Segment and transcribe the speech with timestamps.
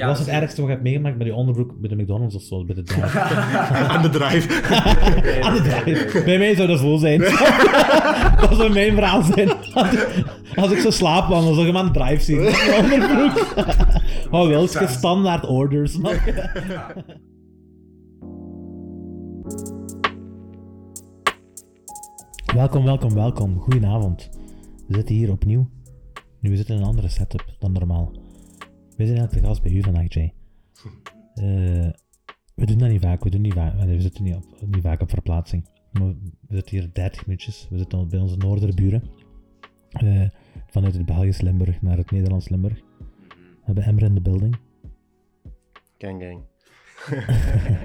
[0.00, 1.96] Ja, wat is dat het ergste wat je hebt meegemaakt bij die onderbroek bij de
[1.96, 2.64] McDonald's of zo?
[2.64, 3.18] Bij de drive?
[3.94, 4.62] Aan de drive.
[5.42, 6.22] Aan de drive.
[6.24, 7.20] Bij mij zou dat zo zijn.
[8.40, 9.50] dat zou mijn verhaal zijn.
[10.54, 12.38] Als ik, ik zo slaap, dan zou ik hem aan de drive zien.
[12.82, 13.54] Onderbroek.
[14.30, 15.98] oh, wel, het is standaard orders.
[22.54, 23.58] Welkom, welkom, welkom.
[23.58, 24.28] Goedenavond.
[24.86, 25.68] We zitten hier opnieuw.
[26.40, 28.19] Nu, we zitten in een andere setup dan normaal.
[29.00, 30.32] We zijn eigenlijk te gast bij u vandaag, Jay.
[31.34, 31.90] Eh,
[32.54, 33.24] we doen dat niet vaak.
[33.24, 35.68] We, doen niet vaak, we zitten niet, op, niet vaak op verplaatsing.
[35.92, 36.08] Maar
[36.48, 37.66] we zitten hier 30 minuutjes.
[37.70, 39.02] We zitten bij onze noorderburen.
[39.90, 40.28] Eh,
[40.66, 42.80] vanuit het Belgisch Limburg naar het Nederlands Limburg.
[43.38, 44.56] We hebben Emmer in de building.
[45.98, 46.42] Gang, gang.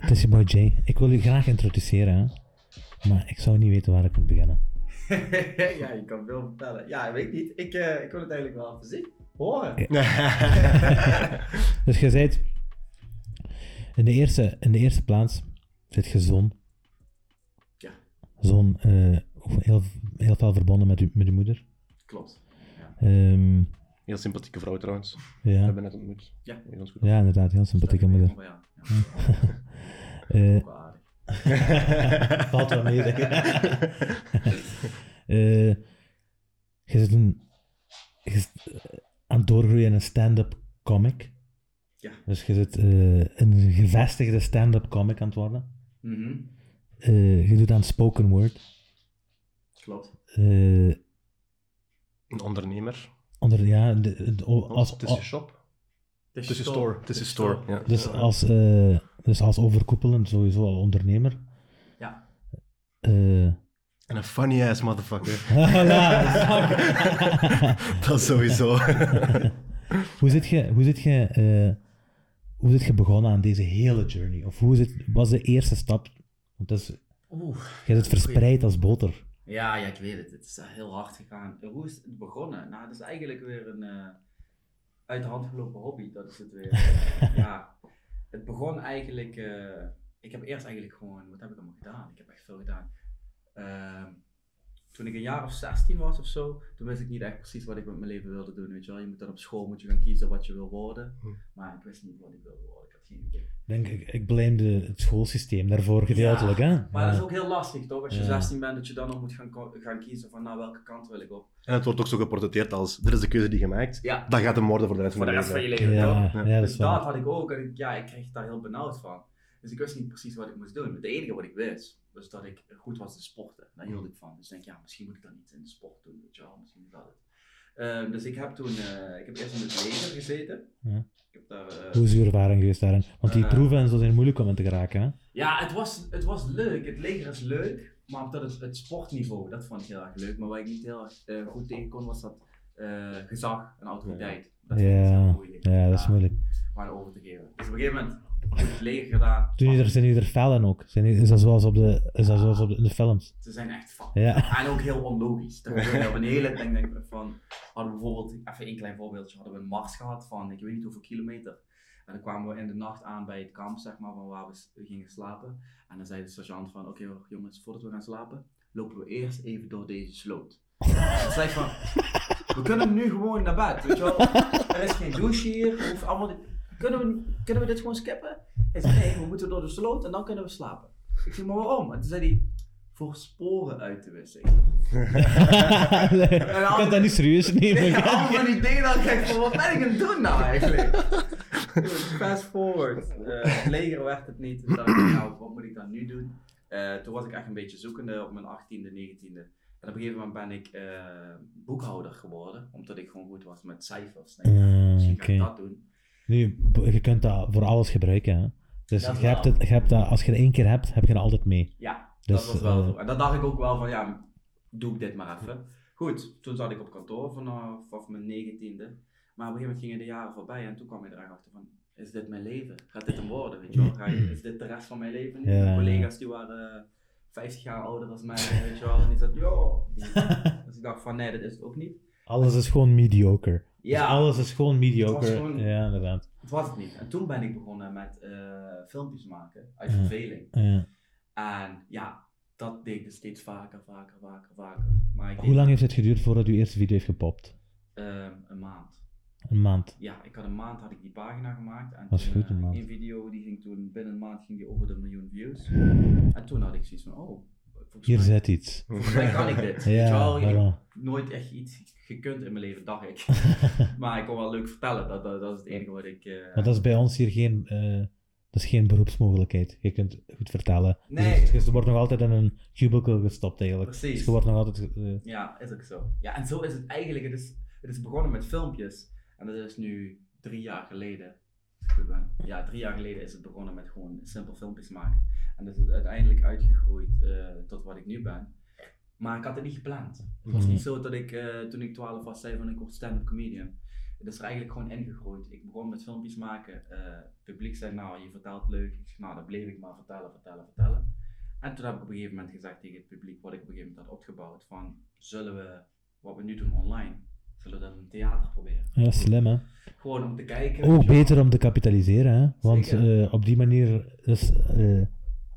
[0.00, 0.82] Het is je boy Jay.
[0.84, 2.24] Ik wil u graag introduceren, hè.
[3.08, 4.60] Maar ik zou niet weten waar ik moet beginnen.
[5.80, 6.88] ja, je kan veel vertellen.
[6.88, 7.52] Ja, weet ik niet.
[7.56, 9.23] Ik, eh, ik wil het eigenlijk wel even zien.
[9.36, 9.76] Horen.
[11.84, 12.30] Dus je zei
[13.94, 15.42] in de eerste, in de eerste plaats
[15.88, 16.52] zit je zoon.
[17.76, 17.90] Ja.
[18.40, 19.18] Zoon, eh,
[19.58, 19.82] heel,
[20.16, 21.64] heel veel verbonden met, u, met uw moeder.
[22.04, 22.40] Klopt.
[22.96, 23.62] Ehm,
[24.04, 25.16] Heel sympathieke vrouw trouwens.
[25.42, 25.64] We ja.
[25.64, 26.34] hebben net ontmoet.
[26.42, 26.62] Ja.
[26.70, 27.02] Heel goed.
[27.02, 28.34] ja, inderdaad, heel sympathieke moeder.
[28.36, 28.60] Ja.
[28.82, 29.22] ja.
[30.28, 32.48] Eh, aardig.
[32.50, 33.18] Valt wel mee, zeg.
[35.26, 35.68] Eh,
[36.84, 37.48] je zit een,
[38.22, 38.52] je zit
[39.34, 41.32] aan het doorgroeien in een stand-up comic.
[41.96, 42.12] Ja.
[42.26, 45.70] Dus je zit eh, een gevestigde stand-up comic aan het worden.
[46.00, 46.36] Mhm.
[46.98, 48.60] Eh, je doet aan spoken word.
[49.80, 50.12] Klopt.
[50.24, 50.86] Eh,
[52.28, 53.10] Een ondernemer.
[53.38, 55.64] onder, ja, de, als, Het is een shop.
[56.32, 56.98] Het Het is een store.
[57.00, 57.58] Het is een store.
[57.66, 57.82] Ja.
[57.86, 61.38] dus, als, eh, dus als overkoepelend sowieso al ondernemer.
[61.98, 62.28] Ja.
[63.00, 63.56] Eh, En
[64.06, 65.38] een funny ass motherfucker.
[68.08, 68.76] Dat sowieso.
[70.20, 71.82] Hoe zit je, hoe zit je, eh,
[72.56, 74.44] hoe zit je begonnen aan deze hele journey?
[74.44, 76.08] Of hoe zit, was de eerste stap?
[76.56, 76.96] Want dat is,
[77.30, 77.56] Oeh.
[77.86, 79.24] je zit verspreid als boter.
[79.44, 80.30] Ja, ja, ik weet het.
[80.30, 81.58] Het is eh, heel hard gegaan.
[81.72, 82.68] Hoe is het begonnen?
[82.70, 84.06] Nou, het is eigenlijk weer een eh,
[85.06, 86.12] uit de hand gelopen hobby.
[86.12, 86.96] Dat is het weer.
[87.36, 87.74] Ja,
[88.30, 89.36] het begon eigenlijk.
[89.36, 89.84] eh,
[90.20, 91.30] ik heb eerst eigenlijk gewoon.
[91.30, 92.08] Wat heb ik allemaal gedaan?
[92.12, 92.90] Ik heb echt veel gedaan.
[93.54, 94.06] Ehm,
[94.90, 97.64] toen ik een jaar of 16 was of zo, toen wist ik niet echt precies
[97.64, 98.68] wat ik met mijn leven wilde doen.
[98.72, 100.68] Weet je wel, je moet dan op school moet je gaan kiezen wat je wil
[100.68, 101.14] worden.
[101.20, 101.28] Hm.
[101.52, 102.84] Maar ik wist niet wat ik wilde worden.
[102.88, 103.46] Ik had geen idee.
[103.66, 106.80] Denk ik, ik blame de, het schoolsysteem daarvoor gedeeltelijk, hè?
[106.92, 108.02] Maar dat is ook heel lastig toch?
[108.04, 108.26] Als je Ja.
[108.26, 109.50] 16 bent, dat je dan nog moet gaan,
[109.82, 111.46] gaan kiezen van nou welke kant wil ik op.
[111.62, 113.98] En het wordt ook zo geportretteerd als, dit is de keuze die je maakt.
[114.02, 114.26] Ja.
[114.28, 115.84] Dat gaat hem worden voor de rest Voor van de je rest van leven.
[115.86, 116.32] je leven, Ja, toch?
[116.32, 118.60] ja, dat is Dus dat had ik ook en ik, ja, ik kreeg daar heel
[118.60, 119.22] benauwd van.
[119.60, 120.94] Dus ik wist niet precies wat ik moest doen.
[120.94, 123.66] Het enige wat ik wist, was dat ik goed was in sporten.
[123.74, 124.34] Daar hield ik van.
[124.36, 126.42] Dus ik denk, ja, misschien moet ik dan iets in de sport doen, weet je
[126.42, 126.56] wel.
[126.60, 127.22] Misschien is dat het.
[127.74, 130.64] Ehm, dus ik heb toen, eh, ik heb eerst in het leger gezeten.
[130.80, 130.96] Ja.
[131.30, 133.04] Ik heb daar, eh, Hoe is uw ervaring geweest daarin?
[133.20, 133.50] Want die Eh.
[133.54, 135.10] proeven en zo zijn moeilijk om in te geraken, hè?
[135.32, 136.86] Ja, het was, het was leuk.
[136.86, 137.96] Het leger is leuk.
[138.06, 140.38] Maar dat het, het sportniveau, dat vond ik heel erg leuk.
[140.38, 142.36] Maar waar ik niet heel erg goed tegen kon, was dat
[143.26, 144.42] gezag en autoriteit.
[144.44, 145.64] Dat vond ik heel Ja, moeilijk.
[145.66, 146.32] ja, dat is moeilijk.
[146.74, 147.44] Maar over te geven.
[147.56, 148.20] Dus op een gegeven moment
[148.50, 149.52] het leger gedaan.
[149.56, 150.82] Jullie er, zijn jullie er fel in ook?
[150.86, 153.34] Zijn, is dat zoals, op de, is dat zoals op de, in de films?
[153.40, 154.10] Ze zijn echt fuck.
[154.14, 154.58] Ja.
[154.58, 155.62] En ook heel onlogisch.
[155.62, 155.72] Dat
[156.08, 157.34] op een hele denk ik van,
[157.74, 160.74] hadden we bijvoorbeeld, even een klein voorbeeldje, hadden we een mars gehad van ik weet
[160.74, 161.58] niet hoeveel kilometer.
[162.06, 164.46] En dan kwamen we in de nacht aan bij het kamp, zeg maar, van waar
[164.46, 165.60] we gingen slapen.
[165.88, 169.44] En dan zei de sergeant van, oké jongens, voordat we gaan slapen, lopen we eerst
[169.44, 170.60] even door deze sloot.
[170.78, 171.66] En zei van,
[172.56, 174.18] we kunnen nu gewoon naar bed, weet je wel.
[174.68, 176.36] Er is geen douche hier, hoeven allemaal
[176.88, 178.36] kunnen, we, kunnen we dit gewoon skippen?
[178.72, 180.88] Hij zei, nee, we moeten door de sloot en dan kunnen we slapen.
[181.24, 181.92] Ik zei, maar waarom?
[181.92, 182.42] En toen zei hij,
[182.92, 184.40] voor sporen uit te wissen.
[186.30, 187.82] ik kan dat niet serieus nemen.
[187.82, 190.20] Ja, allemaal van die dingen dat ik denk van, wat ben ik aan het doen
[190.20, 190.96] nou eigenlijk?
[192.20, 193.10] Fast forward.
[193.10, 194.66] Eh, het leger werd het niet.
[194.66, 196.32] Toen dacht ik, nou, wat moet ik dan nu doen?
[196.68, 199.42] Eh, toen was ik echt een beetje zoekende op mijn 18e, 19e.
[199.80, 200.82] En op een gegeven moment ben ik eh,
[201.54, 204.36] boekhouder geworden, omdat ik gewoon goed was met cijfers.
[204.36, 205.48] Nee, Ah, misschien kan ik oké.
[205.48, 205.84] dat doen.
[206.26, 208.46] Nu, je kunt dat voor alles gebruiken, hè?
[208.86, 211.04] Dus Dat je hebt het, je hebt dat, als je er één keer hebt, heb
[211.06, 211.74] je dat altijd mee.
[211.78, 212.96] Ja, Dus, dat was wel eh, zo.
[212.96, 214.24] En dan dacht ik ook wel van, ja,
[214.70, 215.64] doe ik dit maar even.
[215.94, 218.84] Goed, toen zat ik op kantoor vanaf, vanaf mijn negentiende.
[219.34, 221.30] Maar op een gegeven moment gingen de jaren voorbij en toen kwam ik er echt
[221.30, 222.74] achter van, is dit mijn leven?
[222.86, 223.92] Gaat dit hem worden, weet je wel?
[223.94, 225.40] Ga je- is dit de rest van mijn leven?
[225.44, 226.82] Ja, Mijn collega's die waren eh,
[227.30, 228.36] 50 jaar ouder dan mij,
[228.68, 228.98] weet je wel?
[229.00, 229.86] En die zat, yo.
[230.66, 231.92] Dus ik dacht van, nee, dat is het ook niet.
[232.24, 233.64] Alles is gewoon mediocre.
[233.84, 234.00] Ja.
[234.00, 235.14] Dus alles is gewoon mediocre.
[235.30, 236.30] Het was gewoon- Ja, inderdaad.
[236.40, 236.96] Het was het niet.
[236.98, 238.30] En toen ben ik begonnen met eh,
[238.88, 239.96] filmpjes maken, uit Ja.
[239.96, 240.46] verveling.
[240.50, 240.86] Ja.
[241.34, 242.24] En ja,
[242.56, 244.84] dat deed ik dus steeds vaker, vaker, vaker, vaker.
[245.14, 247.58] Maar ik Hoe lang heeft het geduurd voordat uw eerste video heeft gepopt?
[247.94, 249.02] Ehm, een maand.
[249.48, 249.96] Een maand.
[249.98, 251.94] Ja, ik had een maand had ik die pagina gemaakt.
[251.94, 252.76] En toen, goed, een eh, maand.
[252.86, 255.68] video die ging toen binnen een maand ging die over de miljoen views.
[256.34, 257.44] En toen had ik zoiets van, oh,
[258.00, 258.82] Hier mij, zit iets.
[258.86, 259.84] volgens mij kan ik dit.
[259.84, 260.92] Ja, wel, ik heb voilà.
[260.94, 263.26] nooit echt iets gekund in mijn leven, dacht ik.
[263.98, 266.24] maar ik kon wel leuk vertellen, dat, dat, dat is het enige wat ik...
[266.24, 267.98] eh, Maar dat is bij ons hier geen, eh,
[268.50, 269.78] dat is geen beroepsmogelijkheid.
[269.80, 270.98] Je kunt goed vertellen.
[271.08, 271.40] Nee.
[271.52, 273.90] Dus, je wordt nog altijd in een cubicle gestopt eigenlijk.
[273.90, 274.10] Precies.
[274.16, 274.90] Dus je wordt nog altijd...
[274.96, 276.10] eh, Ja, is ook zo.
[276.20, 277.24] Ja, en zo is het eigenlijk.
[277.24, 279.12] Het is, het is begonnen met filmpjes.
[279.38, 281.34] En dat is nu drie jaar geleden.
[281.94, 282.30] Goed ben.
[282.44, 285.22] Ja, drie jaar geleden is het begonnen met gewoon simpel filmpjes maken.
[285.56, 288.54] En dat is uiteindelijk uitgegroeid eh, tot wat ik nu ben.
[289.16, 290.16] Maar ik had het niet gepland.
[290.42, 290.70] Het was Mhm.
[290.70, 293.70] niet zo dat ik eh, toen ik 12 was zei van ik word stand-up comedian.
[294.18, 295.52] Het is er eigenlijk gewoon ingegroeid.
[295.52, 296.90] Ik begon met filmpjes maken.
[296.90, 298.92] eh, het publiek zei nou je vertelt leuk.
[298.94, 301.14] Ik zei nou dat bleef ik maar vertellen, vertellen, vertellen.
[301.60, 303.68] En toen heb ik op een gegeven moment gezegd tegen het publiek wat ik op
[303.68, 304.64] een gegeven moment had opgebouwd.
[304.66, 305.80] Van zullen we
[306.20, 307.14] wat we nu doen online,
[307.62, 308.82] zullen we dat in een theater proberen?
[308.92, 309.56] ja, slim hè.
[309.96, 310.84] Gewoon om te kijken.
[310.84, 311.04] Ook wel.
[311.16, 312.48] beter om te kapitaliseren hè.
[312.60, 315.00] Want eh, op die manier is eh,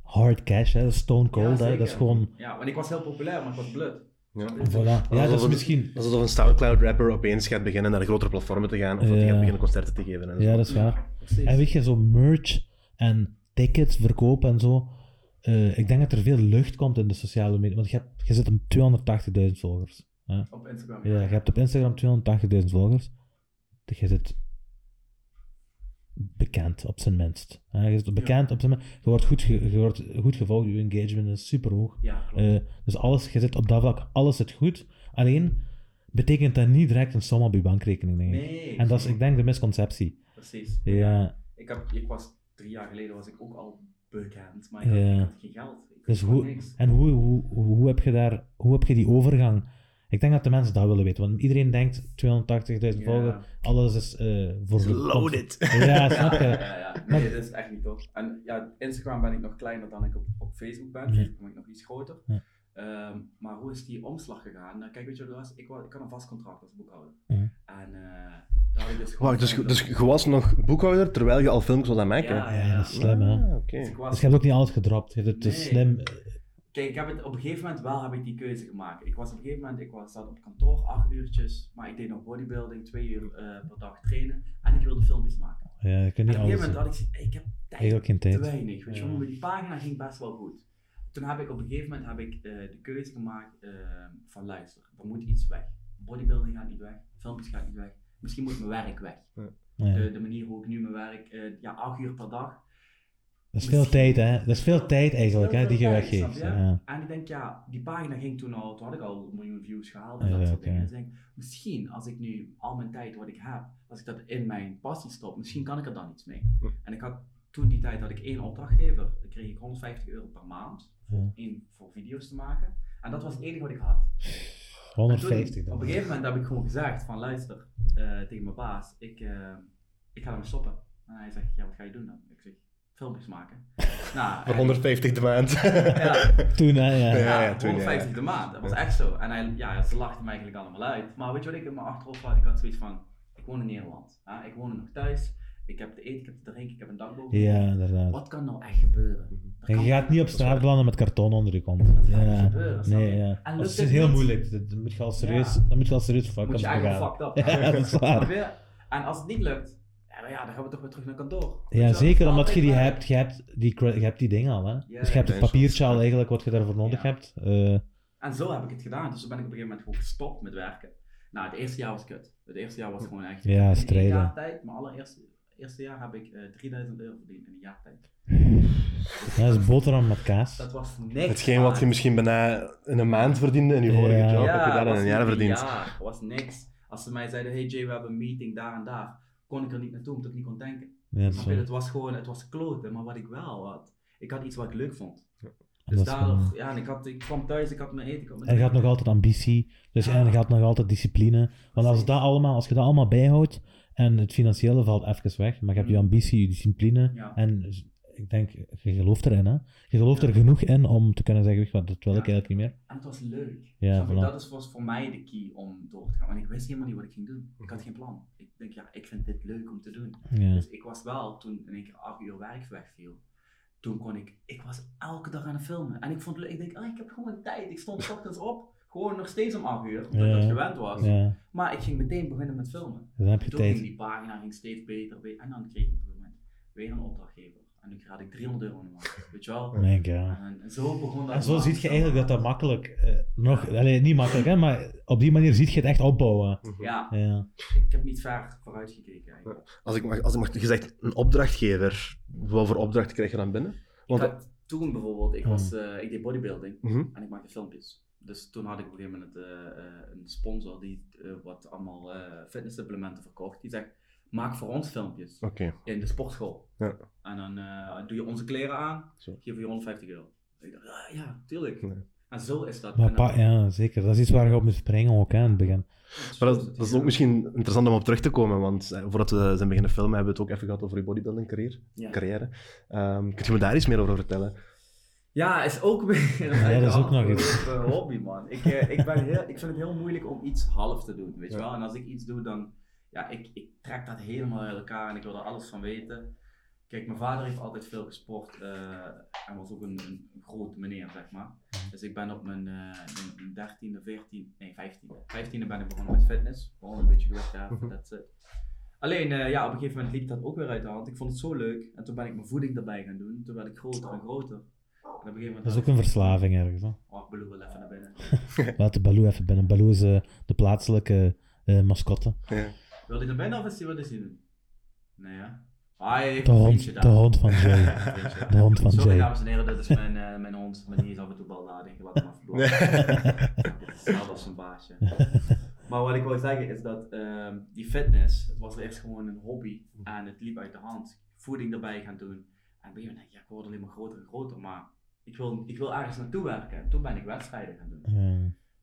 [0.04, 0.92] hard cash hè.
[0.92, 1.56] Stone cold hè.
[1.66, 1.78] zeker.
[1.78, 2.30] Dat is gewoon...
[2.38, 3.94] Ja, want ik was heel populair, maar ik was blut.
[4.34, 4.48] Ja.
[4.70, 5.10] Voilà.
[5.12, 5.92] Ja, dat is misschien...
[5.96, 9.26] Alsof een SoundCloud-rapper opeens gaat beginnen naar grotere platformen te gaan, of dat hij Ja.
[9.28, 10.30] gaat beginnen concerten te geven.
[10.30, 10.48] En zo.
[10.50, 11.06] Ja, dat is waar.
[11.36, 11.44] Ja.
[11.44, 12.60] En weet je, zo merch
[12.96, 14.88] en tickets verkopen en zo.
[15.42, 17.76] eh, ik denk dat er veel lucht komt in de sociale media.
[17.76, 19.00] Want je, hebt, je zit op
[19.52, 20.06] 280.000 volgers.
[20.28, 20.42] Hè.
[20.50, 21.08] Op Instagram.
[21.08, 22.22] Ja, je hebt op Instagram
[22.60, 23.12] 280.000 volgers.
[23.86, 24.36] Dus je zit
[26.14, 27.62] bekend op zijn minst.
[27.70, 27.88] hè.
[27.88, 28.88] Je zit bekend op zijn minst.
[29.04, 31.98] Je wordt goed, ge- je wordt goed gevolgd, je engagement is super hoog.
[32.02, 32.32] Ja.
[32.36, 34.88] Eh, dus alles, je zit op dat vlak, alles zit goed.
[35.14, 35.66] Alleen
[36.12, 38.40] betekent dat niet direct een som op je bankrekening, denk ik.
[38.40, 38.78] nee.
[38.78, 40.22] En dat is, ik denk, de misconceptie.
[40.34, 40.80] Precies.
[40.84, 43.80] Ja, Ik, heb, ik was drie jaar geleden was ik ook al
[44.10, 45.14] bekend, maar ik, had, Ja.
[45.14, 45.78] ik had geen geld.
[45.96, 46.76] Ik Dus hoe, niks.
[46.76, 49.64] en hoe, hoe, hoe, heb je daar, hoe heb je die overgang?
[50.10, 53.04] Ik denk dat de mensen dat willen weten, want iedereen denkt 280.000 Ja.
[53.04, 55.56] volgers, alles is eh voor It's loaded.
[55.60, 56.48] Ja, snap Ja, je?
[56.58, 57.04] ja, ja.
[57.08, 58.08] Nee, dat is echt niet tof.
[58.14, 61.02] En ja, Instagram ben ik nog kleiner dan ik op, op Facebook ben.
[61.08, 61.14] Ja.
[61.14, 62.16] Facebook ben ik nog iets groter.
[62.26, 62.44] Ja.
[62.74, 64.80] Ehm, maar hoe is die omslag gegaan?
[64.80, 65.52] Nou, kijk, weet je wat was?
[65.56, 67.12] Ik, ik had een vast contract als boekhouder.
[67.28, 67.36] Ja.
[67.66, 68.32] En eh
[68.74, 69.32] daar had ik dus gewoon...
[69.38, 72.36] Wacht, dus, dus je was nog boekhouder terwijl je al films was aan het maken?
[72.36, 73.34] Ja, Ja, dat is slim, hè?
[73.36, 73.78] Ah, oké.
[73.80, 75.14] Dus was- Dus je hebt ook niet alles gedropt.
[75.14, 75.66] Je hebt het dus Nee.
[75.68, 75.98] slim...
[76.78, 79.06] Kijk, ik heb het op een gegeven moment wel heb ik die keuze gemaakt.
[79.06, 81.98] Ik was op een gegeven moment, ik was, zat op kantoor acht uurtjes, maar ik
[81.98, 85.72] deed nog bodybuilding, twee uur eh, per dag trainen en ik wilde filmpjes maken.
[85.80, 86.60] Ja, En niet op een gegeven alles...
[86.68, 88.40] moment had ik ik heb tijd geen te tijd.
[88.40, 88.86] weinig.
[88.86, 89.26] Weet je Ja.
[89.26, 90.66] die pagina ging best wel goed.
[91.12, 93.70] Toen heb ik op een gegeven moment heb ik, eh, de keuze gemaakt eh,
[94.28, 95.66] van luister, er moet iets weg.
[95.98, 97.92] Bodybuilding gaat niet weg, filmpjes gaat niet weg.
[98.20, 99.18] Misschien moet mijn werk weg.
[99.76, 99.94] Ja.
[99.94, 102.66] De, de manier hoe ik nu mijn werk, ja, acht uur per dag.
[103.58, 104.38] Dat is veel tijd, hè?
[104.38, 106.38] Dat is veel tijd eigenlijk, hè, die je weggeeft.
[106.38, 106.82] Ja.
[106.86, 109.64] En ik denk, ja, die pagina ging toen al, toen had ik al een miljoen
[109.64, 110.82] views gehaald en Ja, dat soort dingen.
[110.82, 114.06] Dus ik denk, misschien als ik nu al mijn tijd wat ik heb, als ik
[114.06, 116.42] dat in mijn passie stop, misschien kan ik er dan iets mee.
[116.84, 117.20] En ik had
[117.50, 121.20] toen die tijd had ik één opdrachtgever, dan kreeg ik 150 euro per maand voor,
[121.20, 121.32] Ja.
[121.36, 122.74] één, voor video's te maken.
[123.02, 123.98] En dat was het enige wat ik had.
[124.96, 125.74] En 150 toen, dan.
[125.74, 129.20] Op een gegeven moment heb ik gewoon gezegd van luister eh, tegen mijn baas, ik,
[129.20, 129.54] eh,
[130.14, 130.74] ik ga ermee stoppen.
[131.08, 132.20] En hij zegt, ja wat ga je doen dan?
[132.32, 132.54] Ik zeg,
[132.98, 133.58] filmpjes maken.
[134.16, 135.52] nou, Voor en- 150 de maand.
[135.52, 136.14] Ja.
[136.58, 137.16] Toen, hè, ja.
[137.16, 138.16] Ja, Ja, ja, toen, 150 ja.
[138.16, 138.54] de maand.
[138.54, 139.16] Dat was echt zo.
[139.20, 141.16] En hij, ja, ze lachten me eigenlijk allemaal uit.
[141.16, 142.38] Maar weet je wat ik in mijn achterhoofd had?
[142.38, 143.00] Ik had zoiets van,
[143.36, 144.22] ik woon in Nederland.
[144.46, 145.36] Ik woon nog thuis.
[145.66, 147.38] Ik heb te eten, ik heb te drinken, ik heb een dak boven.
[147.40, 147.44] me.
[147.46, 148.12] Ja, inderdaad.
[148.12, 149.56] Wat kan nou echt gebeuren?
[149.62, 151.80] En je gaat niet op straat belanden met karton onder je kont.
[151.86, 153.40] Dat gaat niet Ja, gebeuren, nee, ja.
[153.44, 154.16] En Dat is het heel niet?
[154.16, 154.52] moeilijk.
[154.52, 155.66] Dat dat moet je al serieus, Ja.
[155.70, 157.46] dan moet je al serieus fuck Moet op je eigenlijk fucked up.
[157.48, 158.52] Ja, dat is waar.
[158.90, 159.77] En als het niet lukt,
[160.18, 161.62] ja, maar ja, dan gaan we toch weer terug naar kantoor.
[161.70, 164.74] Ja, zeker, omdat je die hebt, je hebt die, je hebt die dingen al, hè.
[164.88, 167.10] dus je hebt het papiertje al eigenlijk wat je daarvoor nodig Ja.
[167.10, 167.34] hebt.
[167.44, 167.74] Eh,
[168.20, 169.12] En zo heb ik het gedaan.
[169.12, 170.90] Dus toen ben ik op een gegeven moment gewoon gestopt met werken.
[171.32, 172.34] Nou, het eerste jaar was kut.
[172.46, 173.44] Het eerste jaar was gewoon echt...
[173.44, 174.10] Ja, in strijden.
[174.10, 175.22] jaar tijd, mijn allereerste
[175.58, 178.10] eerste jaar heb ik eh 3000 euro verdiend in een jaar tijd.
[179.38, 180.58] ja, dat is boterham met kaas.
[180.58, 181.28] Dat was niks.
[181.28, 184.32] Hetgeen wat je misschien bijna in een maand verdiende in je vorige Ja.
[184.32, 185.60] job, heb je daar in een jaar verdiend.
[185.60, 186.66] Ja, dat was niks.
[186.88, 189.72] Als ze mij zeiden, hey Jay, we hebben een meeting daar en daar, kon ik
[189.72, 190.88] er niet naartoe omdat ik niet kon denken.
[191.10, 194.56] Ja, Het was gewoon, het was kloten, maar wat ik wel had, ik had iets
[194.56, 195.26] wat ik leuk vond.
[195.86, 198.38] Dus daardoor, ja, en ik, had, ik kwam thuis, ik had mijn eten, ik had
[198.38, 200.14] mijn En je had nog altijd ambitie, dus Ja.
[200.14, 201.50] en je had nog altijd discipline.
[201.74, 203.62] Want als, dat allemaal, als je dat allemaal bijhoudt
[203.94, 206.04] en het financiële valt even weg, maar je hebt je Mm.
[206.04, 207.36] ambitie, je discipline Ja.
[207.36, 207.74] en
[208.18, 209.52] ik denk, je gelooft erin hè.
[209.54, 210.28] Je gelooft Ja.
[210.28, 212.58] er genoeg in om te kunnen zeggen, weet je wat, dat wil ik eigenlijk niet
[212.58, 212.74] meer.
[212.88, 213.74] En het was leuk.
[213.78, 214.14] Ja, voilà.
[214.14, 216.28] Dat is, was voor mij de key om door te gaan.
[216.28, 217.54] Want ik wist helemaal niet wat ik ging doen.
[217.60, 218.26] Ik had geen plan.
[218.38, 220.14] Ik denk, ja, ik vind dit leuk om te doen.
[220.34, 220.54] Ja.
[220.54, 223.12] Dus ik was wel, toen in één keer acht uur werk wegviel,
[223.80, 226.00] toen kon ik, ik was elke dag aan het filmen.
[226.00, 227.70] En ik vond het leuk, ik denk, ah, ik heb gewoon tijd.
[227.72, 230.34] Ik stond ochtends op, Gewoon nog steeds om 8 uur, omdat ik Ja.
[230.40, 231.02] dat gewend was.
[231.04, 233.10] Ja, Maar ik ging meteen beginnen met filmen.
[233.18, 233.86] dan heb je Toen ging tijd.
[233.88, 235.18] die pagina ging steeds beter.
[235.38, 236.34] En dan kreeg ik op een moment
[236.74, 237.62] weer een opdrachtgever.
[237.90, 239.28] En nu had ik 300 euro in de maand.
[239.32, 239.72] Weet je wel?
[239.80, 240.06] Mijn god.
[240.06, 241.36] En, en zo begon dat.
[241.36, 244.56] En zo langzaam zie je eigenlijk dat dat makkelijk, eh, nog, allee, niet makkelijk hè,
[244.56, 246.60] maar op die manier zie je het echt opbouwen.
[246.78, 247.48] Ja, Ja.
[247.58, 249.80] ik heb niet ver vooruit gekeken eigenlijk.
[249.84, 253.52] Als ik mag, als ik mag gezegd, een opdrachtgever, wat voor opdracht krijg je dan
[253.52, 253.76] binnen?
[254.08, 257.04] Want, ik had toen bijvoorbeeld, ik, was, eh, ik deed bodybuilding Mhm.
[257.14, 258.06] en ik maakte filmpjes.
[258.20, 262.14] Dus toen had ik op een gegeven moment eh, een sponsor die eh, wat allemaal
[262.14, 263.62] eh fitnesssupplementen verkocht.
[263.62, 263.88] Die zegt,
[264.30, 265.74] maak voor ons filmpjes Oké.
[265.84, 266.68] in de sportschool.
[266.78, 266.96] Ja.
[267.22, 269.38] En dan eh, doe je onze kleren aan, Zo.
[269.40, 270.32] geef je 150 euro.
[270.62, 271.82] Ik dacht, ah, ja, tuurlijk.
[271.82, 271.98] Nee.
[272.30, 272.98] En zo is dat.
[272.98, 274.02] Maar pa, ja, zeker.
[274.02, 275.86] Dat is iets waar je op moet springen ook hè, in het begin.
[276.40, 279.54] Maar dat, is ook misschien interessant om op terug te komen, want eh, voordat we
[279.56, 281.80] zijn beginnen filmen hebben we het ook even gehad over je bodybuilding carrière.
[281.94, 282.10] Ja.
[282.10, 282.50] carrière.
[282.88, 284.54] Ehm, kun je me daar iets meer over vertellen?
[285.32, 287.66] Ja, is ook weer Ja, dat is ook nog iets.
[287.68, 288.50] een hobby, man.
[288.50, 291.34] Ik, eh, ik, ben heel, ik vind het heel moeilijk om iets half te doen,
[291.38, 291.64] weet je Ja.
[291.64, 291.74] wel.
[291.74, 292.72] En als ik iets doe, dan...
[293.18, 296.38] Ja, ik, ik trek dat helemaal uit elkaar en ik wil er alles van weten.
[296.88, 301.32] Kijk, mijn vader heeft altijd veel gesport eh, en was ook een, grote meneer, zeg
[301.32, 301.52] maar.
[301.92, 302.98] Dus ik ben op mijn, eh
[303.36, 303.70] mijn
[304.00, 306.76] 13e, 14 nee 15e, 15e ben ik begonnen met fitness.
[306.80, 307.90] Gewoon een beetje gewicht daar, Mhm.
[307.90, 308.26] that's it.
[309.00, 311.08] Alleen, eh, ja, op een gegeven moment liep dat ook weer uit de hand.
[311.08, 311.92] Ik vond het zo leuk.
[311.96, 313.42] En toen ben ik mijn voeding erbij gaan doen.
[313.46, 314.56] Toen werd ik groter en groter.
[314.56, 316.82] En op een gegeven moment Dat is ook een verslaving ergens.
[316.82, 316.92] Hè.
[317.10, 318.14] Oh, Baloo wil even naar binnen.
[318.82, 319.68] Laat de Baloo even binnen.
[319.68, 322.34] Baloo is de plaatselijke eh, mascotte.
[322.48, 322.68] Ja.
[323.08, 324.40] Wil hij naar binnen of is hij wat is hij doen?
[325.16, 325.62] Nee, ja.
[325.98, 327.80] Ah, hij heeft De een hond, de hond van Jay.
[327.88, 328.52] Een.
[328.52, 329.18] De hond van Sorry Jay.
[329.18, 330.86] dames en heren, dit is mijn, eh, mijn hond.
[330.88, 332.00] Maar die is af en toe baldadig.
[332.00, 332.26] Laat hem
[334.30, 334.96] als zijn baasje.
[335.90, 339.40] Maar wat ik wil zeggen is dat ehm, die fitness, het was eerst gewoon een
[339.44, 341.22] hobby en het liep uit de hand.
[341.36, 342.30] Voeding erbij gaan doen.
[342.30, 342.46] En een
[342.96, 344.84] gegeven moment denk ik, ja, ik word alleen maar groter en groter, maar
[345.24, 346.78] ik wil, ik wil ergens naartoe werken.
[346.78, 348.02] En toen ben ik wedstrijden gaan doen.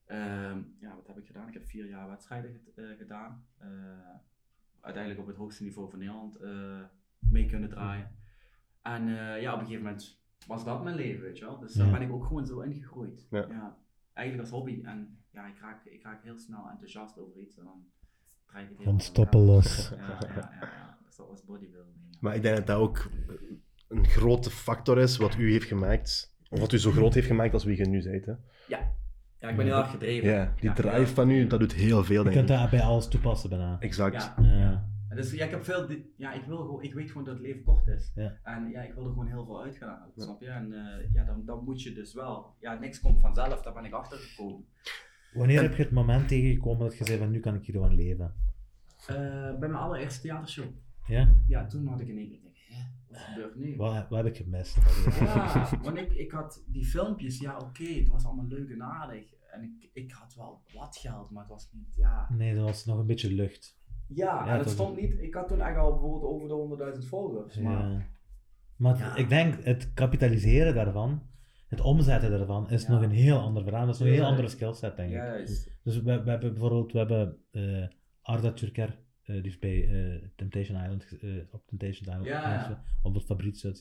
[0.07, 1.49] Ehm, ja, wat heb ik gedaan?
[1.49, 3.45] Ik heb vier jaar wedstrijden eh, gedaan.
[3.59, 3.69] Eh,
[4.81, 6.81] uiteindelijk op het hoogste niveau van Nederland eh,
[7.19, 8.11] mee kunnen draaien.
[8.83, 11.59] En eh, ja, op een gegeven moment was dat mijn leven, weet je wel.
[11.59, 11.93] Dus daar Ja.
[11.93, 13.27] ben ik ook gewoon zo ingegroeid.
[13.31, 13.77] Ja.
[14.13, 14.83] Eigenlijk als hobby.
[14.85, 17.85] En ja, ik raak, ik raak heel snel enthousiast over iets en dan
[18.47, 19.89] draai ik het heel Dan stoppen los.
[19.89, 20.99] Ja, ja, ja, ja.
[21.07, 21.97] Dus dat was bodybuilding.
[22.11, 22.19] ja.
[22.21, 23.11] Maar ik denk dat dat ook
[23.89, 27.53] een grote factor is wat u heeft gemaakt, of wat u zo groot heeft gemaakt
[27.55, 28.25] als wie je nu bent.
[28.27, 28.33] Hè?
[28.69, 28.93] Ja.
[29.45, 30.29] Ja, ik ben heel erg gedreven.
[30.29, 32.57] Ja, die Ja, drive van u, dat doet heel veel, Je denk kunt ik.
[32.57, 33.77] dat bij alles toepassen bijna.
[33.81, 34.33] Exact.
[34.43, 34.85] Ja,
[35.15, 37.63] Dus ja, ik heb veel, ja, ik wil gewoon, ik weet gewoon dat het leven
[37.63, 38.13] kort is.
[38.15, 38.33] Ja.
[38.43, 40.49] En ja, ik wil er gewoon heel veel uit gaan halen, snap je?
[40.49, 43.85] En eh, ja, dan, dan moet je dus wel, ja, niks komt vanzelf, daar ben
[43.85, 44.65] ik achter gekomen.
[45.35, 47.95] Wanneer heb je het moment tegengekomen dat je zei van nu kan ik hier gewoon
[47.95, 48.35] leven?
[49.07, 49.15] Eh,
[49.59, 50.67] bij mijn allereerste theatershow.
[51.07, 51.29] Ja?
[51.47, 52.31] Ja, toen had ik in één
[53.17, 53.77] hè, wat gebeurt nu?
[53.77, 54.77] Wat, wat heb ik gemist?
[55.21, 59.33] Ja, want ik, ik had die filmpjes, ja oké, het was allemaal leuk en aardig.
[59.53, 62.27] En ik, ik had wel wat geld, maar het was niet, ja.
[62.31, 63.79] Nee, dat was nog een beetje lucht.
[64.09, 66.55] Ja, Ja, en het was- stond niet, ik had toen echt al bijvoorbeeld over de
[66.55, 67.59] 100.000 volgers.
[67.59, 68.07] Maar Ja.
[68.77, 69.17] Maar Ja.
[69.17, 71.23] ik denk, het kapitaliseren daarvan,
[71.69, 72.91] het omzetten daarvan, is Ja.
[72.93, 73.87] nog een heel ander verhaal.
[73.87, 75.15] Dat is nog een heel andere skillset, denk ik.
[75.17, 75.71] juist.
[75.83, 77.87] Dus we, we hebben bijvoorbeeld, we hebben eh
[78.23, 83.15] Arda Turker, eh, die is bij eh, Temptation Island, eh, op Temptation Island, Ja, op
[83.15, 83.73] het Fabrizio.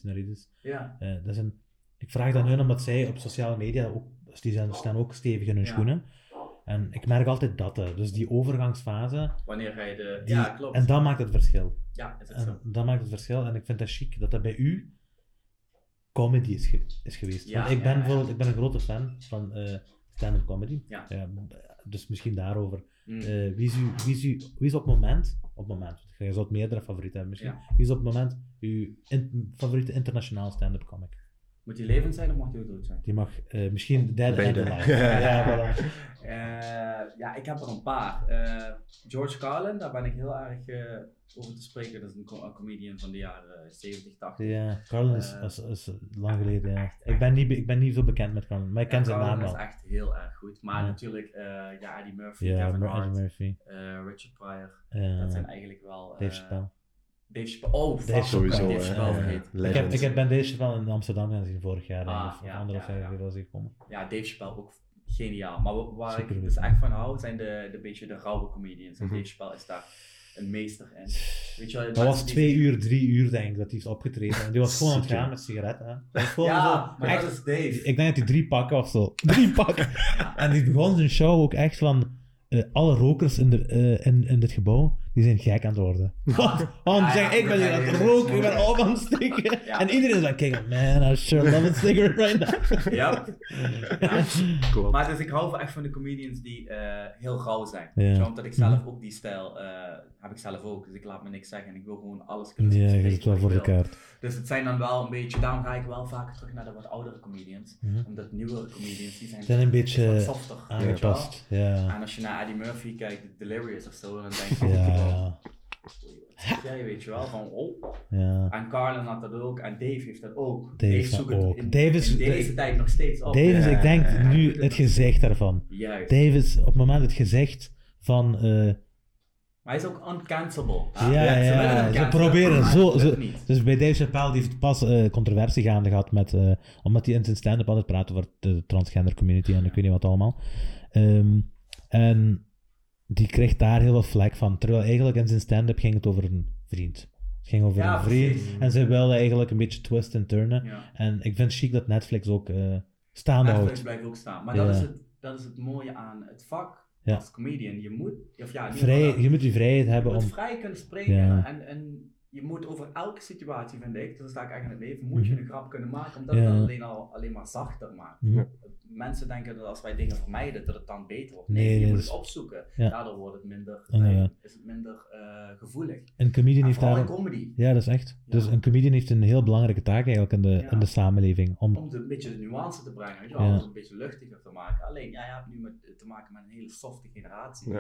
[0.62, 0.98] Ja.
[1.00, 1.62] Dat is een,
[1.98, 4.08] ik vraag dat hun omdat zij op sociale media ook,
[4.42, 5.72] die zijn, staan ook stevig in hun Ja.
[5.72, 6.04] schoenen.
[6.66, 10.22] En ik merk altijd dat, dus die overgangsfase, Wanneer ga je de.
[10.26, 10.76] die, ja, klopt.
[10.76, 11.78] en dat maakt het verschil.
[11.92, 12.60] Ja, is het zo.
[12.64, 13.46] En dat maakt het verschil.
[13.46, 14.94] En ik vind dat chic dat dat bij u
[16.12, 17.48] comedy is, ge- is geweest.
[17.50, 19.52] Ja, Want ik ben bijvoorbeeld ik ben een grote fan van
[20.14, 20.82] stand-up comedy.
[20.88, 21.08] Ja.
[21.84, 22.84] dus misschien daarover.
[23.06, 23.20] Mm.
[23.20, 24.22] Eh, wie, is wie, is
[24.58, 27.30] wie is op het moment, op het moment, want je zou het meerdere favorieten hebben
[27.30, 27.74] misschien, Ja.
[27.76, 31.22] wie is op het moment uw in- favoriete internationaal stand-up comic?
[31.64, 33.00] Moet die levend zijn of mag die ook dood zijn?
[33.04, 34.92] Die mag eh, misschien and alive.
[35.28, 35.78] ja, voilà.
[36.22, 38.28] Eh, ja, ik heb er een paar.
[38.28, 38.74] Eh,
[39.08, 40.98] George Carlin, daar ben ik heel erg eh,
[41.38, 42.02] over te spreken.
[42.02, 44.48] Dat is een, co- een comedian van de jaren 70, 80.
[44.48, 46.84] Ja, Carlin is, Eh, is, is lang geleden, ja.
[46.84, 49.06] echt, Ik ben, niet, ik ben niet zo bekend met Carlin, maar ik ken Ja,
[49.06, 49.56] zijn naam Carlin wel.
[49.56, 50.62] is echt heel erg goed.
[50.62, 50.88] Maar Ja.
[50.88, 51.44] natuurlijk, eh,
[51.82, 53.56] ja, Eddie Murphy, Ja, Kevin Hart, Eddie Murphy.
[53.66, 53.76] eh,
[54.06, 54.72] Richard Pryor.
[55.20, 56.16] dat zijn eigenlijk wel...
[56.20, 56.70] Dave Chappelle.
[57.28, 57.74] Dave Chappelle.
[57.84, 58.80] Oh, fuck, Dave Sowieso, Dave.
[58.94, 59.68] Chappelle Ja.
[59.70, 62.58] Ik heb, ik heb Ben deze Chappelle in Amsterdam gezien vorig jaar, Ah, of, ja,
[62.58, 63.74] anderhalf jaar geleden was ik gekomen.
[63.90, 64.74] Ja, Dave Chappelle ook
[65.06, 65.60] geniaal.
[65.62, 69.00] Maar wa- waar ik dus echt van hou, zijn de, de beetje de rauwe comedians.
[69.00, 69.16] En Mhm.
[69.16, 69.84] Dave Chappelle is daar
[70.36, 71.12] een meester in.
[71.58, 74.38] Weet je wel, Dat was twee uur, drie uur denk ik dat hij heeft opgetreden.
[74.46, 75.86] En die was gewoon aan het gaan met sigaretten.
[75.88, 75.94] hè.
[76.12, 77.84] Dat was gewoon Ja, zo, maar echt, dat is Dave.
[77.84, 79.14] Ik denk dat hij drie pakken of zo.
[79.34, 79.90] Drie pakken.
[80.18, 80.38] Ja.
[80.38, 82.12] En die begon zijn show ook echt van
[82.50, 84.98] eh, alle rokers in, de, eh, in, in dit gebouw.
[85.14, 86.14] Die zijn gek aan het worden.
[86.38, 86.68] Wat?
[86.84, 89.00] Want Ja, zeg, ja, ik ben hier aan het roken, ik ben op aan het
[89.00, 89.60] steken.
[89.66, 89.80] Ja.
[89.80, 92.94] En iedereen zegt, kijk, man, I sure love a cigarette right now.
[93.00, 93.26] Ja.
[94.92, 97.90] Maar dus ik hou wel echt van de comedians die eh, heel rauw zijn.
[97.96, 98.88] Wel, Omdat ik zelf Mhm.
[98.88, 99.66] ook die stijl eh,
[100.20, 100.86] heb ik zelf ook.
[100.86, 103.24] Dus ik laat me niks zeggen en ik wil gewoon alles kunnen Ja, je zit
[103.24, 103.98] wel voor de kaart.
[104.20, 106.72] Dus het zijn dan wel een beetje, daarom ga ik wel vaker terug naar de
[106.74, 107.78] wat oudere comedians.
[107.82, 108.04] Mhm.
[108.08, 110.56] Omdat nieuwere comedians, die zijn, Zijn een beetje wat softer.
[110.68, 111.94] Aangepast, ja.
[111.96, 115.03] En als je naar Eddie Murphy kijkt, de Delirious of zo, dan denk je, Ja,
[115.08, 115.40] ja,
[116.64, 117.84] jij, weet je wel, van oh.
[118.10, 118.48] ja.
[118.52, 120.80] En Carlin had dat ook, en Dave heeft dat ook.
[120.80, 121.58] Dave zoekt het ook.
[121.58, 123.34] In, Dave is- in deze tijd nog steeds op.
[123.34, 124.62] Davis, Ja, ik denk ja, ja, nu ja.
[124.64, 125.64] het gezicht daarvan.
[125.70, 126.10] Juist.
[126.10, 128.36] Davis, op het moment het gezicht van...
[128.36, 128.76] eh, Maar
[129.64, 130.86] hij is ook uncancelable.
[130.94, 133.48] Ja, ja, ze ja, hem ze proberen zo- het niet.
[133.48, 136.52] Dus bij Dave Chappelle die heeft pas eh, controversie gaande gehad met, eh,
[136.84, 139.94] omdat hij in zijn stand-up altijd praat over de transgender community en ik weet niet
[139.94, 140.40] wat allemaal.
[140.92, 141.40] Ehm,
[141.90, 142.46] en
[143.14, 144.58] die kreeg daar heel veel vlek van.
[144.58, 146.98] Terwijl eigenlijk in zijn stand-up ging het over een vriend.
[147.40, 148.32] Het ging over Ja, een vriend.
[148.32, 148.58] precies.
[148.60, 150.64] En ze wilden eigenlijk een beetje twist en turnen.
[150.64, 150.92] Ja.
[150.94, 152.76] En ik vind het chic dat Netflix ook eh,
[153.12, 153.82] staande Netflix houdt.
[153.84, 154.46] blijft ook staan.
[154.46, 154.66] Maar Ja.
[154.66, 157.82] dat, is het, dat is het mooie aan het vak als comedian.
[157.82, 160.30] Je moet, of ja, Vrij, je moet die vrijheid je hebben moet om...
[160.30, 161.46] vrij kunnen spreken.
[161.46, 164.80] En, en je moet over elke situatie, vind ik, dus sta ik echt in het
[164.80, 165.42] leven, moet je Mhm.
[165.42, 166.20] een grap kunnen maken.
[166.20, 166.42] Omdat Ja.
[166.42, 168.22] het dan alleen, al, alleen maar zachter maakt.
[168.82, 171.50] Mensen denken dat als wij dingen vermijden, dat het dan beter wordt.
[171.50, 172.66] Nee, Nee, je nee, moet dat het is- opzoeken.
[172.76, 172.90] Ja.
[172.90, 174.32] Daardoor wordt het minder, Inderdaad.
[174.42, 176.04] is het minder eh, gevoelig.
[176.18, 176.98] Een comedian heeft daar...
[176.98, 177.52] in comedy.
[177.56, 178.10] Ja, dat is echt.
[178.26, 178.32] Ja.
[178.32, 180.72] Dus een comedian heeft een heel belangrijke taak eigenlijk in de, Ja.
[180.72, 181.56] in de samenleving.
[181.60, 183.50] Om, Om het een beetje de nuance te brengen, weet je wel, Ja.
[183.52, 184.86] om het een beetje luchtiger te maken.
[184.88, 187.74] Alleen, ja, je hebt nu met, te maken met een hele softe generatie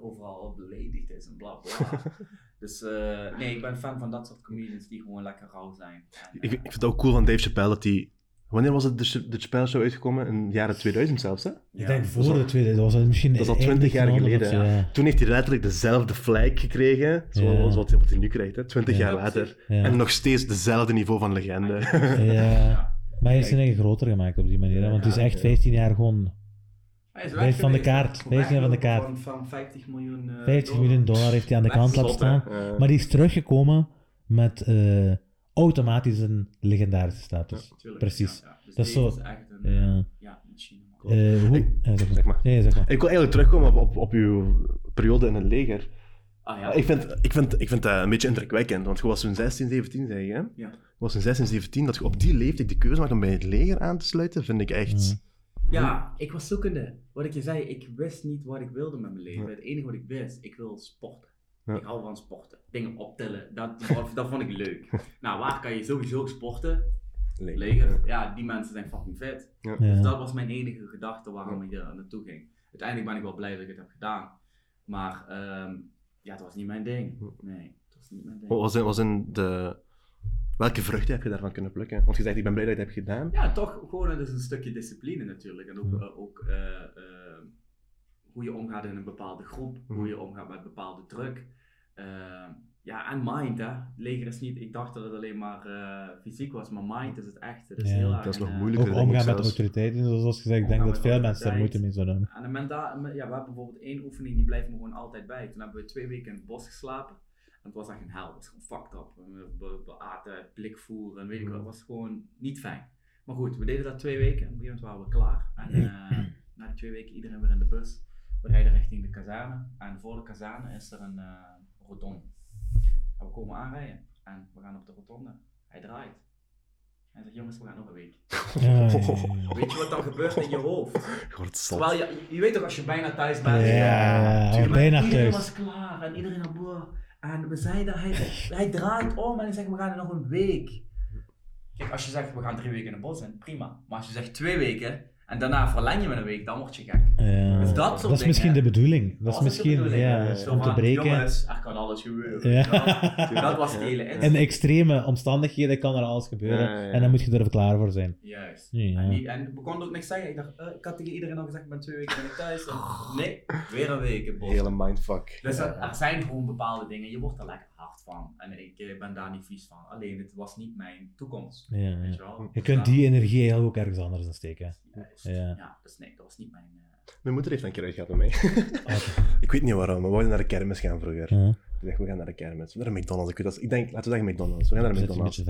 [0.00, 2.00] overal beledigd is en bla bla.
[2.60, 6.04] dus eh, nee, ik ben fan van dat soort comedians die gewoon lekker rauw zijn.
[6.32, 8.10] En, Ik, ik eh, vind het ook cool van Dave Chappelle dat hij...
[8.48, 10.26] Wanneer was het de, de Chappelle Show uitgekomen?
[10.26, 11.50] In de jaren 2000 zelfs, hè?
[11.50, 11.58] ja.
[11.72, 13.32] Ik denk voor de tweede, dat was al misschien...
[13.32, 14.90] dat is al 20 jaar 1900 geleden, of zo, ja.
[14.92, 17.74] Toen heeft hij letterlijk dezelfde flag gekregen, zoals Ja.
[17.80, 18.64] wat, wat hij nu krijgt, hè?
[18.64, 19.04] 20 Ja.
[19.04, 19.56] jaar later.
[19.68, 19.82] Ja.
[19.84, 21.78] En nog steeds dezelfde niveau van legende.
[22.24, 22.32] Ja.
[22.32, 22.94] Ja.
[23.20, 25.32] Maar hij is zijn eigen groter gemaakt op die manier, hè, want hij is echt
[25.34, 25.38] ja.
[25.40, 26.32] 15 jaar gewoon...
[27.30, 29.02] Hij is van de kaart, blijf van de kaart.
[29.04, 32.16] Van, van 50 miljoen eh, 50 miljoen dollar heeft hij aan de kant laten hè?
[32.16, 32.42] staan.
[32.48, 33.88] Eh, Maar die is teruggekomen
[34.26, 35.12] met eh,
[35.54, 37.72] automatisch een legendarische status.
[37.98, 38.40] Precies.
[38.44, 38.56] ja, ja.
[38.66, 40.04] Dus Dat is zo- echt een, eh, Ja.
[40.18, 40.80] ja, machine.
[40.90, 40.98] man.
[40.98, 41.16] Klopt.
[41.16, 41.56] Eh, hoe...
[41.56, 42.14] Ik- ja, zeg maar.
[42.14, 42.40] zeg maar.
[42.42, 42.90] Nee, zeg maar.
[42.90, 44.54] Ik wil eigenlijk terugkomen op, op, op uw
[44.94, 45.88] periode in het leger.
[46.42, 46.72] Ah ja.
[46.72, 49.68] Ik vind, ik, vind, ik vind dat een beetje indrukwekkend, want je was toen 16,
[49.68, 50.38] 17, zei je, hè?
[50.38, 50.46] Ja.
[50.56, 53.30] Je was toen 16, 17, dat je op die leeftijd de keuze maakt om bij
[53.30, 55.16] het leger aan te sluiten, vind ik echt...
[55.72, 56.96] Ja, ik was zoekende.
[57.12, 59.44] Wat ik je zei, ik wist niet wat ik wilde met mijn leven.
[59.44, 59.50] Ja.
[59.50, 61.30] Het enige wat ik wist, ik wil sporten.
[61.66, 61.76] Ja.
[61.76, 62.58] Ik hou van sporten.
[62.70, 63.80] Dingen optillen, dat,
[64.14, 64.90] dat vond ik leuk.
[65.20, 67.00] nou, waar kan je sowieso sporten?
[67.36, 67.58] Leger.
[67.58, 68.00] Leger.
[68.06, 69.50] Ja, die mensen zijn fucking vet.
[69.60, 69.76] Ja.
[69.78, 69.94] Ja.
[69.94, 72.48] Dus dat was mijn enige gedachte waarom ik er naartoe ging.
[72.70, 74.30] Uiteindelijk ben ik wel blij dat ik het heb gedaan.
[74.84, 75.76] Maar ehm,
[76.20, 77.18] ja, het was niet mijn ding.
[77.40, 78.50] Nee, het was niet mijn ding.
[78.50, 79.76] Wat was in, was in de...
[80.62, 82.04] Welke vruchten heb je daarvan kunnen plukken?
[82.04, 83.28] Want je zegt, ik ben blij dat je het hebt gedaan.
[83.32, 85.68] Ja, toch gewoon het is een stukje discipline natuurlijk.
[85.68, 86.06] En ook, Ja.
[86.06, 87.38] eh, ook eh, eh,
[88.32, 91.46] hoe je omgaat in een bepaalde groep, hoe je omgaat met bepaalde druk.
[92.84, 93.70] Ja, en mind hè.
[93.96, 97.24] Leger is niet, ik dacht dat het alleen maar eh, fysiek was, maar mind is
[97.26, 97.68] het echt.
[97.68, 98.90] Het is Ja, heel dat is nog moeilijker.
[98.94, 100.62] Ook omgaan met autoriteiten, zoals gezegd.
[100.62, 102.36] Ik denk dat veel mensen daar moeite mee zouden hebben.
[102.36, 105.48] En een menta- ja, we hebben bijvoorbeeld één oefening, die blijft me gewoon altijd bij.
[105.48, 107.16] Toen hebben we twee weken in het bos geslapen.
[107.62, 109.06] En het was echt een hel, het was gewoon fucked up.
[109.16, 112.88] We, we, we aten blikvoer en weet ik wat, het was gewoon niet fijn.
[113.24, 114.46] Maar goed, we deden dat twee weken.
[114.48, 115.52] Op een gegeven moment waren we klaar.
[115.56, 116.18] En eh,
[116.54, 118.02] na die twee weken iedereen weer in de bus.
[118.42, 119.66] We rijden richting de kazerne.
[119.78, 122.20] En voor de kazerne is er een eh rotonde.
[123.18, 124.06] En we komen aanrijden.
[124.24, 125.30] En we gaan op de rotonde.
[125.68, 126.16] Hij draait.
[127.12, 128.18] Hij zegt, jongens, we gaan nog een week.
[128.60, 129.54] Ja, ja, ja.
[129.54, 130.92] Weet je wat dan gebeurt in je hoofd?
[131.68, 133.66] Terwijl je, je weet toch als je bijna thuis Ja, bent.
[133.66, 134.68] ja, tuurlijk.
[134.68, 135.34] ja, bijna iedereen thuis.
[135.34, 136.88] was klaar en iedereen had boer.
[137.22, 138.12] En we zeiden, hij,
[138.58, 140.82] hij draait om en hij zegt, we gaan er nog een week.
[141.76, 143.80] Kijk, als je zegt, we gaan drie weken in het bos in, prima.
[143.88, 146.76] Maar als je zegt twee weken en daarna verleng je met een week, dan word
[146.76, 147.00] je gek.
[147.16, 147.58] Ja.
[147.58, 149.16] Dus dat soort dat is misschien de bedoeling.
[149.18, 150.02] Dat is misschien bedoeling?
[150.02, 151.04] ja, om te breken.
[151.04, 152.50] Jongens, er kan alles gebeuren.
[152.50, 152.62] Ja.
[153.40, 156.70] Dat was het hele In extreme omstandigheden kan er alles gebeuren.
[156.70, 156.90] Ja, ja, ja.
[156.90, 158.16] En dan moet je er klaar voor zijn.
[158.20, 158.68] Juist.
[158.70, 159.00] Ja.
[159.00, 160.28] En, die, en we konden ook niks zeggen.
[160.28, 162.32] Ik dacht, eh, ik had tegen iedereen al gezegd, ik ben twee weken ben ik
[162.32, 162.66] thuis.
[162.66, 162.76] En
[163.16, 164.48] nee, weer een week in het bos.
[164.48, 165.38] Hele mindfuck.
[165.42, 167.66] Dus er, er zijn gewoon bepaalde dingen, je wordt er lekker
[168.00, 168.34] van.
[168.36, 169.78] En ik eh, ben daar niet vies van.
[169.90, 171.66] Alleen, het was niet mijn toekomst.
[171.70, 171.98] Ja, ja.
[171.98, 172.50] Weet je wel?
[172.52, 174.76] Je kunt die energie eigenlijk ook ergens anders in steken.
[174.94, 175.30] Ja.
[175.56, 175.78] Ja.
[175.82, 176.64] dus nee, dat was niet mijn...
[176.64, 178.50] eh, Mijn moeder heeft een keer uitgehaald met mij.
[178.80, 178.96] Oké.
[179.44, 181.34] ik weet niet waarom, maar we wilden naar de kermis gaan vroeger.
[181.34, 181.56] Ja, Ik
[181.88, 182.74] dacht, we gaan naar de kermis.
[182.74, 183.30] Naar de McDonald's.
[183.30, 184.68] Ik, weet dat, ik denk, laten we zeggen McDonald's.
[184.70, 185.36] We gaan naar de McDonald's.
[185.36, 185.44] We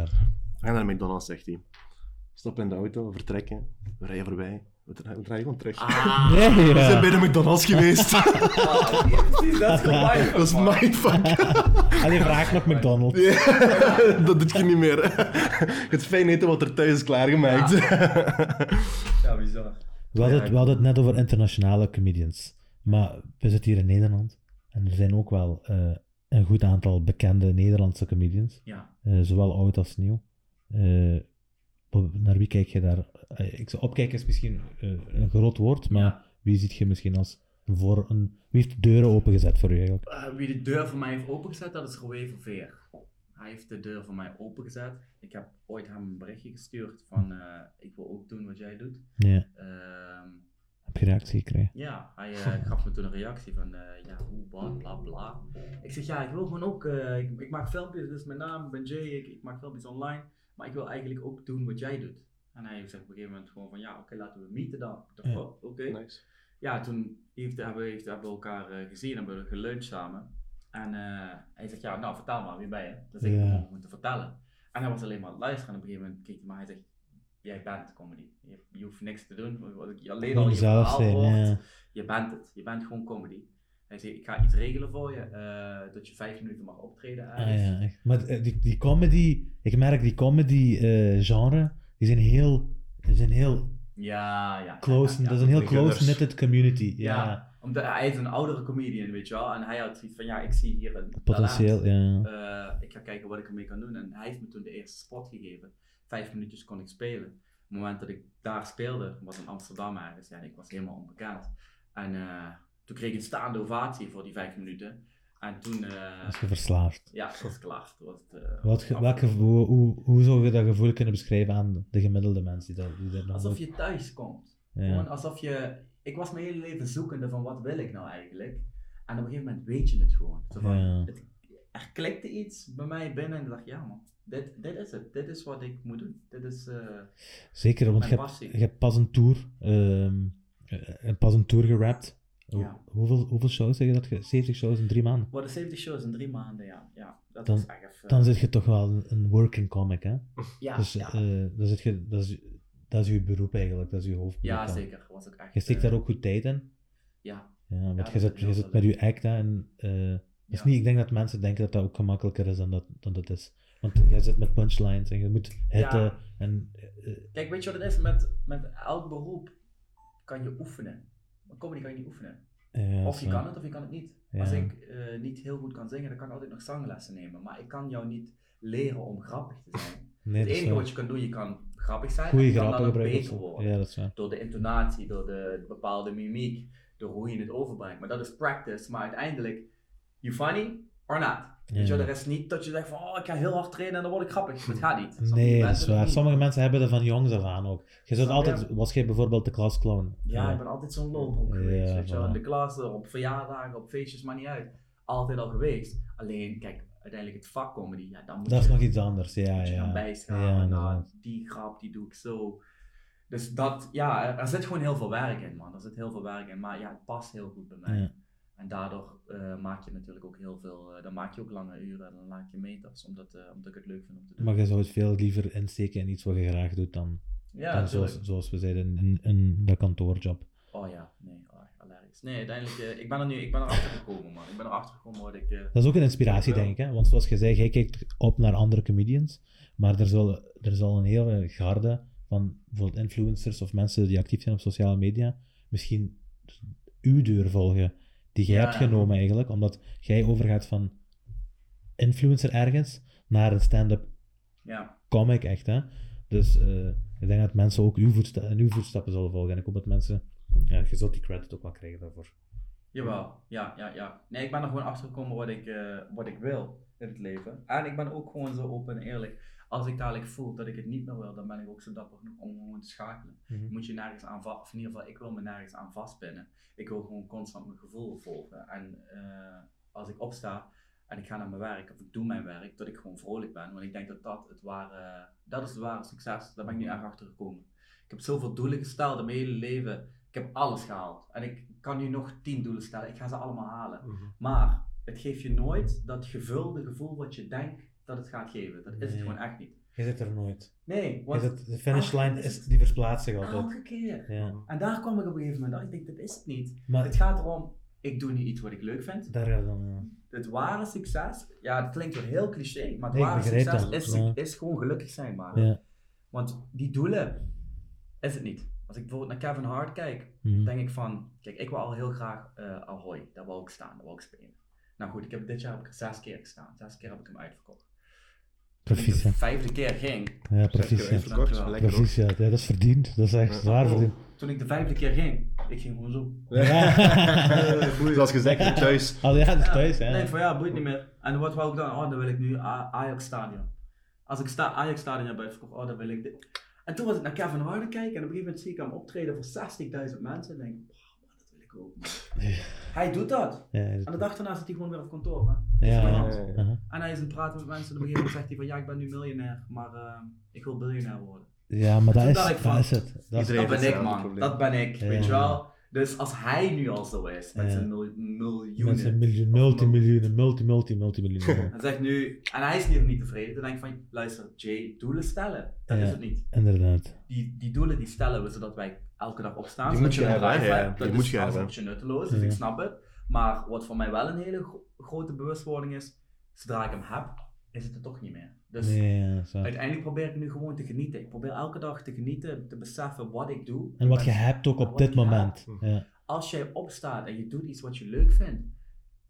[0.60, 1.60] gaan naar de McDonald's, zegt hij.
[2.34, 3.66] Stappen in de auto, vertrekken.
[3.98, 4.62] We rijden voorbij.
[4.94, 5.76] We dra- we draaien gewoon terug.
[5.76, 8.14] Ah, Nee, We zijn bij de McDonald's geweest.
[8.14, 8.24] ah,
[9.00, 11.26] precies, dat is dat is mindfuck.
[12.04, 13.20] Allee, vraag nog McDonald's.
[13.20, 15.12] Ja, dat doet je niet meer.
[15.90, 17.70] Het fijn eten wat er thuis is klaargemaakt.
[19.22, 19.72] Ja, bizar.
[20.10, 22.54] We hadden, het, we hadden het net over internationale comedians.
[22.82, 24.38] Maar we zitten hier in Nederland.
[24.68, 25.76] En er zijn ook wel eh,
[26.28, 28.60] een goed aantal bekende Nederlandse comedians.
[28.64, 28.90] Ja.
[29.04, 30.22] Eh, zowel oud als nieuw.
[30.72, 30.80] Eh,
[32.12, 33.06] naar wie kijk je daar?
[33.34, 37.16] Eh, ik zou opkijken is misschien eh, een groot woord, maar wie ziet je misschien
[37.16, 38.38] als voor een...
[38.50, 40.08] Wie heeft de deuren opengezet voor u eigenlijk?
[40.08, 42.80] Eh, wie de deur voor mij heeft opengezet, dat is Roué Verveer.
[43.32, 44.92] Hij heeft de deur voor mij opengezet.
[45.20, 47.34] Ik heb ooit hem een berichtje gestuurd van
[47.78, 49.00] ik wil ook doen wat jij doet.
[49.16, 50.28] Ja, Ehm,
[50.82, 51.70] heb je reactie gekregen?
[51.74, 52.34] ja, hij
[52.68, 53.70] gaf me toen een reactie van
[54.02, 55.40] ja, hoe, wat, bla bla.
[55.82, 56.84] Ik zeg ja, ik wil gewoon ook,
[57.18, 60.22] ik, ik maak filmpjes, is mijn naam, ik ben Jay, ik, ik maak filmpjes online.
[60.54, 62.22] Maar ik wil eigenlijk ook doen wat jij doet.
[62.54, 65.04] En hij zegt op een gegeven moment gewoon van ja, oké, laten we meeten dan.
[65.10, 65.40] Ik dacht, Ja.
[65.40, 65.82] oh, oké.
[65.82, 66.20] Nice.
[66.58, 70.30] Ja, toen heeft, hebben, heeft, hebben we elkaar eh, gezien en hebben we geluncht samen.
[70.70, 72.94] En eh, hij zegt, ja, nou vertel maar, wie ben je?
[73.10, 74.40] Dus ik gewoon te vertellen.
[74.72, 76.46] En hij was alleen maar aan het luisteren en op een gegeven moment keek hij
[76.46, 76.80] maar hij zegt,
[77.40, 78.26] jij bent comedy.
[78.40, 79.64] Je, je hoeft niks te doen,
[80.02, 81.58] je alleen al je zelf verhaal zijn, hoort, ja.
[81.92, 82.50] je bent het.
[82.54, 83.42] Je bent gewoon comedy.
[83.86, 87.32] Hij zegt, ik ga iets regelen voor je, eh, dat je vijf minuten mag optreden.
[87.32, 88.04] Ah, ja, echt.
[88.04, 93.30] Maar die, die comedy, ik merk die comedy eh, genre, die zijn heel, die zijn
[93.30, 94.78] heel ja, ja.
[94.80, 96.94] close, ja, dat is een heel close-knitted community.
[96.96, 99.54] Ja, Ja, omdat hij is een oudere comedian, weet je wel.
[99.54, 101.24] En hij had zoiets van, ja, ik zie hier een talent.
[101.24, 102.22] potentieel, ja.
[102.22, 103.96] Eh, ik ga kijken wat ik ermee kan doen.
[103.96, 105.72] En hij heeft me toen de eerste spot gegeven.
[106.06, 107.26] Vijf minuutjes kon ik spelen.
[107.26, 110.28] Op het moment dat ik daar speelde, was in Amsterdam ergens.
[110.28, 111.50] Ja, en ik was helemaal onbekend.
[111.92, 112.50] En eh,
[112.84, 115.06] toen kreeg ik een staande ovatie voor die vijf minuten.
[115.42, 117.10] En toen, eh, Als je verslaafd.
[117.12, 117.94] ja, het was klaar.
[117.98, 121.54] Toen was het, Wat, ge- welke, hoe, hoe, hoe zou je dat gevoel kunnen beschrijven
[121.54, 124.58] aan de gemiddelde mensen die, dat, die nog Alsof je thuis komt.
[124.72, 124.86] Ja.
[124.88, 125.76] Gewoon alsof je...
[126.02, 128.58] Ik was mijn hele leven zoekende van wat wil ik nou eigenlijk.
[129.06, 130.44] En op een gegeven moment weet je het gewoon.
[130.50, 131.04] Zo van, Ja.
[131.04, 131.24] het,
[131.70, 135.12] er klikte iets bij mij binnen en ik dacht, ja man, dit, dit is het.
[135.12, 136.20] Dit is wat ik moet doen.
[136.28, 136.66] Dit is...
[136.66, 136.76] eh,
[137.52, 142.20] Zeker, want je hebt, je hebt pas een tour, eh, pas een tour gerapt.
[142.60, 142.80] Ja.
[142.90, 144.06] Hoeveel, hoeveel shows zeg je dat?
[144.06, 145.28] ge- 70 shows in drie maanden?
[145.30, 146.90] Worden 70 shows in drie maanden, ja.
[146.94, 148.08] ja dat Dan- is echt even...
[148.08, 150.16] Dan zit je toch wel een- een working comic, hè?
[150.60, 151.12] ja, dus ja.
[151.12, 152.38] eh, dan zit je, dat, is,
[152.88, 154.58] dat is je beroep eigenlijk, dat is je hoofdberoep.
[154.58, 155.06] ja, zeker.
[155.10, 155.54] Was ook echt...
[155.54, 156.70] Je steekt eh, daar ook goed tijd in.
[157.20, 157.50] Ja.
[157.66, 159.68] Ja, want je zit, je zit met je act, hè, en
[160.48, 160.64] is Ja.
[160.64, 163.30] niet, ik denk dat mensen denken dat dat ook gemakkelijker is dan dat, dan dat
[163.30, 163.52] is.
[163.80, 166.70] Want jij zit met punchlines en je moet hitten en...
[167.32, 167.98] Kijk, weet je wat het is?
[167.98, 169.52] Met, met elk beroep
[170.24, 171.04] kan je oefenen.
[171.52, 172.38] Maar comedy kan je niet oefenen.
[173.06, 174.12] Of je kan het of je kan het niet.
[174.30, 174.40] Ja.
[174.40, 177.42] Als ik eh, niet heel goed kan zingen, dan kan ik altijd nog zanglessen nemen.
[177.42, 180.00] Maar ik kan jou niet leren om grappig te zijn.
[180.24, 182.30] Nee, het enige wat je kan doen, je kan grappig zijn.
[182.30, 183.70] Goeie en je kan dan ook beter worden.
[183.70, 183.98] Ja, dat is.
[184.14, 188.00] Door de intonatie, door de bepaalde mimiek, door hoe je het overbrengt.
[188.00, 188.90] Maar dat is practice.
[188.90, 189.62] Maar uiteindelijk,
[190.20, 191.38] you funny or not.
[191.66, 192.00] Weet je, Ja.
[192.02, 194.10] er is niet dat je zegt van, oh, ik ga heel hard trainen en dan
[194.10, 194.64] word ik grappig.
[194.66, 195.12] Dat gaat niet.
[195.14, 196.04] Sommige Nee, dat is waar.
[196.04, 196.12] niet.
[196.12, 197.84] Sommige mensen hebben dat van jongs af aan ook.
[198.04, 200.14] Je zult altijd, was jij bijvoorbeeld de klasclown?
[200.24, 201.94] Ja, ik ben altijd zo'n lolbroek Ja, geweest.
[201.94, 202.22] weet je wel.
[202.24, 202.26] voilà.
[202.26, 204.70] In de klas, op verjaardagen, op feestjes, maar niet uit.
[205.04, 206.00] Altijd al geweest.
[206.16, 209.54] Alleen, kijk, uiteindelijk het vak comedy, ja, dan moet Dat is nog iets anders, ja,
[209.56, 209.92] moet je gaan ja.
[209.92, 210.44] bijschaven.
[210.46, 211.14] Ja, inderdaad.
[211.20, 212.60] die grap, die doe ik zo.
[213.28, 215.74] Dus dat, ja, er, er zit gewoon heel veel werk in, man.
[215.74, 216.60] Er zit heel veel werk in.
[216.60, 218.12] Maar ja, het past heel goed bij mij.
[218.56, 221.80] En daardoor eh, maak je natuurlijk ook heel veel, eh, dan maak je ook lange
[221.80, 224.34] uren en dan maak je meters, omdat, eh, omdat ik het leuk vind om te
[224.36, 224.44] doen.
[224.44, 227.74] Maar je zou het veel liever insteken in iets wat je graag doet dan, ja,
[227.74, 230.44] dan zoals, zoals we zeiden, in, in de kantoorjob.
[230.70, 232.22] Oh ja, nee, oh, hilarisch.
[232.22, 234.44] Nee, uiteindelijk, ik ben er nu, ik ben erachter gekomen, man.
[234.50, 235.50] Ik ben erachter gekomen wat ik...
[235.50, 236.76] Dat is ook een inspiratie, denk ik.
[236.76, 236.92] Hè?
[236.92, 239.40] Want zoals je zei, jij kijkt op naar andere comedians,
[239.76, 244.42] maar er zal, er zal een hele garde van bijvoorbeeld influencers of mensen die actief
[244.42, 245.36] zijn op sociale media
[245.68, 246.18] misschien
[247.00, 247.94] uw deur volgen,
[248.32, 250.92] die jij Ja, hebt genomen eigenlijk, omdat jij overgaat van
[251.96, 254.06] influencer ergens naar een stand-up
[254.62, 255.66] ja, comic, echt.
[255.66, 255.80] Hè?
[256.28, 256.88] Dus eh,
[257.20, 259.52] ik denk dat mensen ook uw, voetsta uw voetstappen zullen volgen.
[259.52, 260.22] En ik hoop dat mensen,
[260.64, 262.32] ja, je zult die credit ook wel krijgen daarvoor.
[262.90, 263.34] jawel.
[263.48, 264.20] Ja, ja, ja.
[264.28, 267.18] Nee, ik ben er gewoon achter gekomen wat ik, eh, wat ik wil in het
[267.18, 267.62] leven.
[267.66, 269.40] En ik ben ook gewoon zo open en eerlijk.
[269.72, 271.92] Als ik dadelijk voel dat ik het niet meer wil, dan ben ik ook zo
[271.92, 273.38] dapper genoeg om gewoon te schakelen.
[273.46, 275.92] Je moet je nergens aan vast, of in ieder geval, ik wil me nergens aan
[275.92, 276.48] vastpinnen.
[276.74, 278.68] Ik wil gewoon constant mijn gevoel volgen.
[278.68, 280.68] En eh, als ik opsta
[281.06, 283.52] en ik ga naar mijn werk, of ik doe mijn werk, dat ik gewoon vrolijk
[283.52, 283.72] ben.
[283.72, 286.54] Want ik denk dat dat het ware, dat is het ware succes.
[286.54, 287.64] Daar ben ik nu erg achter gekomen.
[288.04, 290.08] Ik heb zoveel doelen gesteld in mijn hele leven.
[290.28, 291.28] Ik heb alles gehaald.
[291.32, 293.08] En ik kan nu nog tien doelen stellen.
[293.08, 294.00] Ik ga ze allemaal halen.
[294.38, 298.84] Maar het geeft je nooit dat gevulde gevoel wat je denkt dat het gaat geven.
[298.84, 299.70] Dat is het gewoon echt niet.
[299.94, 300.74] Je zit er nooit.
[300.84, 303.52] Nee, want de finishline Ah, is, die verplaatst zich altijd.
[303.52, 304.32] elke keer.
[304.32, 304.54] Ja.
[304.66, 305.98] En daar kwam ik op een gegeven moment achter.
[305.98, 306.74] Ik denk, dit is het niet.
[306.86, 309.32] Maar Het gaat erom, ik doe nu iets wat ik leuk vind.
[309.32, 309.86] daar gaat dan.
[309.86, 310.02] ja.
[310.36, 313.92] Het ware succes, ja, het klinkt weer heel cliché, maar het Nee, ware succes dat,
[313.92, 314.32] is, ja.
[314.34, 315.58] is gewoon gelukkig zijn, maar.
[315.60, 315.80] Ja.
[316.30, 317.52] Want die doelen
[318.20, 318.70] is het niet.
[318.86, 320.64] Als ik bijvoorbeeld naar Kevin Hart kijk, Mhm.
[320.64, 323.96] denk ik van, kijk, ik wil al heel graag eh Ahoy, daar wou ik staan,
[323.96, 324.50] daar wou ik spelen.
[324.96, 327.20] Nou goed, ik heb dit jaar heb ik er zes keer gestaan, zes keer heb
[327.20, 327.90] ik hem uitverkocht.
[328.84, 329.34] Ik de Proficiat.
[329.34, 331.24] vijfde keer ging, Ja, proficiat.
[331.80, 332.38] Proficiat.
[332.38, 333.16] Ja, dat is verdiend.
[333.16, 334.12] Dat is echt zwaar verdiend.
[334.36, 336.32] toen ik de vijfde keer ging, ik ging gewoon zo.
[338.14, 339.14] Zoals gezegd, thuis.
[339.22, 340.10] Oh ja, thuis, hè.
[340.10, 341.08] Nee, van ja, boeit niet meer.
[341.20, 341.90] En wat wou ik dan?
[341.90, 343.60] Oh, dan wil ik nu Ajax Stadion.
[344.24, 346.46] Als ik sta Ajax Stadion heb uitverkocht, oh, dan wil ik dit.
[346.84, 348.76] En toen was ik naar Kevin Harden kijken en op een gegeven moment zie ik
[348.76, 349.44] hem optreden voor
[350.14, 350.94] 60.000 mensen en denk ik,
[351.72, 352.30] dat.
[352.92, 353.68] Hij doet dat.
[353.70, 355.48] Ja, En de dag daarna zit hij gewoon weer op kantoor.
[355.78, 355.86] Hè?
[355.86, 356.02] ja.
[356.88, 358.56] En hij is aan het praten met mensen en op een gegeven moment zegt hij
[358.56, 360.12] van ja, ik ben nu miljonair, maar eh,
[360.52, 361.46] ik wil biljonair worden.
[361.66, 363.14] Ja, maar dat Toen is, van, is het.
[363.30, 364.40] Dat ben ik man, probleem.
[364.40, 365.08] dat ben ik, Ja.
[365.08, 365.70] weet je wel.
[365.90, 367.70] Dus als hij nu al zo is, met Ja.
[367.72, 371.72] zijn mil- miljoenen, Mensen miljoen, multimiljoenen, multi, multi, multimiljoenen.
[371.74, 374.94] En zegt nu, en hij is hier niet tevreden, dan denk ik van, luister, Jay,
[374.98, 375.74] doelen stellen.
[375.84, 376.04] Dat Ja.
[376.04, 376.44] is het niet.
[376.50, 377.16] Inderdaad.
[377.26, 379.90] Die, die doelen die stellen we zodat wij elke dag opstaan.
[379.92, 381.60] Die moet je hebben, ja, die Dat moet is je hebben.
[381.60, 382.44] een beetje nutteloos, dus Ja.
[382.44, 382.92] ik snap het.
[383.28, 386.20] Maar wat voor mij wel een hele gro- grote bewustwording is,
[386.52, 387.28] zodra ik hem heb,
[387.70, 388.50] is het er toch niet meer.
[388.68, 389.58] Dus Nee, ja, zo.
[389.58, 391.20] uiteindelijk probeer ik nu gewoon te genieten.
[391.20, 393.90] Ik probeer elke dag te genieten, te beseffen wat ik doe.
[393.98, 395.66] En wat je hebt ook op dit moment.
[395.66, 395.80] hebt.
[395.80, 396.06] Ja.
[396.26, 398.62] als jij opstaat en je doet iets wat je leuk vindt,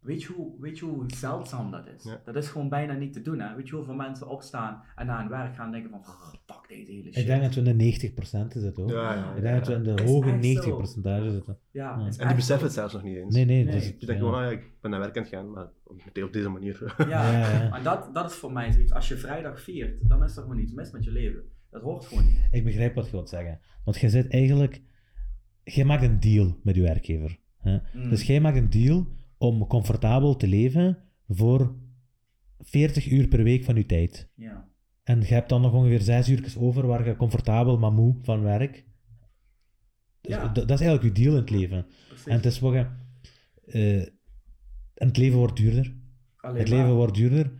[0.03, 2.05] weet je hoe, weet je hoe zeldzaam dat is?
[2.05, 2.21] Ja.
[2.25, 3.41] Dat is gewoon bijna niet te doen.
[3.41, 3.55] Hè?
[3.57, 6.93] Weet je hoeveel mensen opstaan en naar hun werk gaan denken van, "Ah, fuck deze
[6.93, 7.17] hele shit.
[7.17, 8.91] Ik denk dat we in de 90% zitten ook.
[8.91, 9.35] Ja, ja.
[9.35, 10.77] Ik denk dat we in de Is hoge echt 90 zo.
[10.77, 11.59] percentage zitten.
[11.71, 13.35] Ja, En die beseffen het zelfs nog niet eens.
[13.35, 13.65] Nee, nee.
[13.65, 13.75] Nee.
[13.75, 15.69] Dus, Je denkt gewoon, ah ja, ik ben naar werk aan het gaan, maar
[16.05, 16.95] meteen op deze manier.
[16.99, 17.77] Ja, Ja, ja.
[17.77, 18.93] en dat, dat is voor mij zoiets.
[18.93, 21.43] Als je vrijdag viert, dan is er gewoon iets mis met je leven.
[21.71, 22.49] Dat hoort gewoon niet.
[22.51, 23.61] Ik begrijp wat je wilt zeggen.
[23.85, 24.83] Want je zit eigenlijk...
[25.65, 27.39] Jij maakt een deal met je werkgever.
[27.59, 27.79] Hè?
[27.93, 28.09] Mm.
[28.09, 29.07] Dus jij maakt een deal
[29.43, 31.75] om comfortabel te leven voor
[32.59, 34.31] 40 uur per week van je tijd.
[34.35, 34.69] Ja.
[35.03, 38.43] En je hebt dan nog ongeveer 6 uur over waar je comfortabel, maar moe van
[38.43, 38.85] werk.
[40.21, 40.49] Dus Ja.
[40.49, 41.87] dat is eigenlijk je deal in het leven.
[42.09, 42.27] Precies.
[42.27, 42.87] En het is wat je...
[43.67, 44.01] eh,
[44.95, 45.95] en het leven wordt duurder.
[46.37, 46.79] Alleen Het maar.
[46.79, 47.53] leven wordt duurder.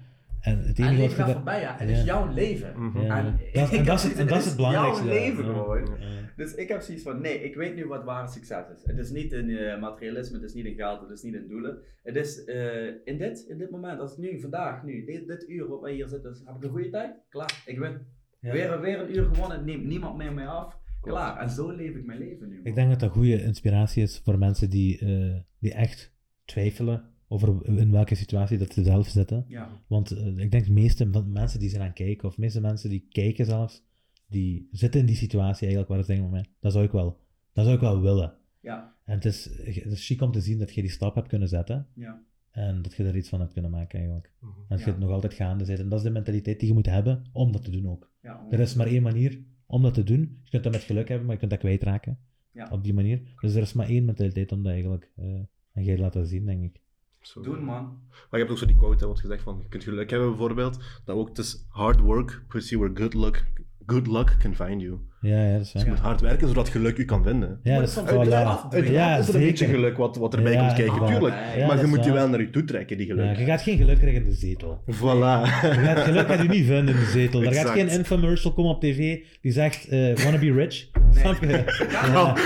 [0.43, 1.75] En het En enige wat gaat voorbij, ja.
[1.79, 1.97] Het Ja.
[1.97, 2.73] is jouw leven.
[2.83, 2.97] Mhm.
[2.99, 5.05] En, Dat- is- zoiets, en dat is het belangrijkste.
[5.05, 5.53] jouw leven Ja.
[5.53, 5.87] gewoon.
[6.01, 6.31] Ja.
[6.37, 8.83] Dus ik heb zoiets van, nee, ik weet nu wat ware succes is.
[8.85, 11.49] Het is niet in eh, materialisme, het is niet in geld, het is niet in
[11.49, 11.79] doelen.
[12.03, 15.49] Het is eh, in, dit, in dit moment, als ik nu, vandaag, nu, dit, dit
[15.49, 17.15] uur wat wij hier zitten, dus heb ik een goede tijd?
[17.29, 17.99] Klaar, ik win.
[18.41, 18.53] Ja.
[18.53, 20.81] Weer, weer een uur gewonnen, neemt niemand meer mij af.
[21.01, 22.61] Klaar, en zo leef ik mijn leven nu.
[22.65, 27.67] Ik denk dat dat goede inspiratie is voor mensen die, eh, die echt twijfelen over
[27.79, 29.45] in welke situatie dat ze zelf zitten.
[29.49, 32.35] Ja, Want eh, ik denk de meeste van- mensen die zijn aan het kijken, of
[32.35, 33.83] de meeste mensen die kijken zelfs,
[34.29, 37.19] die zitten in die situatie eigenlijk waar ze denken van mij, dat zou ik wel,
[37.53, 38.35] dat zou ik wel willen.
[38.61, 41.29] ja, En het is, het is chic om te zien dat je die stap hebt
[41.29, 42.23] kunnen zetten ja.
[42.51, 44.33] en dat je er iets van hebt kunnen maken eigenlijk.
[44.41, 44.51] Mhm.
[44.61, 45.79] En dat je het nog altijd gaande zit.
[45.79, 48.11] En dat is de mentaliteit die je moet hebben om dat te doen ook.
[48.23, 50.39] ja Er is maar één manier om dat te doen.
[50.43, 52.19] Je kunt dat met geluk hebben, maar je kunt dat kwijtraken.
[52.53, 52.69] Ja.
[52.71, 53.23] Op die manier.
[53.41, 55.25] Dus er is maar één mentaliteit om dat eigenlijk eh
[55.75, 56.82] aan jij te laten zien, denk ik.
[57.23, 57.41] Zo.
[57.41, 57.85] Doen man.
[58.11, 60.29] Maar je hebt ook zo die quote, hè, wat gezegd van, je kunt geluk hebben
[60.29, 63.45] bijvoorbeeld, dat ook, het is hard work puts you where good luck,
[63.87, 64.99] good luck can find you.
[65.21, 67.61] Ja, ja, dat is Dus je moet hard werken zodat geluk je kan vinden.
[67.63, 68.15] Ja, dat is soms voilà.
[68.15, 69.41] een beetje Ja, is er een zeker.
[69.41, 71.35] beetje geluk wat, wat erbij Ja, komt kijken, tuurlijk.
[71.57, 73.25] Ja, maar je moet je wel naar je toe trekken, die geluk.
[73.25, 74.83] Ja, je gaat geen geluk krijgen in de zetel.
[74.91, 75.41] Voilà.
[75.77, 77.43] Je gaat geluk gaat je niet vinden in de zetel.
[77.43, 80.89] Er gaat geen infomercial komen op tv die zegt, eh wanna be rich.
[81.11, 81.65] Snap je?
[82.15, 82.37] Oh,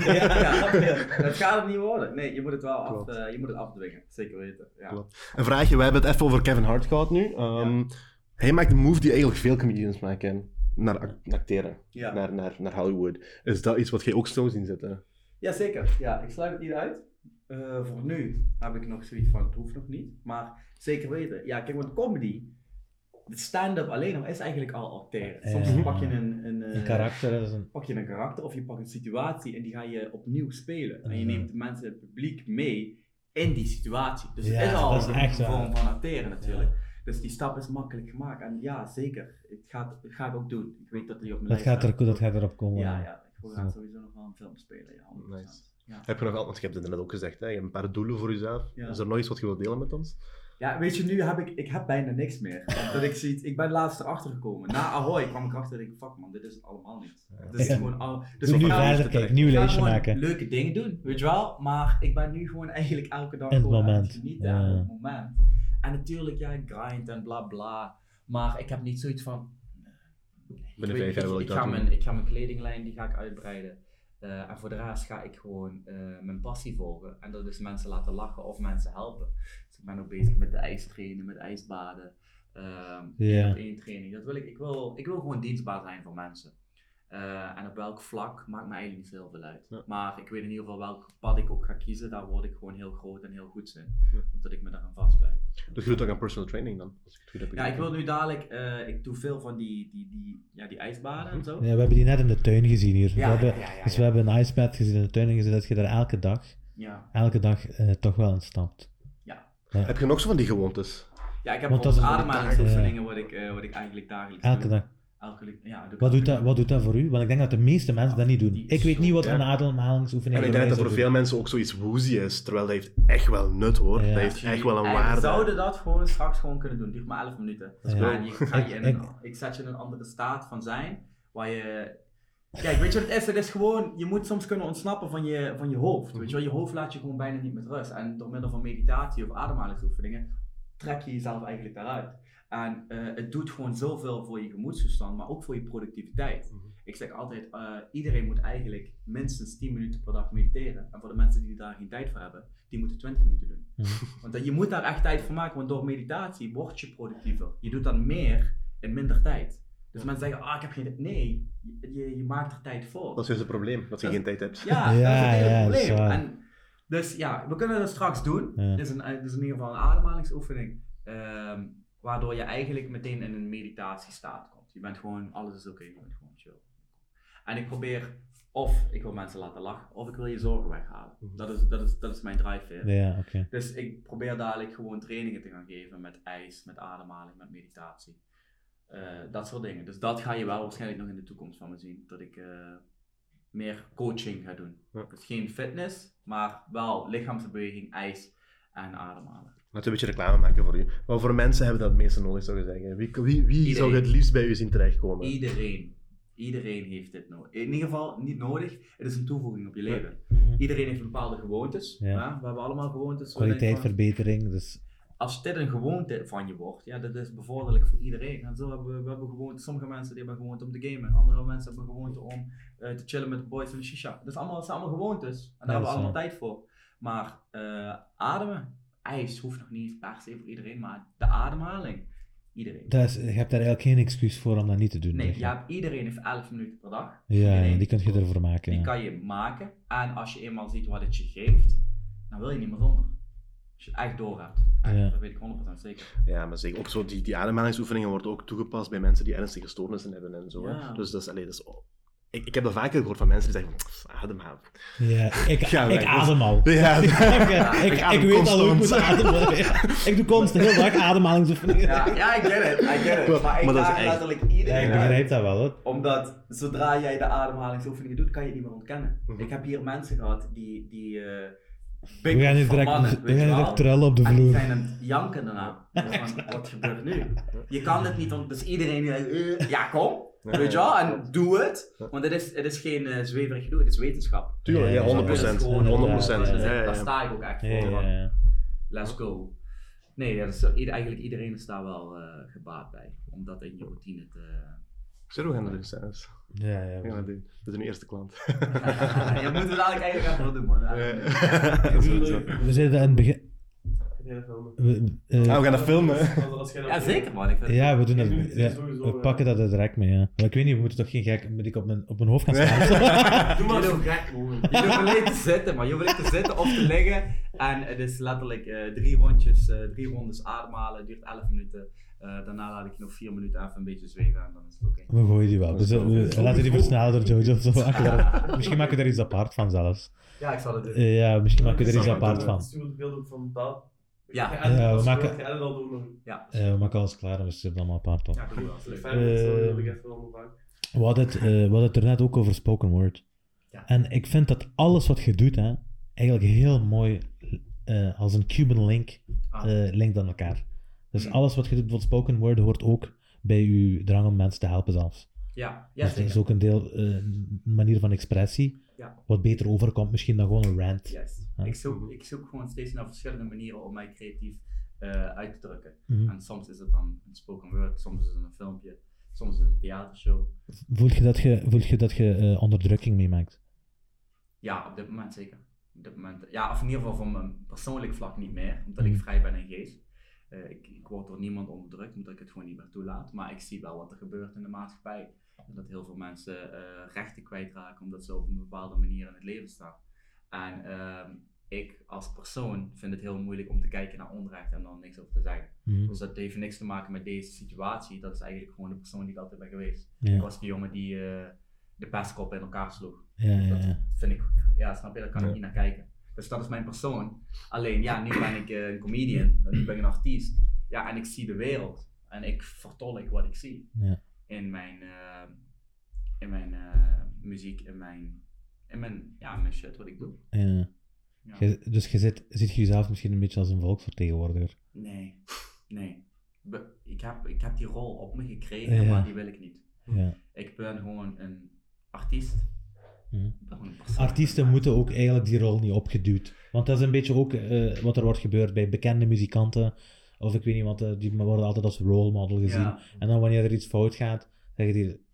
[0.00, 0.04] 1-800.
[0.04, 2.14] Ja, ja, dat gaat het niet worden.
[2.14, 4.02] Nee, je moet het wel af, eh, je moet het afdwingen.
[4.08, 4.66] Zeker weten.
[4.80, 4.88] Ja.
[4.88, 5.32] Klopt.
[5.36, 7.32] Een vraagje, we hebben het even over Kevin Hart gehad nu.
[7.36, 7.82] Ehm,
[8.36, 10.50] Hij maakt een move die eigenlijk veel comedians maken.
[10.74, 12.12] Naar ac- acteren, Ja.
[12.14, 13.18] naar, naar, naar Hollywood.
[13.44, 15.02] Is dat iets wat jij ook zo zien zitten?
[15.38, 15.96] Ja, zeker.
[15.98, 16.96] Ja, ik sluit het niet uit.
[17.46, 20.10] Eh, voor nu heb ik nog zoiets van, het hoeft nog niet.
[20.22, 21.46] Maar zeker weten.
[21.46, 22.42] Ja, kijk, want comedy,
[23.24, 25.48] het stand-up alleen al is eigenlijk al acteren.
[25.50, 25.82] Soms Ja.
[25.82, 27.70] pak je een, een, eh, Een karakter, is een...
[27.70, 31.02] pak je een karakter of je pakt een situatie en die ga je opnieuw spelen.
[31.04, 31.34] En je Mhm.
[31.34, 34.28] neemt de mensen, het publiek mee in die situatie.
[34.34, 36.70] Dus Ja, het is al is een vorm van acteren natuurlijk.
[37.06, 38.42] Dus die stap is makkelijk gemaakt.
[38.42, 39.34] En ja, zeker.
[39.48, 40.76] Het gaat, het ga ik ook doen.
[40.84, 42.78] Ik weet dat die op mijn Dat lijst gaat, er, dat gaat erop komen.
[42.78, 43.22] Ja, ja.
[43.42, 44.94] Ik ga sowieso nog wel een film spelen.
[44.94, 45.28] Ja, 100%.
[45.28, 45.60] Nice.
[45.84, 46.00] Ja.
[46.04, 47.46] Heb je nog al, want je hebt het net ook gezegd, hè?
[47.46, 48.62] je hebt een paar doelen voor jezelf.
[48.74, 48.88] Ja.
[48.88, 50.16] Is er nog iets wat je wilt delen met ons?
[50.58, 52.62] Ja, weet je, nu heb ik, ik heb bijna niks meer.
[52.92, 54.72] Dat ik zie, ik ben laatst erachter gekomen.
[54.72, 57.26] Na Ahoy kwam ik erachter en ik fuck man, dit is het allemaal niet.
[57.36, 60.18] Het is gewoon al, dus Doe ik nu ga- verder, kijk, nieuw ik lijstje maken.
[60.18, 61.56] leuke dingen doen, weet je wel.
[61.60, 64.48] Maar ik ben nu gewoon eigenlijk elke dag In het gewoon aan moment, het genieten
[64.48, 64.62] ja.
[64.76, 65.30] het moment.
[65.86, 67.96] En natuurlijk, ja, grind en bla bla.
[68.24, 69.50] Maar ik heb niet zoiets van.
[70.76, 71.14] Ik weet-
[71.56, 73.78] ga mijn, ik ga mijn kledinglijn die ga ik uitbreiden.
[74.18, 77.16] Eh, en voor de rest ga ik gewoon eh, mijn passie volgen.
[77.20, 79.28] En dat is mensen laten lachen of mensen helpen.
[79.68, 82.12] Dus ik ben ook bezig met de ijstrainen, met ijsbaden.
[82.52, 83.42] ehm Ja.
[83.42, 84.12] één op één training.
[84.12, 86.52] Dat wil ik, ik, wil, ik wil gewoon dienstbaar zijn voor mensen.
[87.08, 89.66] Eh, en op welk vlak maakt me eigenlijk niet zo heel veel uit.
[89.68, 89.82] Ja.
[89.86, 92.10] Maar ik weet in ieder geval welk pad ik ook ga kiezen.
[92.10, 93.96] Daar word ik gewoon heel groot en heel goed in.
[94.12, 94.18] Ja.
[94.34, 95.34] Omdat ik me daaraan vastbijt.
[95.72, 96.94] Dus je doet ook aan personal training dan?
[97.04, 99.56] Als ik het goed heb Ja, ik wil nu dadelijk, eh, ik doe veel van
[99.56, 101.54] die, die, die, ja, die ijsbaden en zo.
[101.54, 103.12] Ja, we hebben die net in de tuin gezien hier.
[103.14, 103.98] we Ja, hebben, ja, ja, dus ja.
[103.98, 106.44] we hebben een icebed gezien in de tuin en gezien dat je daar elke dag,
[106.74, 107.08] Ja.
[107.12, 108.94] elke dag eh, toch wel in stapt.
[109.68, 111.06] Heb je nog zo van die gewoontes?
[111.42, 114.70] Ja, ik heb Want is- ademhalingsoefeningen wat ik, eh, wat ik eigenlijk dagelijks Elke doe.
[114.70, 114.82] dag.
[115.26, 117.10] Elke, ja, Wat doet, dat, wat doet dat voor u?
[117.10, 118.54] Want ik denk dat de meeste mensen dat niet doen.
[118.54, 121.48] Ik is weet niet wat een ademhalingsoefening En ik denk dat voor veel mensen ook
[121.48, 124.00] zoiets woozy is, terwijl dat heeft echt wel nut hoor.
[124.02, 124.12] Ja.
[124.12, 125.14] Dat heeft echt wel een En waarde.
[125.14, 126.90] We zouden dat gewoon straks gewoon kunnen doen.
[126.90, 127.72] Duurt maar 11 minuten.
[127.82, 128.12] Ja.
[128.12, 130.46] En je, ga je Ik- in ik- een, ik zet je in een andere staat
[130.48, 130.98] van zijn.
[131.32, 131.90] Waar je.
[132.62, 133.26] Kijk, weet je wat het is?
[133.26, 136.16] Het is gewoon, je moet soms kunnen ontsnappen van je, van je hoofd.
[136.18, 137.90] Weet je wel, je hoofd laat je gewoon bijna niet met rust.
[137.90, 140.30] En door middel van meditatie of ademhalingsoefeningen
[140.76, 142.08] trek je jezelf eigenlijk daaruit.
[142.48, 146.50] En eh, het doet gewoon zoveel voor je gemoedstoestand, maar ook voor je productiviteit.
[146.52, 146.64] Mhm.
[146.84, 150.88] Ik zeg altijd, eh, iedereen moet eigenlijk minstens 10 minuten per dag mediteren.
[150.92, 153.66] En voor de mensen die daar geen tijd voor hebben, die moeten 20 minuten doen.
[153.76, 154.04] Mhm.
[154.22, 157.46] Want dat- je moet daar echt tijd voor maken, want door meditatie word je productiever.
[157.60, 159.64] Je doet dan meer in minder tijd.
[159.92, 160.98] Dus mensen zeggen, ah, ik heb geen tijd.
[160.98, 163.08] Nee, je, je, maakt er tijd voor.
[163.14, 164.60] Dat is juist het probleem, dat je geen tijd hebt.
[164.60, 165.50] Ja, Ja, dat is het hele
[165.86, 166.10] ja, probleem.
[166.20, 166.38] En,
[166.86, 168.52] dus ja, we kunnen dat straks doen.
[168.56, 168.76] Ja.
[168.76, 170.80] Dit, is een, dit is in ieder geval een ademhalingsoefening.
[171.04, 171.64] ehm,
[172.06, 174.72] waardoor je eigenlijk meteen in een meditatiestaat komt.
[174.72, 176.60] Je bent gewoon, alles is oké, je bent gewoon chill.
[177.44, 178.16] En ik probeer,
[178.50, 181.16] of ik wil mensen laten lachen, of ik wil je zorgen weghalen.
[181.18, 181.36] Mhm.
[181.36, 182.88] Dat is, dat is, dat is mijn drijfveer.
[182.90, 183.24] Ja.
[183.50, 188.16] Dus ik probeer dadelijk gewoon trainingen te gaan geven met ijs, met ademhaling, met meditatie.
[188.86, 189.84] Eh, dat soort dingen.
[189.84, 192.04] Dus dat ga je wel waarschijnlijk nog in de toekomst van me zien.
[192.06, 192.76] Dat ik eh,
[193.50, 194.80] meer coaching ga doen.
[194.92, 195.04] Ja.
[195.08, 198.34] Dus geen fitness, maar wel lichaamsbeweging, ijs
[198.72, 199.55] en ademhalen.
[199.76, 200.86] Laten we een beetje reclame maken voor u.
[201.06, 202.96] Wat voor mensen hebben dat het meeste nodig, zou je zeggen?
[202.96, 205.26] Wie, wie, wie zou je het liefst bij u zien terechtkomen?
[205.26, 205.94] Iedereen.
[206.34, 207.52] Iedereen heeft dit nodig.
[207.52, 208.78] In ieder geval niet nodig.
[208.96, 210.16] Het is een toevoeging op je leven.
[210.28, 210.54] Mhm.
[210.58, 211.98] Iedereen heeft bepaalde gewoontes.
[212.00, 212.08] Ja.
[212.08, 212.38] Ja.
[212.40, 213.34] We hebben allemaal gewoontes.
[213.34, 214.80] Kwaliteitsverbetering, dus
[215.16, 218.44] als dit een gewoonte van je wordt, ja, dat is bevorderlijk voor iedereen.
[218.44, 221.14] En zo hebben we, we hebben gewoonte, sommige mensen die hebben gewoonte om te gamen,
[221.14, 224.10] andere mensen hebben gewoonte om eh, te chillen met de boys en de shisha.
[224.10, 225.54] Dat, is allemaal, dat zijn allemaal gewoontes.
[225.58, 226.68] En daar Ja, hebben we allemaal tijd voor.
[226.98, 231.98] Maar eh, ademen, ijs hoeft nog niet per se voor iedereen, maar de ademhaling,
[232.52, 232.82] iedereen.
[232.88, 235.16] dat is, je hebt daar eigenlijk geen excuus voor om dat niet te doen.
[235.16, 235.46] Nee, je.
[235.46, 237.22] hebt, iedereen heeft 11 minuten per dag.
[237.26, 237.78] ja, Iedereen.
[237.78, 238.70] die kun je ervoor maken.
[238.70, 238.84] Die ja.
[238.86, 239.70] kan je maken.
[239.88, 241.78] En als je eenmaal ziet wat het je geeft,
[242.30, 243.04] dan wil je niet meer zonder.
[243.74, 244.58] Als je het echt door hebt.
[244.82, 245.10] Echt, Ja.
[245.10, 246.14] Dat weet ik 100% zeker.
[246.26, 249.68] Ja, maar zeker ook zo, die, die ademhalingsoefeningen worden ook toegepast bij mensen die ernstige
[249.68, 250.66] stoornissen hebben en zo.
[250.66, 250.70] hè.
[250.72, 250.92] Ja.
[250.92, 251.64] Dus dat is, allee, dat is,
[252.30, 254.58] ik, ik heb dat vaker gehoord van mensen die zeggen, "Pff, ademhalen.
[254.98, 256.60] Ja, ik, Ga weg, ik adem al.
[256.64, 259.24] Ja, ik, ik, Ik adem ik weet al hoe ik moet constant.
[259.24, 259.56] ademen.
[259.56, 259.82] Ja.
[260.04, 261.82] Ik doe constant heel dag ademhalingsoefeningen.
[261.82, 263.28] Ja, ja, I get it, I get it.
[263.28, 265.56] Maar- Maar ik maar dat is daag echt- letterlijk Ja, iedereen ik begrijp dat wel
[265.56, 265.76] hoor.
[265.82, 269.20] Omdat zodra jij de ademhalingsoefeningen doet, kan je het niet meer ontkennen.
[269.26, 269.40] Mhm.
[269.40, 271.24] Ik heb hier mensen gehad die, die eh
[272.22, 274.52] We gaan hier van direct, mannen, we gaan direct trullen op de En die vloer.
[274.60, 275.76] zijn aan het janken daarna.
[275.92, 277.26] Dus van, wat gebeurt nu?
[277.68, 279.28] Je kan het niet, want dus iedereen die zegt,
[279.60, 280.12] eh, ja kom,
[280.50, 281.94] weet je wel, en doe het.
[282.10, 284.54] Want het is, het is geen eh zweverig gedoe, het is wetenschap.
[284.62, 285.62] Tuurlijk, ja, Ja, 100 Het is procent.
[285.62, 286.44] gewoon 100 procent.
[286.46, 287.00] Dus Ja, ja, Daar ja.
[287.00, 288.04] sta ik ook echt voor.
[288.88, 289.52] Let's go.
[290.14, 293.12] Nee, dat is, eigenlijk iedereen is daar wel eh, gebaat bij.
[293.30, 294.38] Om dat in je routine te...
[295.28, 295.80] Zeg, we gaan.
[296.52, 297.00] Ja, ja.
[297.00, 297.46] We gaan dat doen.
[297.64, 298.34] Dat is een eerste klant.
[299.42, 300.80] ja, moeten we dadelijk eigenlijk echt wel doen, man.
[300.80, 300.96] Ja.
[302.64, 303.54] We zitten in het begin.
[304.26, 304.72] Hele filmen.
[304.76, 306.16] we- eh, Ah, we gaan dat filmen.
[306.88, 307.50] Ja, zeker, man.
[307.50, 308.56] Ik vind ja, we doen Ik dat.
[308.56, 310.28] ja, we pakken dat er direct mee, ja.
[310.36, 311.50] Maar ik weet niet, we moeten toch geen gek.
[311.50, 313.56] Moet ik op mijn, op mijn hoofd gaan staan?
[313.58, 314.58] Doe maar zo gek, man.
[314.70, 315.86] Je hoeft alleen te zitten, man.
[315.86, 317.22] Je hoeft alleen te zitten of te liggen.
[317.56, 320.98] En het is letterlijk eh, drie rondjes, eh, drie rondes ademhalen.
[320.98, 321.86] Het duurt 11 minuten.
[322.18, 324.76] Eh, daarna laat ik je nog vier minuten even een beetje zweven en dan is
[324.80, 325.02] het oké.
[325.20, 325.76] we gooien die wel.
[325.76, 327.70] Dus, eh, we, laten die versnellen door Jojo of zo.
[328.56, 330.12] Misschien maken we er iets apart van zelfs.
[330.40, 331.00] Ja, ik zal het doen.
[331.02, 332.62] Ja, misschien maken we er iets apart van.
[332.62, 333.50] Stuur het beeld ook van
[334.26, 334.68] Ja.
[334.68, 335.38] Ja, we maken-
[335.90, 336.20] doen.
[336.24, 338.34] Ja, we alles klaar en we sturen het allemaal apart op.
[338.34, 339.14] ja Eh, vaak.
[340.92, 343.24] We hadden het, eh, we hadden het er net ook over spoken word.
[343.70, 343.86] Ja.
[343.86, 345.74] En ik vind dat alles wat je doet, hè,
[346.14, 347.18] eigenlijk heel mooi
[347.84, 349.20] eh, als een Cuban link
[349.50, 349.62] eh,
[349.92, 350.64] linkt aan elkaar.
[351.10, 351.32] Dus Hmm.
[351.32, 354.66] alles wat je doet, bijvoorbeeld spoken word, hoort ook bij je drang om mensen te
[354.66, 355.30] helpen zelfs.
[355.56, 359.22] Ja, ja dus dat is ook een deel, een manier van expressie, Ja.
[359.26, 361.08] wat beter overkomt misschien dan gewoon een rant.
[361.08, 361.64] Ja.
[361.64, 364.56] Ik, zoek, ik zoek gewoon steeds naar verschillende manieren om mij creatief
[364.98, 365.94] eh, uit te drukken.
[366.06, 366.28] Mhm.
[366.28, 368.98] En soms is het dan een spoken word, soms is het een filmpje,
[369.32, 370.46] soms is het een theatershow.
[370.92, 373.60] Voel je dat je, voel je, dat je eh, onderdrukking meemaakt?
[374.58, 375.58] Ja, op dit moment zeker.
[375.94, 379.04] Op dit moment, ja, of in ieder geval van mijn persoonlijk vlak niet meer, omdat
[379.04, 379.20] ik Mhm.
[379.20, 380.04] vrij ben in geest.
[380.68, 383.32] Ik, ik word door niemand onderdrukt, omdat ik het gewoon niet meer toelaat.
[383.32, 385.30] Maar ik zie wel wat er gebeurt in de maatschappij.
[385.74, 389.44] Dat heel veel mensen eh, rechten kwijtraken omdat ze op een bepaalde manier in het
[389.44, 389.94] leven staan.
[390.48, 391.30] En ehm,
[391.68, 395.18] ik als persoon vind het heel moeilijk om te kijken naar onrecht en dan niks
[395.18, 395.68] over te zeggen.
[395.82, 396.06] Mhm.
[396.06, 398.20] Dus dat heeft niks te maken met deze situatie.
[398.20, 400.10] Dat is eigenlijk gewoon de persoon die ik altijd ben geweest.
[400.18, 400.34] Ja.
[400.34, 401.46] Ik was die jongen die eh,
[401.94, 403.24] de pestkop in elkaar sloeg.
[403.36, 404.04] Ja, ja, Dat ja.
[404.14, 404.42] vind ik,
[404.76, 406.10] ja, snap je, daar kan ik niet naar kijken.
[406.34, 407.42] Dus dat is mijn persoon.
[407.68, 410.62] Alleen, ja, nu ben ik eh, een comedian, nu ben ik een artiest.
[410.88, 412.10] Ja, en ik zie de wereld.
[412.28, 413.90] En ik vertolk wat ik zie.
[413.92, 414.22] Ja.
[414.46, 415.42] In mijn, eh,
[416.38, 418.42] in mijn eh, muziek, in mijn,
[418.88, 420.34] in mijn, ja, mijn shit, wat ik doe.
[420.50, 420.88] Ja.
[421.90, 424.76] Dus je zit, ziet je jezelf misschien een beetje als een volksvertegenwoordiger.
[424.92, 425.42] Nee,
[425.88, 426.24] nee.
[426.60, 429.10] Be- Ik heb, ik heb die rol op me gekregen, Ja.
[429.10, 429.76] maar die wil ik niet.
[430.04, 430.36] Ja.
[430.52, 431.70] Ik ben gewoon een
[432.10, 432.64] artiest.
[433.68, 433.94] Persoon.
[434.16, 436.54] Artiesten moeten ook eigenlijk die rol niet opgeduwd.
[436.72, 439.94] Want dat is een beetje ook eh, wat er wordt gebeurd bij bekende muzikanten.
[440.38, 442.80] Of ik weet niet wat, eh, die worden altijd als role model gezien.
[442.80, 445.24] Ja, En dan wanneer er iets fout gaat, zeggen die...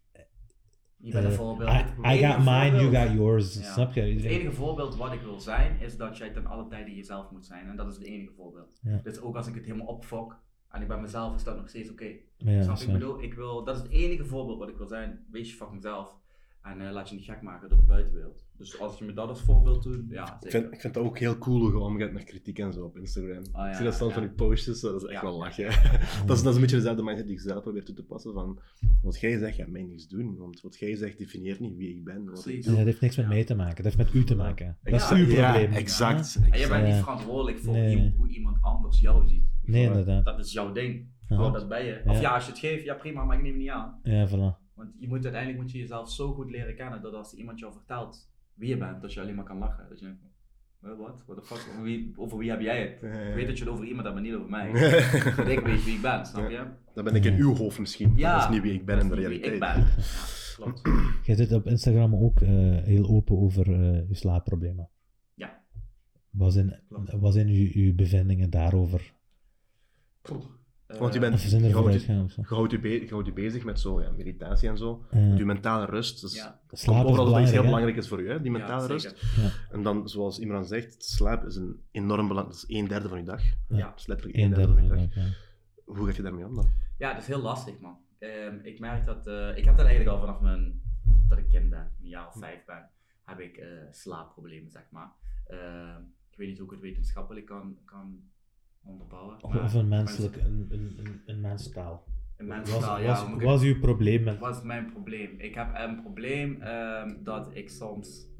[0.96, 1.70] je bent een eh, voorbeeld.
[2.06, 3.54] I, got mine, you got yours.
[3.54, 3.72] Ja.
[3.72, 4.00] Snap je?
[4.00, 7.46] Het enige voorbeeld wat ik wil zijn, is dat jij ten alle tijde jezelf moet
[7.46, 7.68] zijn.
[7.68, 8.80] En dat is het enige voorbeeld.
[8.82, 9.00] Ja.
[9.02, 11.90] Dus ook als ik het helemaal opfok en ik ben mezelf, is dat nog steeds
[11.90, 12.10] oké.
[12.36, 12.86] Ja, Snap je?
[12.86, 15.24] Ik bedoel, ik wil, dat is het enige voorbeeld wat ik wil zijn.
[15.30, 16.20] Wees je fucking zelf.
[16.62, 18.44] En eh, laat je niet gek maken door de buitenwereld.
[18.56, 21.18] Dus als je me dat als voorbeeld doet, ja, Ik vind, ik vind het ook
[21.18, 23.42] heel cool hoe je omgaat met kritiek en zo op Instagram.
[23.52, 24.14] Ah, ja, ik zie dat staan ja.
[24.14, 25.26] van die postjes, zo, dat is echt Ja.
[25.28, 25.64] wel lachen.
[26.26, 28.32] dat, is, dat is een beetje dezelfde mindset die ik zelf probeer toe te passen.
[28.32, 28.58] Van,
[29.02, 30.36] wat jij zegt, gaat mij niks doen.
[30.36, 32.24] Want wat jij zegt, definieert niet wie ik ben.
[32.30, 34.78] Wat ik dat heeft niks met mij te maken, dat heeft met u te maken.
[34.82, 35.72] Dat is Ja, uw Ja, probleem.
[35.72, 36.38] exact.
[36.50, 38.14] En je bent niet verantwoordelijk voor Nee.
[38.16, 39.42] hoe iemand anders jou ziet.
[39.62, 40.24] Nee, inderdaad.
[40.24, 41.10] Dat is jouw ding.
[41.26, 42.00] Gewoon, dat ben je.
[42.06, 42.20] Of Ja.
[42.20, 44.00] ja, als je het geeft, ja prima, maar ik neem het niet aan.
[44.02, 44.60] Ja, voilà.
[44.74, 47.72] Want je moet, uiteindelijk moet je jezelf zo goed leren kennen dat als iemand jou
[47.72, 49.88] vertelt wie je bent, dat je alleen maar kan lachen.
[49.88, 50.20] Dat je denkt,
[50.78, 51.22] "Wel, wat?
[51.26, 51.68] What the fuck?
[51.70, 53.02] Over wie, over wie heb jij het?
[53.02, 54.70] Ik weet dat je het over iemand hebt, maar niet over mij.
[55.36, 56.66] Want ik weet wie ik ben, snap je?
[56.94, 58.12] Dan ben ik in uw hoofd misschien.
[58.16, 58.34] Ja.
[58.34, 59.76] Dat is niet wie ik ben in de Dat is niet wie realiteit.
[59.76, 60.04] Ik ben.
[60.58, 60.88] Ja, klopt.
[61.26, 62.48] Jij zit op Instagram ook eh,
[62.82, 64.88] heel open over eh, je slaapproblemen.
[65.34, 65.62] Ja.
[66.30, 67.12] Wat zijn, Klopt.
[67.12, 69.12] wat zijn uw, uw bevindingen daarover?
[70.98, 74.68] Want je Eh, bent- je houdt je- houdt be- houdt bezig met zo, ja, meditatie
[74.68, 75.04] en zo.
[75.10, 76.20] Eh, Met je mentale rust.
[76.20, 78.58] Dus ja, slaap is overal dat iets heel belangrijk is voor je, hè, die ja,
[78.58, 79.24] mentale rust.
[79.70, 82.58] En dan, zoals Imran zegt, slaap is een enorm belangrijk.
[82.60, 83.42] Dat is een derde van je dag.
[83.68, 83.88] Ja.
[83.88, 85.14] Dat is letterlijk een Eén derde derde van je dag.
[85.24, 85.30] ja.
[85.84, 86.68] Hoe ga je daarmee om dan?
[86.98, 87.96] Ja, dat is heel lastig, man.
[88.18, 90.80] Ehm, ik merk dat, eh, ik heb dat eigenlijk al vanaf mijn,
[91.28, 92.88] dat ik kind ben, een jaar of vijf ben,
[93.24, 95.10] heb ik eh, slaapproblemen, zeg maar.
[95.46, 98.20] Ehm, ik weet niet hoe ik het wetenschappelijk kan, kan
[98.84, 99.42] onderbouwen.
[99.42, 103.42] Of, maar of een menselijk, een, een, een, een Wat mensentaal, was, ja, was, ik-
[103.42, 104.38] was uw probleem met...
[104.38, 105.34] wat is mijn probleem?
[105.38, 108.30] Ik heb een probleem ehm, dat ik soms.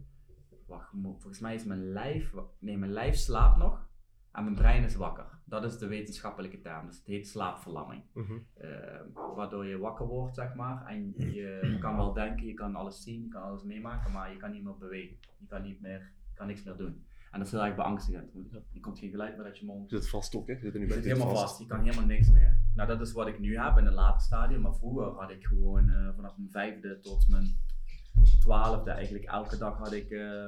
[0.67, 2.33] Wacht, volgens mij is mijn lijf.
[2.59, 3.89] Nee, mijn lijf slaapt nog
[4.33, 5.41] en mijn brein is wakker.
[5.45, 6.87] Dat is de wetenschappelijke term.
[6.87, 8.03] Dus het heet slaapverlamming.
[8.15, 8.33] Mhm.
[8.57, 9.05] Ehm,
[9.37, 10.87] waardoor je wakker wordt, zeg maar.
[10.87, 14.37] En je kan wel denken, je kan alles zien, je kan alles meemaken, maar je
[14.37, 15.17] kan niet meer bewegen.
[15.39, 17.05] Je kan niet meer, je kan niks meer doen.
[17.33, 18.31] En dat is heel erg beangstigend.
[18.73, 19.91] Je komt geen geluid meer uit je mond.
[19.91, 20.53] Je zit vast ook, hè?
[20.53, 22.61] Je zit er nu Je zit helemaal vast, je kan helemaal niks meer.
[22.75, 25.45] Nou, dat is wat ik nu heb in een later stadium, maar vroeger had ik
[25.47, 27.57] gewoon eh, vanaf mijn vijfde tot mijn
[28.41, 30.47] twaalfde eigenlijk elke dag had ik eh,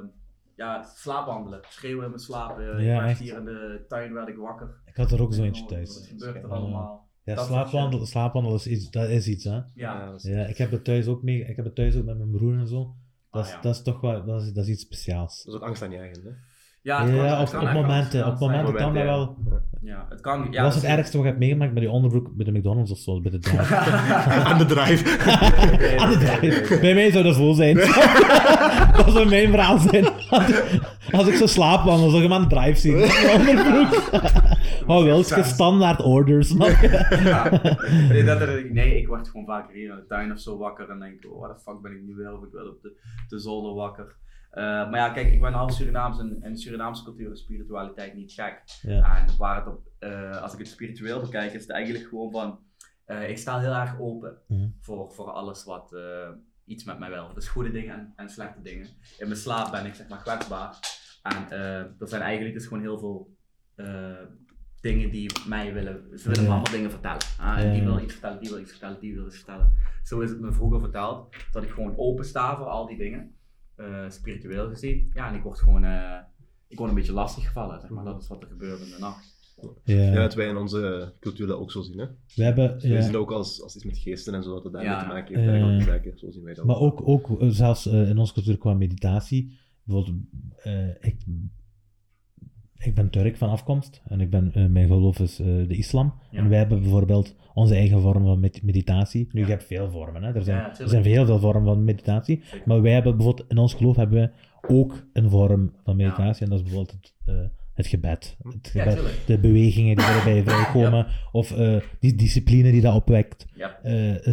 [0.56, 2.58] ja, slaapwandelen, schreeuwen in mijn slaap.
[2.58, 4.74] eh, Ja, ik hier in de tuin werd ik wakker.
[4.84, 5.94] Ik had er ook zo eentje thuis.
[5.98, 6.54] Wat gebeurt er Ja.
[6.54, 7.08] allemaal?
[7.22, 9.60] Ja, Dat slaapwandelen, slaapwandelen is iets, dat is iets, hè.
[9.74, 12.30] Ja, Ja, ik heb het thuis ook mee, ik heb het thuis ook met mijn
[12.30, 12.94] broer en zo.
[13.30, 13.62] Dat is, Ah, ja.
[13.62, 15.44] dat is toch wel, dat is, dat is iets speciaals.
[15.44, 16.30] Dat is ook angst aan je eigen, hè?
[16.84, 18.84] Ja, het kan- Ja, op, op momenten, op momenten zijn.
[18.84, 19.36] kan dat wel.
[19.82, 20.46] Ja, het kan.
[20.50, 22.90] Ja, Wat was het ergste wat je hebt meegemaakt bij die onderbroek bij de McDonald's
[22.90, 23.74] of zo, bij de drive?
[24.48, 25.04] Aan de drive.
[26.00, 26.78] Aan de drive.
[26.80, 27.76] Bij mij zou dat zo zijn.
[28.96, 30.04] dat zou mijn verhaal zijn.
[31.12, 32.94] Als, ik zo slaapwandel, zou ik hem aan de drive zien.
[33.38, 34.02] Onderbroek.
[34.86, 36.54] Oh, wel, eens standaard orders.
[37.24, 37.50] Ja.
[38.08, 40.90] Nee, dat er, nee, ik word gewoon vaker hier in de tuin of zo wakker
[40.90, 42.34] en denk, oh, wat de fuck ben ik nu wel?
[42.36, 42.92] Of ik wel op de,
[43.28, 44.16] de zolder wakker.
[44.54, 48.32] Eh, maar ja, kijk, ik ben half Surinaams en de Surinaamse cultuur is spiritualiteit niet
[48.32, 48.62] gek.
[48.82, 49.16] Ja.
[49.16, 52.58] En waar het op, eh, als ik het spiritueel bekijk, is het eigenlijk gewoon van,
[53.04, 54.66] eh, ik sta heel erg open Mhm.
[54.80, 55.94] voor, voor alles wat
[56.64, 57.34] iets met mij wil.
[57.34, 58.86] Dus goede dingen en, en slechte dingen.
[59.18, 60.78] In mijn slaap ben ik zeg maar kwetsbaar.
[61.22, 63.32] En eh, er zijn eigenlijk dus gewoon heel veel
[64.80, 67.18] dingen die mij willen, ze willen me allemaal dingen vertellen.
[67.40, 69.72] Ah, en die wil iets vertellen, die wil iets vertellen, die wil iets vertellen.
[70.02, 73.34] Zo is het me vroeger verteld, dat ik gewoon open sta voor al die dingen,
[73.76, 75.10] eh, spiritueel gezien.
[75.14, 76.18] Ja, en ik word gewoon, eh,
[76.68, 78.04] ik word een beetje lastig gevallen, zeg maar.
[78.04, 79.32] Dat is wat er gebeurde in de nacht.
[79.84, 79.94] Ja.
[79.94, 81.98] Ja, dat wij in onze cultuur dat ook zo zien.
[81.98, 82.06] Hè?
[82.34, 83.02] We hebben, Dus wij ja.
[83.02, 85.00] zien dat ook als, als iets met geesten en zo, dat het daarmee Ja.
[85.00, 86.06] te maken heeft.
[86.06, 86.16] Eh.
[86.16, 89.58] Zo zien wij dat Maar ook, ook zelfs eh, in onze cultuur qua meditatie.
[89.82, 90.16] Bijvoorbeeld,
[90.56, 91.16] eh, ik,
[92.84, 96.14] ik ben Turk van afkomst en ik ben, eh, mijn geloof is eh, de islam.
[96.30, 96.38] Ja.
[96.38, 99.28] En wij hebben bijvoorbeeld onze eigen vorm van med- meditatie.
[99.32, 99.46] Nu, Ja.
[99.46, 100.32] je hebt veel vormen, hè?
[100.34, 102.42] Er, zijn, Ja, er zijn heel veel vormen van meditatie.
[102.64, 104.30] Maar wij hebben bijvoorbeeld, in ons geloof hebben we
[104.74, 106.44] ook een vorm van meditatie.
[106.44, 107.34] En dat is bijvoorbeeld het, eh,
[107.74, 108.36] het gebed.
[108.42, 111.06] Het gebed de bewegingen die erbij vrijkomen.
[111.32, 111.54] Of
[112.00, 113.46] die discipline die dat opwekt.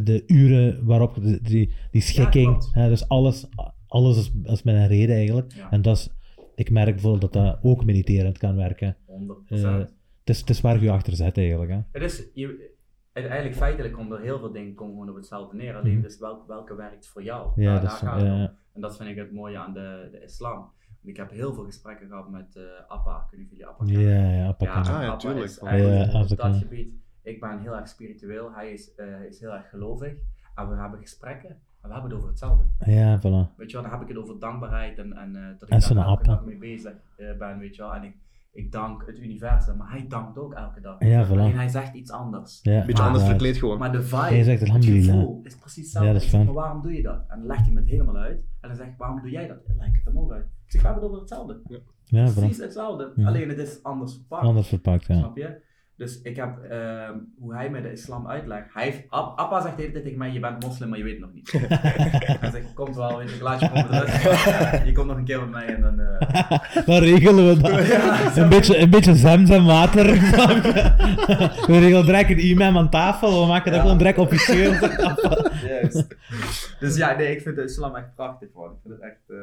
[0.03, 2.69] De uren waarop, die, die schikking.
[2.71, 3.47] hè, dus alles,
[3.87, 5.53] alles is, is met een reden eigenlijk.
[5.71, 6.09] En dat is,
[6.55, 8.97] ik merk bijvoorbeeld dat dat ook mediterend kan werken.
[9.07, 9.07] 100%.
[9.47, 9.89] Eh, het,
[10.23, 11.71] is, het is waar je achter zet eigenlijk.
[11.71, 11.79] Hè.
[11.91, 12.73] Het is, je,
[13.13, 15.75] uiteindelijk feitelijk komt er heel veel dingen komen gewoon op hetzelfde neer.
[15.75, 16.01] Alleen Mhm.
[16.01, 17.51] dus welke, welke werkt voor jou.
[17.55, 18.39] Ja, Daar- dat daar is- gaat het ja, om.
[18.39, 18.55] ja.
[18.73, 20.71] En dat vind ik het mooie aan de, de islam.
[21.03, 23.25] Ik heb heel veel gesprekken gehad met eh Appa.
[23.29, 24.03] Kunnen jullie Appa kennen?
[24.03, 24.81] Ja, ja, appa Ja, kan.
[24.93, 25.45] Ah, ja, Appa tuurlijk.
[25.45, 26.93] is Ja, eigenlijk ja, op dat gebied.
[27.23, 28.53] Ik ben heel erg spiritueel.
[28.53, 30.13] Hij is, eh, is heel erg gelovig.
[30.55, 31.61] En we hebben gesprekken.
[31.81, 32.63] En we hebben het over hetzelfde.
[32.85, 33.55] Ja, voilà.
[33.57, 35.93] Weet je wel, dan heb ik het over dankbaarheid en, en eh, dat En ik
[35.93, 37.93] daar elke dag mee bezig eh, ben, weet je wel.
[37.95, 38.15] En ik,
[38.51, 40.95] ik dank het universum, maar hij dankt ook elke dag.
[40.99, 41.55] Ja, voilà.
[41.55, 42.59] hij zegt iets anders.
[42.61, 43.77] Ja, Een beetje anders verkleed gewoon.
[43.79, 46.07] Maar de vibe, Hij zegt het gevoel is precies hetzelfde.
[46.07, 46.53] Ja, dat is Ik zeg, fijn.
[46.53, 47.23] maar waarom doe je dat?
[47.27, 48.45] En dan legt hij me het helemaal uit.
[48.61, 49.57] En dan zeg ik, waarom doe jij dat?
[49.57, 50.45] En dan leg ik het hem ook uit.
[50.45, 51.61] Ik zeg, we hebben het over hetzelfde.
[52.05, 52.61] Ja, Precies voilà.
[52.61, 53.11] hetzelfde.
[53.15, 53.27] Ja.
[53.27, 54.43] Alleen het is anders verpakt.
[54.45, 55.17] Anders verpakt, ja.
[55.17, 55.61] Snap je?
[56.01, 58.73] Dus ik heb, ehm, hoe hij me de islam uitlegt.
[58.73, 61.03] Hij heeft, Ab- Appa zegt de hele tijd tegen mij, je bent moslim, maar je
[61.03, 61.51] weet het nog niet.
[62.41, 63.89] hij zegt, komt wel, weet je, ik laat je komen.
[64.87, 65.99] Je komt nog een keer met mij en dan...
[65.99, 68.37] eh, Dan regelen we dat.
[68.37, 70.05] een, beetje, een beetje zemzem water.
[71.65, 73.41] we regelen direct een imam aan tafel.
[73.41, 73.81] We maken dat Ja.
[73.81, 74.71] gewoon direct officieel.
[75.67, 76.07] Juist.
[76.79, 78.71] dus ja, nee, ik vind de islam echt prachtig, man.
[78.71, 79.35] Ik vind het echt eh,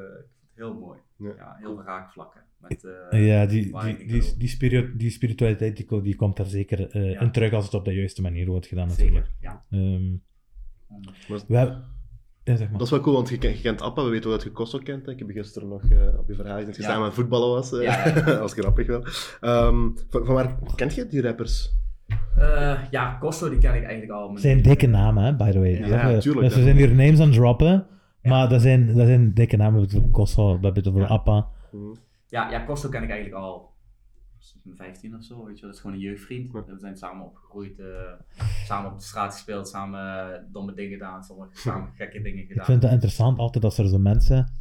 [0.54, 0.98] heel mooi.
[1.16, 1.30] Ja.
[1.36, 2.40] Ja, heel veel raakvlakken.
[2.58, 6.46] Met, eh, ja, die, die, die, die, spirit- die spiritualiteit die, ko- die komt er
[6.46, 7.20] zeker eh, Ja.
[7.20, 8.90] in terug als het op de juiste manier wordt gedaan.
[8.90, 9.32] Zeker, Natuurlijk.
[9.40, 9.64] ja.
[9.70, 10.10] Ehm,
[11.28, 11.84] Maar we hebben-
[12.44, 12.78] ja, zeg maar.
[12.78, 14.78] Dat is wel cool, want je, kent- je kent Appa, we weten dat je Kosso
[14.78, 15.06] kent.
[15.06, 15.12] hè.
[15.12, 16.88] Ik heb je gisteren nog eh, op je verhaal gezien dat je Ja.
[16.88, 17.72] samen aan voetballen was.
[17.72, 18.14] eh.
[18.26, 19.02] Dat was grappig wel.
[19.40, 21.76] Ehm, van, van waar kent je die rappers?
[22.36, 24.30] Eh, ja, Kosto die ken ik eigenlijk al.
[24.32, 25.70] Het zijn dikke namen, hè, by the way.
[25.70, 27.86] Ja, Die hebben- tuurlijk, Dus we zijn hier names aan het droppen.
[28.22, 29.72] Maar dat zijn, dat zijn dikke namen.
[29.74, 31.06] We hebben het over Kosso, we hebben het over Ja.
[31.06, 31.48] Appa.
[31.70, 31.76] Hm.
[32.28, 33.76] Ja, ja, Kosto ken ik eigenlijk al
[34.38, 35.70] sinds mijn 15 of zo, weet je wel.
[35.70, 36.52] Dat is gewoon een jeugdvriend.
[36.52, 36.64] Ja.
[36.64, 37.86] We zijn samen opgegroeid, eh,
[38.64, 42.48] samen op de straat gespeeld, samen eh, domme dingen gedaan, sommige samen gekke dingen Ik
[42.48, 42.64] gedaan.
[42.64, 44.52] vind het interessant altijd dat er zo mensen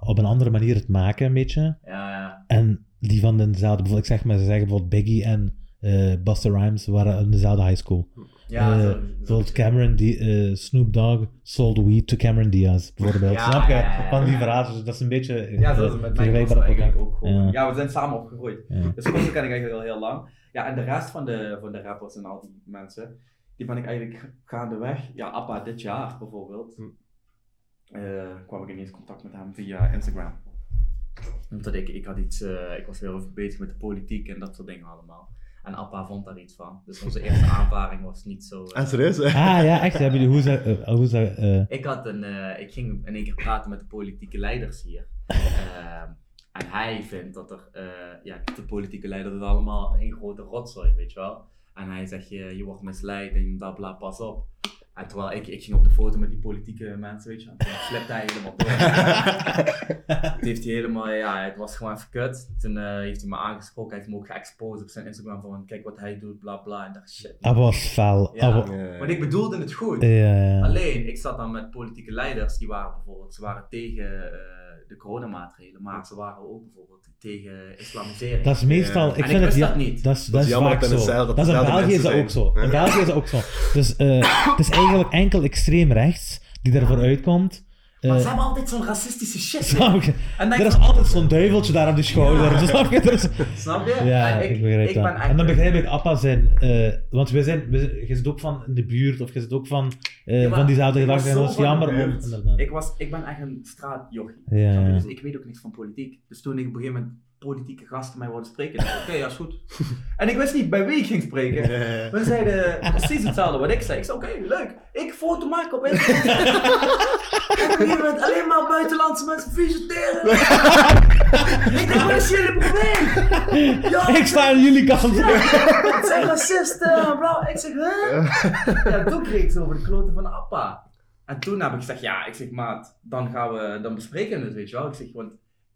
[0.00, 1.78] op een andere manier het maken, een beetje.
[1.84, 2.44] Ja, ja.
[2.46, 6.50] En die van dezelfde, bijvoorbeeld, ik zeg maar, ze zeggen bijvoorbeeld Biggie en eh Busta
[6.50, 8.08] Rhymes waren in dezelfde high school.
[8.50, 13.32] Ja Eh, zo- Cameron, die, eh, Snoop Dogg sold weed to Cameron Diaz, bijvoorbeeld.
[13.32, 14.06] Ja, Snap je?
[14.10, 16.62] Van die verhalen, dus dat is een beetje eh, Ja, met vergelijkbaar op elkaar.
[16.66, 17.34] eigenlijk ook gewoon.
[17.44, 17.52] Ja.
[17.52, 17.68] Ja.
[17.68, 18.58] we zijn samen opgegroeid.
[18.68, 18.92] Ja.
[18.94, 20.28] Dus Kosto ken ik eigenlijk al heel lang.
[20.52, 23.16] Ja, en de rest van de, van de rappers en al die mensen,
[23.56, 25.10] die ben ik eigenlijk gaandeweg.
[25.14, 26.74] Ja, Appa dit jaar bijvoorbeeld.
[26.76, 26.82] Hm.
[27.96, 30.32] eh, kwam ik ineens contact met hem via Instagram.
[31.50, 34.38] Omdat ik, ik had iets, eh, ik was heel even bezig met de politiek en
[34.40, 35.28] dat soort dingen allemaal.
[35.64, 36.82] En Appa vond daar iets van.
[36.86, 38.64] Dus onze eerste aanvaring was niet zo.
[38.64, 39.16] eh, Ah, serieus?
[39.16, 39.24] hè?
[39.26, 39.98] Ah ja, echt?
[39.98, 43.14] Hebben jullie, hoe ze, eh, hoe ze, eh, ik, had een, eh, ik ging in
[43.14, 45.06] één keer praten met de politieke leiders hier.
[45.26, 46.08] Ehm,
[46.52, 47.84] en hij vindt dat er, eh,
[48.24, 51.44] ja, de politieke leiders dat allemaal één grote rotzooi, weet je wel.
[51.74, 54.44] En hij zegt, je, je wordt misleid en bla bla, pas op.
[54.94, 57.56] En terwijl ik, ik ging op de foto met die politieke mensen, weet je wel.
[57.56, 58.68] Toen flipte hij helemaal door.
[60.38, 62.50] Toen heeft hij helemaal, ja, het was gewoon even kut.
[62.58, 65.66] Toen eh, heeft hij me aangesproken, hij heeft me ook geëxposed op zijn Instagram van,
[65.66, 66.86] kijk wat hij doet, bla bla.
[66.86, 67.36] En dacht, shit.
[67.40, 68.36] Abba was fel.
[68.36, 68.64] Ja.
[68.98, 70.02] Maar ik bedoelde het goed.
[70.62, 74.59] Alleen, ik zat dan met politieke leiders, die waren bijvoorbeeld, ze waren tegen eh,
[74.90, 78.44] de coronamaatregelen, maar ze waren ook bijvoorbeeld tegen islamisering.
[78.44, 79.14] Dat is meestal, Ja.
[79.14, 80.02] ik En vind ik het ja, dat niet.
[80.02, 80.96] Dat is, Dat dat is is jammer vaak dat zo.
[81.34, 82.52] Dat is in België is dat ook zo.
[82.54, 82.70] In.
[82.70, 83.38] België is dat ook zo.
[83.72, 87.64] Dus eh, het is eigenlijk enkel extreem rechts die ervoor uitkomt.
[88.00, 89.64] Maar Eh, ze hebben altijd zo'n racistische shit.
[89.64, 90.12] snap je?
[90.38, 92.58] En Er is ik, altijd zo'n duiveltje daar op de schouder.
[92.68, 93.00] Snap je?
[93.00, 93.28] Is-
[93.62, 94.00] Snap je?
[94.04, 95.18] ja, En ik, begrijp ik dat.
[95.20, 97.66] en dan begrijp ik Appa zijn, eh, want we zijn,
[98.08, 99.92] je zit ook van in de buurt of je zit ook van,
[100.24, 101.30] Ja, maar van diezelfde ik gedachten.
[101.30, 102.58] En dat is jammer om.
[102.58, 104.42] Ik, was, ik ben echt een straatjochie.
[104.50, 104.92] Ja.
[104.92, 106.20] Dus ik weet ook niks van politiek.
[106.28, 109.26] Dus toen ik op een gegeven moment politieke gasten mij wilden spreken, ik, oké, ja,
[109.26, 109.54] is goed.
[110.16, 111.62] en ik wist niet bij wie ik ging spreken.
[112.10, 113.98] We zeiden precies hetzelfde wat ik zei.
[113.98, 114.74] Ik zei, oké, leuk.
[114.92, 116.36] Ik foto maken op Instagram.
[117.60, 120.30] en op een gegeven moment alleen maar buitenlandse mensen visiteren.
[121.80, 123.80] ik dacht, wat is jullie probleem?
[123.90, 125.16] Ja, Ik sta aan jullie kant.
[125.16, 127.48] ja, het zijn racisten, bla.
[127.48, 128.84] Ik zeg, huh?
[128.84, 130.82] Ja, toen kreeg ik ze over de kloten van Appa.
[131.24, 134.44] En toen heb ik gezegd, ja, ik zeg, maat, dan gaan we, dan bespreken we
[134.44, 134.86] het, weet je wel.
[134.86, 135.32] Ik zeg, want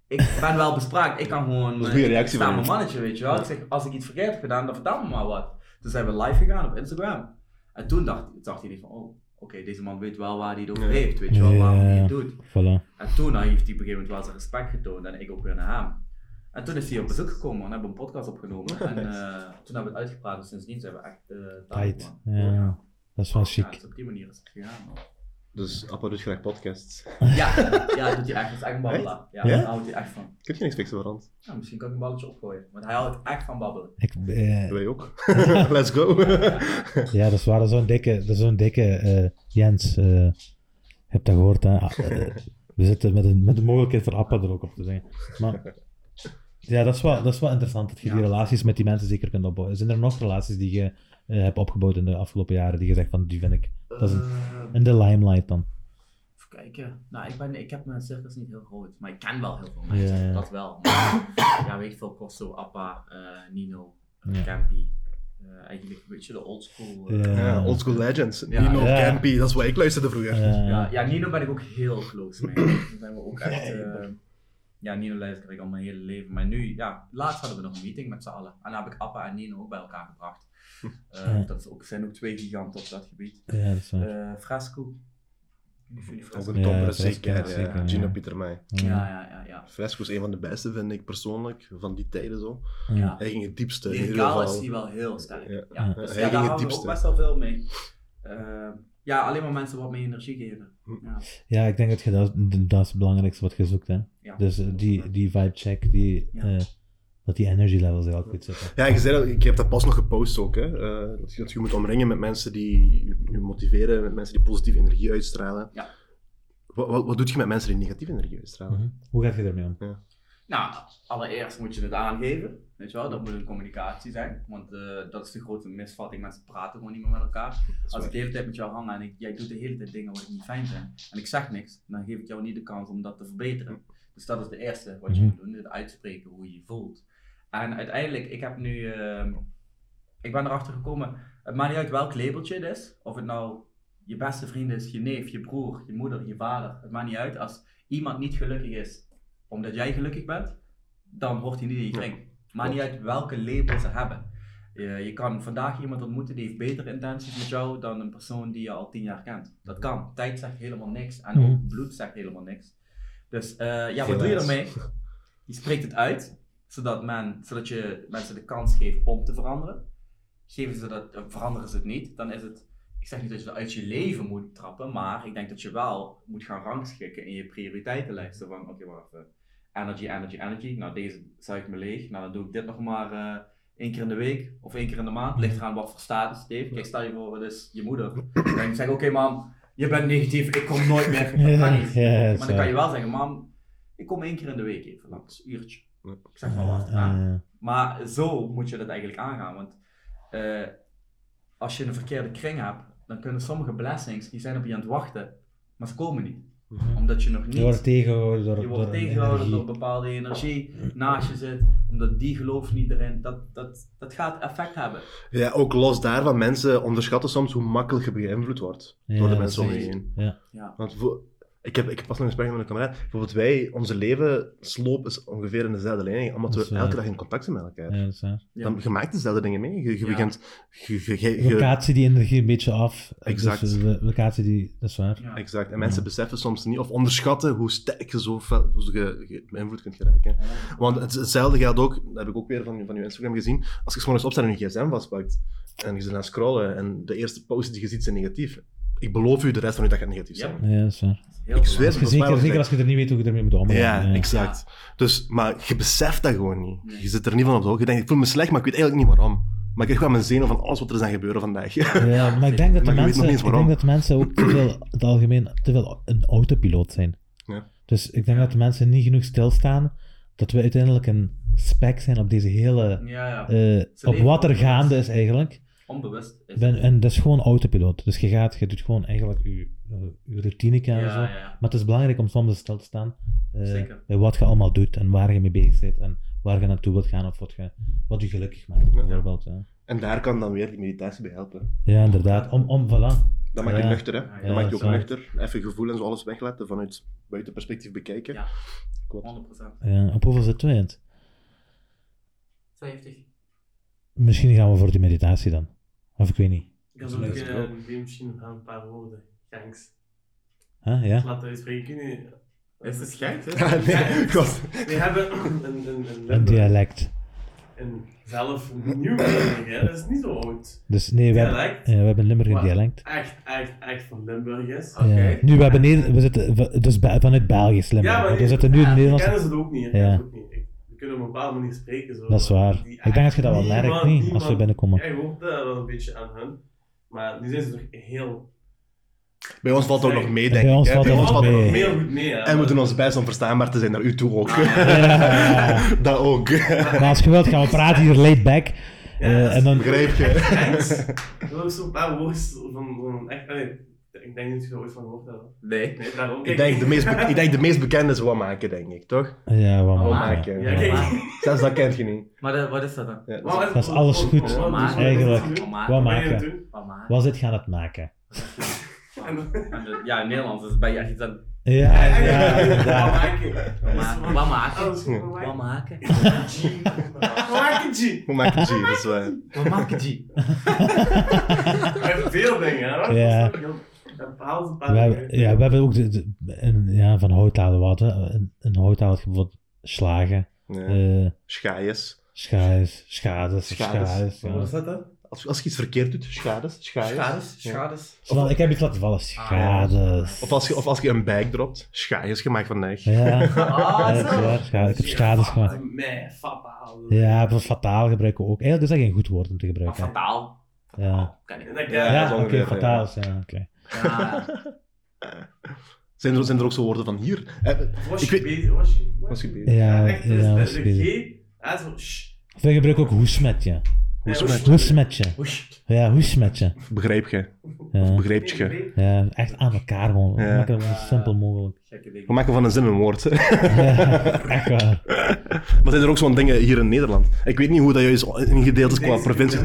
[0.08, 1.20] ik ben wel bespraakt.
[1.20, 1.70] Ik kan gewoon.
[1.70, 2.66] Dat is een eh, goede reactie van mijn je.
[2.70, 3.32] mannetje, weet je wel.
[3.34, 3.38] Ja.
[3.40, 5.52] Ik zeg, als ik iets verkeerd heb gedaan, dan vertel me maar wat.
[5.80, 7.34] Toen zijn we live gegaan op Instagram.
[7.72, 10.60] En toen dacht, dacht hij niet van, oh, oké, deze man weet wel waar hij
[10.60, 12.32] het over heeft, weet je wel, waarom hij het doet.
[12.32, 12.96] Voilà.
[12.96, 15.30] En toen nou, heeft hij op een gegeven moment wel zijn respect getoond en ik
[15.30, 16.02] ook weer naar hem.
[16.52, 18.80] En toen is hij op bezoek gekomen en hebben we een podcast opgenomen.
[18.96, 22.14] En eh, toen hebben we het uitgepraat en sindsdien zijn we echt uh, Tight.
[22.24, 22.78] Ja.
[23.14, 23.70] Dat is wel Ja, chic.
[23.70, 24.86] dus op die manier is het gegaan.
[24.86, 24.96] man.
[25.54, 27.06] Dus Appa doet graag podcasts.
[27.20, 28.48] Ja, ja, dat doet hij echt.
[28.50, 29.20] Dat is echt een babbelaar.
[29.32, 29.56] Ja, Ja?
[29.56, 30.22] daar houdt hij echt van.
[30.42, 31.30] Kun je niks fixen, Rand?
[31.40, 32.64] Ja, misschien kan ik een balletje opgooien.
[32.72, 33.88] Want hij houdt echt van babbelen.
[33.96, 35.12] Ik, eh, Wij ook.
[35.76, 36.20] Let's go.
[37.18, 37.58] ja, dat is waar.
[37.58, 39.96] Dat is zo'n dikke, dat is zo'n dikke eh, Jens.
[39.96, 40.32] eh, je
[41.06, 41.78] hebt dat gehoord, hè?
[41.78, 42.36] Ah, eh,
[42.74, 45.04] we zitten met, een, met de mogelijkheid voor Appa er ook op te zeggen.
[45.38, 45.74] Maar
[46.58, 49.08] ja, dat is wel, dat is wel interessant dat je die relaties met die mensen
[49.08, 49.76] zeker kunt opbouwen.
[49.76, 50.92] Zijn er nog relaties die je
[51.26, 54.02] eh, hebt opgebouwd in de afgelopen jaren die je zegt van die vind ik Dat
[54.02, 54.22] is een-
[54.74, 55.64] Eh, in de limelight dan?
[56.36, 57.04] Even kijken.
[57.08, 59.72] Nou, ik, ben, ik heb mijn circus niet heel groot, maar ik ken wel heel
[59.72, 60.16] veel mensen.
[60.18, 60.32] Ja, ja.
[60.32, 60.78] Dat wel.
[60.82, 61.32] Maar,
[61.66, 63.18] ja, weet je veel, Costo, Appa, eh,
[63.54, 64.42] Nino, eh, Ja.
[64.44, 64.86] Campy.
[65.42, 67.08] Eh, eigenlijk een beetje de oldschool.
[67.08, 67.46] eh, Ja.
[67.46, 68.44] Ja, Old School Legends.
[68.48, 68.60] Ja.
[68.70, 68.84] Nino.
[68.84, 70.32] Campy, dat is wat ik luisterde vroeger.
[70.32, 72.54] Eh, Ja, ja, Nino ben ik ook heel close mee.
[72.66, 73.72] Daar zijn we ook echt.
[73.72, 74.08] eh,
[74.78, 76.32] ja, Nino luister ik al mijn hele leven.
[76.34, 78.52] Maar nu, ja, laatst hadden we nog een meeting met z'n allen.
[78.62, 80.46] En dan heb ik Appa en Nino ook bij elkaar gebracht.
[81.10, 81.42] Eh, Ja.
[81.46, 83.42] Dat is ook, zijn ook twee giganten op dat gebied.
[83.46, 84.08] ja, dat is waar.
[84.08, 84.42] Eh
[85.94, 87.36] jullie Ook Fresco een Ja, topper, is zeker.
[87.36, 87.46] ja.
[87.46, 87.86] zeker, ja.
[87.88, 88.62] Gino Pieter Meij.
[88.66, 89.44] Ja, ja, ja.
[89.46, 89.64] ja.
[89.68, 92.60] Fresco is een van de beste, vind ik persoonlijk, van die tijden zo.
[92.94, 93.14] ja.
[93.18, 93.88] Hij ging het diepste.
[93.88, 94.54] in ieder Lyricaal geval.
[94.54, 95.48] is hij wel heel sterk.
[95.48, 95.54] Ja.
[95.54, 95.92] Ja, Ja.
[95.94, 97.68] Dus Hij ja, ging daar het ook best wel veel mee.
[98.22, 98.68] Eh,
[99.02, 100.68] ja, alleen maar mensen wat meer energie geven.
[100.84, 100.90] Hm.
[101.06, 101.20] Ja.
[101.46, 102.32] Ja, ik denk dat je dat,
[102.68, 103.98] dat is het belangrijkste wat je zoekt, hè.
[104.22, 104.36] Ja.
[104.36, 106.58] Dus eh, die, die vibe check, die, Ja.
[107.24, 108.66] Dat die energy levels er ook goed zitten.
[108.76, 110.54] Ja, je zei dat, ik heb dat pas nog gepost ook.
[110.54, 110.64] Hè.
[110.78, 114.34] Eh, dat, je, dat je moet omringen met mensen die je, je motiveren, met mensen
[114.36, 115.70] die positieve energie uitstralen.
[115.72, 115.88] Ja.
[116.66, 118.78] Wat, wat, wat doe je met mensen die negatieve energie uitstralen?
[118.78, 118.88] Mhm.
[119.10, 119.76] Hoe gaat je ermee om?
[120.46, 120.74] Nou,
[121.06, 122.58] allereerst moet je het aangeven.
[122.76, 124.44] Weet je wel, dat moet een communicatie zijn.
[124.48, 126.22] Want eh, dat is de grote misvatting.
[126.22, 127.64] Mensen praten gewoon niet meer met elkaar.
[127.88, 129.92] Als ik de hele tijd met jou hang en ik, jij doet de hele tijd
[129.92, 131.08] dingen wat ik niet fijn vind.
[131.10, 133.82] En ik zeg niks, dan geef ik jou niet de kans om dat te verbeteren.
[134.14, 135.30] Dus dat is de eerste wat je Mhm.
[135.30, 135.54] moet doen.
[135.54, 137.02] Het uitspreken hoe je je voelt.
[137.62, 138.92] En uiteindelijk, ik heb nu...
[138.92, 139.32] ehm,
[140.20, 142.98] ik ben erachter gekomen, het maakt niet uit welk labeltje het is.
[143.02, 143.58] Of het nou
[144.04, 146.78] je beste vriend is, je neef, je broer, je moeder, je vader.
[146.82, 147.36] Het maakt niet uit.
[147.36, 149.08] Als iemand niet gelukkig is
[149.48, 150.56] omdat jij gelukkig bent,
[151.02, 152.16] dan hoort hij niet in je kring.
[152.52, 154.30] Maakt niet uit welke label ze hebben.
[154.74, 158.52] Je, je kan vandaag iemand ontmoeten die heeft betere intenties met jou dan een persoon
[158.52, 159.54] die je al tien jaar kent.
[159.62, 160.14] Dat kan.
[160.14, 161.20] Tijd zegt helemaal niks.
[161.20, 161.50] En Mhm.
[161.50, 162.76] ook bloed zegt helemaal niks.
[163.28, 164.66] Dus eh, ja, wat doe je ermee?
[165.44, 166.42] Je spreekt het uit,
[166.74, 169.84] zodat, men, zodat je mensen de kans geeft om te veranderen.
[170.46, 172.66] Geven ze dat, eh, veranderen ze het niet, dan is het...
[173.00, 175.62] Ik zeg niet dat je het uit je leven moet trappen, maar ik denk dat
[175.62, 178.38] je wel moet gaan rangschikken in je prioriteitenlijst.
[178.38, 179.26] Zo van, oké, wacht even.
[179.72, 180.74] Energy, energy, energy.
[180.78, 182.10] Nou, deze zuigt me leeg.
[182.10, 183.42] Nou, dan doe ik dit nog maar eh
[183.76, 185.38] één keer in de week of één keer in de maand.
[185.38, 186.72] Ligt eraan wat voor status het heeft.
[186.72, 188.14] Kijk, stel je voor, het is je moeder.
[188.32, 191.22] Dan kan je zeggen, oké mam, je bent negatief, ik kom nooit meer.
[191.22, 191.94] Dat kan niet.
[192.38, 193.54] Maar dan kan je wel zeggen, mam,
[193.96, 195.80] ik kom één keer in de week even langs, uurtje.
[196.12, 196.88] Ik zeg maar wat.
[196.90, 197.16] Ja, ja.
[197.16, 197.40] ja, ja.
[197.58, 199.54] Maar zo moet je dat eigenlijk aangaan.
[199.54, 199.78] Want
[200.30, 200.66] eh,
[201.58, 204.80] als je een verkeerde kring hebt, dan kunnen sommige blessings, die zijn op je aan
[204.80, 205.34] het wachten,
[205.76, 206.38] maar ze komen niet.
[206.96, 207.54] Omdat je nog niet...
[207.54, 212.36] Je wordt tegengehouden door, Je wordt door tegengehouden bepaalde energie naast je zit, omdat die
[212.36, 213.20] gelooft niet erin.
[213.22, 215.00] Dat, dat, dat gaat effect hebben.
[215.30, 219.36] Ja, ook los daarvan, mensen onderschatten soms hoe makkelijk je beïnvloed wordt Ja, door de
[219.38, 220.12] mensen om je heen.
[220.16, 220.38] Ja.
[220.52, 220.74] Ja.
[220.76, 221.20] Want voor-
[221.64, 222.90] ik, heb, ik heb pas nog een gesprek met een kameraad.
[223.00, 227.04] Bijvoorbeeld wij, onze leven sloop is ongeveer in dezelfde lijn, omdat Dat we elke dag
[227.04, 227.94] in contact zijn met elkaar.
[227.96, 228.42] ja, dat is waar.
[228.52, 228.62] Ja.
[228.62, 229.82] Dan, je maakt dezelfde dingen mee.
[229.82, 230.06] Je, je Ja.
[230.06, 230.38] begint...
[230.86, 233.12] Je, je, je- je- Locatie die energie een beetje af.
[233.18, 233.60] Exact.
[233.60, 235.18] Dus, eh, locatie die, dat is waar.
[235.22, 235.36] Ja.
[235.36, 235.72] Exact.
[235.72, 238.70] En mensen beseffen soms niet of onderschatten hoe sterk je zo fel-
[239.50, 240.36] beïnvloed kunt geraken.
[240.78, 243.64] Want het, hetzelfde geldt ook, dat heb ik ook weer van, van je Instagram gezien,
[243.84, 245.40] als je gewoon opstaat en je gsm vastpakt
[245.84, 248.60] en je zit aan het scrollen en de eerste posts die je ziet zijn negatief.
[248.98, 250.52] Ik beloof u, de rest van je dag gaat negatief zijn.
[250.62, 251.20] Ja, dat is waar.
[251.44, 252.00] Ik zweer het.
[252.00, 253.76] Dat Zeker, zeker als je er niet weet hoe je ermee moet omgaan.
[253.76, 254.64] Ja, exact.
[254.96, 256.84] Dus, maar je beseft dat gewoon niet.
[256.84, 257.02] Nee.
[257.02, 257.80] Je zit er niet van op de hoogte.
[257.80, 259.44] Je denkt, ik voel me slecht, maar ik weet eigenlijk niet waarom.
[259.74, 261.74] Maar ik krijg wel mijn zenuw van alles wat er is aan gebeuren vandaag.
[261.74, 265.04] Ja, maar ik denk dat de mensen, ik denk dat mensen ook te veel, het
[265.04, 267.16] algemeen, te veel een autopiloot zijn.
[267.46, 267.66] Ja.
[267.84, 269.92] Dus ik denk dat de mensen niet genoeg stilstaan,
[270.36, 273.48] dat we uiteindelijk een spec zijn op deze hele, Ja, ja.
[273.48, 275.60] eh, op wat er gaande is eigenlijk.
[275.86, 276.42] Onbewust.
[276.46, 278.04] Is Ben, en dat is gewoon autopiloot.
[278.04, 279.68] Dus je gaat, je doet gewoon eigenlijk je,
[280.24, 281.20] je routine kennen en zo.
[281.20, 281.42] ja, ja.
[281.60, 283.14] Maar het is belangrijk om soms stil te staan
[283.52, 284.02] eh, Zeker.
[284.06, 286.92] bij wat je allemaal doet en waar je mee bezig bent en waar je naartoe
[286.92, 287.70] wilt gaan of wat je,
[288.08, 289.44] wat je gelukkig maakt, bijvoorbeeld.
[289.44, 289.64] Ja.
[289.84, 291.76] En daar kan dan weer die meditatie bij helpen.
[291.84, 292.52] Ja, inderdaad.
[292.52, 293.32] Om, om, voilà.
[293.52, 293.88] Dan maak je Ja.
[293.88, 294.20] nuchter, hè.
[294.20, 295.30] Ja, Dan maak je dat ook nuchter.
[295.36, 298.34] Even gevoel en zo alles weglaten, vanuit buitenperspectief bekijken.
[298.34, 298.46] Ja.
[299.08, 299.26] Klopt.
[299.26, 299.78] 100%.
[299.80, 301.00] Ja, op hoeveel zitten we in het?
[302.74, 303.12] 50.
[304.12, 305.68] Misschien gaan we voor die meditatie dan.
[306.16, 306.64] Of ik weet niet.
[306.92, 307.68] Ik Dat ook is in leuk.
[307.68, 309.22] een B-machine gaan een paar woorden.
[309.50, 309.92] Gangs.
[310.82, 311.06] Huh?
[311.06, 311.22] Ja?
[311.24, 311.96] Laat uitspreken.
[311.96, 312.18] Kun je...
[312.80, 313.44] Is het gek?
[313.86, 314.60] nee, god.
[314.86, 317.10] We hebben een, een, een, Een dialect.
[317.76, 319.86] een zelf een nieuw hè.
[319.86, 320.82] Dat is niet zo oud.
[320.86, 321.86] Dus nee, we hebben, Dialect.
[321.86, 323.02] ja, we hebben Limburg een dialect.
[323.04, 324.94] Echt, echt, echt van Limburg is.
[324.96, 325.06] Oké.
[325.28, 325.36] Ja.
[325.40, 328.14] Nu, we hebben Neder- we zitten dus vanuit België Limburg.
[328.14, 329.20] Ja, maar we die- zitten nu in Nederland.
[329.22, 329.92] kennen ze het ook niet.
[329.92, 329.98] hè.
[329.98, 330.10] Ja.
[330.10, 330.53] Het ook niet.
[331.04, 332.14] We kunnen op een bepaalde manier spreken.
[332.16, 332.28] Zo.
[332.28, 332.80] Dat is waar.
[332.84, 334.20] Die Ik denk dat je dat wel merkt, niemand- niet?
[334.20, 334.98] Als we niemand- binnenkomen.
[334.98, 336.50] Jij hoort dat wel een beetje aan hun.
[337.08, 338.52] Maar nu zijn ze toch heel...
[339.62, 340.76] Bij ons valt het ook nog mee, Bij denk ik.
[340.78, 340.94] ons hè.
[340.94, 341.62] valt Bij ons nog valt het mee.
[341.62, 341.82] nog mee.
[341.84, 342.30] heel goed mee.
[342.32, 342.38] Hè.
[342.38, 344.48] En we doen ons best om verstaanbaar te zijn naar u toe ook.
[344.50, 345.80] Ja.
[346.02, 346.50] dat ook.
[346.68, 348.66] Maar als je wilt, gaan we praten hier laid back.
[349.18, 350.32] Ja, Eh, dat is en dan, Begrijp je?
[350.54, 350.88] Thanks.
[351.50, 352.36] Dat is ook zo'n paar woorden
[352.72, 353.46] van, van echt...
[354.22, 355.42] ik denk niet dat je er ooit van gehoord hebt.
[355.60, 355.96] Nee.
[355.98, 356.38] Nee, daarom.
[356.38, 359.04] Ik Kijk, denk, de meest, ik denk de meest bekende is wat maken, denk ik,
[359.06, 359.34] toch?
[359.46, 360.62] ja, wat maken.
[360.62, 360.80] maken.
[360.80, 361.04] Ja.
[361.40, 362.24] Zelfs dat kent je niet.
[362.40, 363.18] Maar de- wat is dat dan?
[363.26, 364.96] Ja, Dat is alles goed, wat- wat- maken.
[364.96, 365.42] wat- Eigenlijk.
[367.22, 368.12] zit gaan het maken?
[370.04, 371.38] Ja, in Nederlands is bij je iets aan.
[371.62, 373.12] Ja, ja, Wat inderdaad.
[373.12, 373.52] maken?
[373.82, 374.32] Wat maken?
[374.32, 374.94] Wat maken?
[374.96, 375.56] Goed, wat Wat maken?
[375.56, 375.98] maken?
[378.26, 378.66] Wat maken, G?
[378.66, 378.80] G?
[378.80, 379.30] Dat is waar.
[379.52, 380.18] Wat maken, G?
[382.00, 383.06] Hij heeft veel dingen, hè?
[383.06, 383.50] Ja.
[384.16, 387.98] Dat behaalt We hebben, ja, we hebben ook de, de- een, ja, van houthalen wat.
[387.98, 388.06] hè.
[388.08, 390.80] Een, een je bijvoorbeeld slagen, Ja.
[390.86, 392.20] eh Schaaiers.
[392.32, 394.08] schades, schades, Schades.
[394.08, 394.40] schades.
[394.40, 394.50] ja.
[394.52, 395.02] Wat is dat dan?
[395.28, 396.76] Als, als je iets verkeerd doet, schades.
[396.80, 397.14] Schaaiers.
[397.14, 397.62] Schades?
[397.62, 397.70] Ja.
[397.70, 398.18] Schades?
[398.22, 400.40] Zo van, ik heb iets laten vallen, schades.
[400.42, 403.04] Of als je, of als je een bag dropt, schaaiers gemaakt van neig.
[403.04, 404.42] Ja, Ah, ja, dat is zo.
[404.42, 404.90] waar, schade.
[404.90, 405.80] ik heb schades gemaakt.
[405.94, 406.98] Meh, fataal.
[407.08, 408.60] Ja, voor fataal gebruiken we ook.
[408.60, 410.04] Eigenlijk is dat geen goed woord om te Maar gebruiken.
[410.04, 410.62] fataal.
[410.96, 411.02] Ja.
[411.16, 412.96] Fataal, Kan ik Ja, Ja, oké, fataal.
[412.96, 413.02] ja.
[413.02, 413.68] is- Ja, oké.
[414.02, 414.46] Ja.
[416.16, 417.58] Zijn er, zijn er ook zo woorden van hier?
[417.62, 417.74] Eh,
[418.10, 418.70] Was Ik je weet- bezig?
[418.72, 419.74] Was je Was je bezig?
[419.74, 422.22] Ja, echt, ja, dus was de, G.
[422.56, 423.80] Of wij gebruiken ook hoesmetje.
[424.20, 424.66] Hoe Ja, smet?
[424.66, 425.24] Hoesmetje.
[425.86, 426.74] Ja, hoesmetje.
[426.90, 427.44] Begrijp je?
[427.92, 428.14] Ja.
[428.14, 428.92] Begrijp je?
[428.94, 430.34] ja, echt aan elkaar gewoon.
[430.34, 431.78] We maken het zo simpel mogelijk.
[432.26, 433.26] We maken van een zin een woord.
[434.56, 435.02] echt waar.
[435.82, 437.28] Maar zijn er ook zo'n dingen hier in Nederland?
[437.44, 439.60] Ik weet niet hoe dat juist ingedeeld is qua provincie.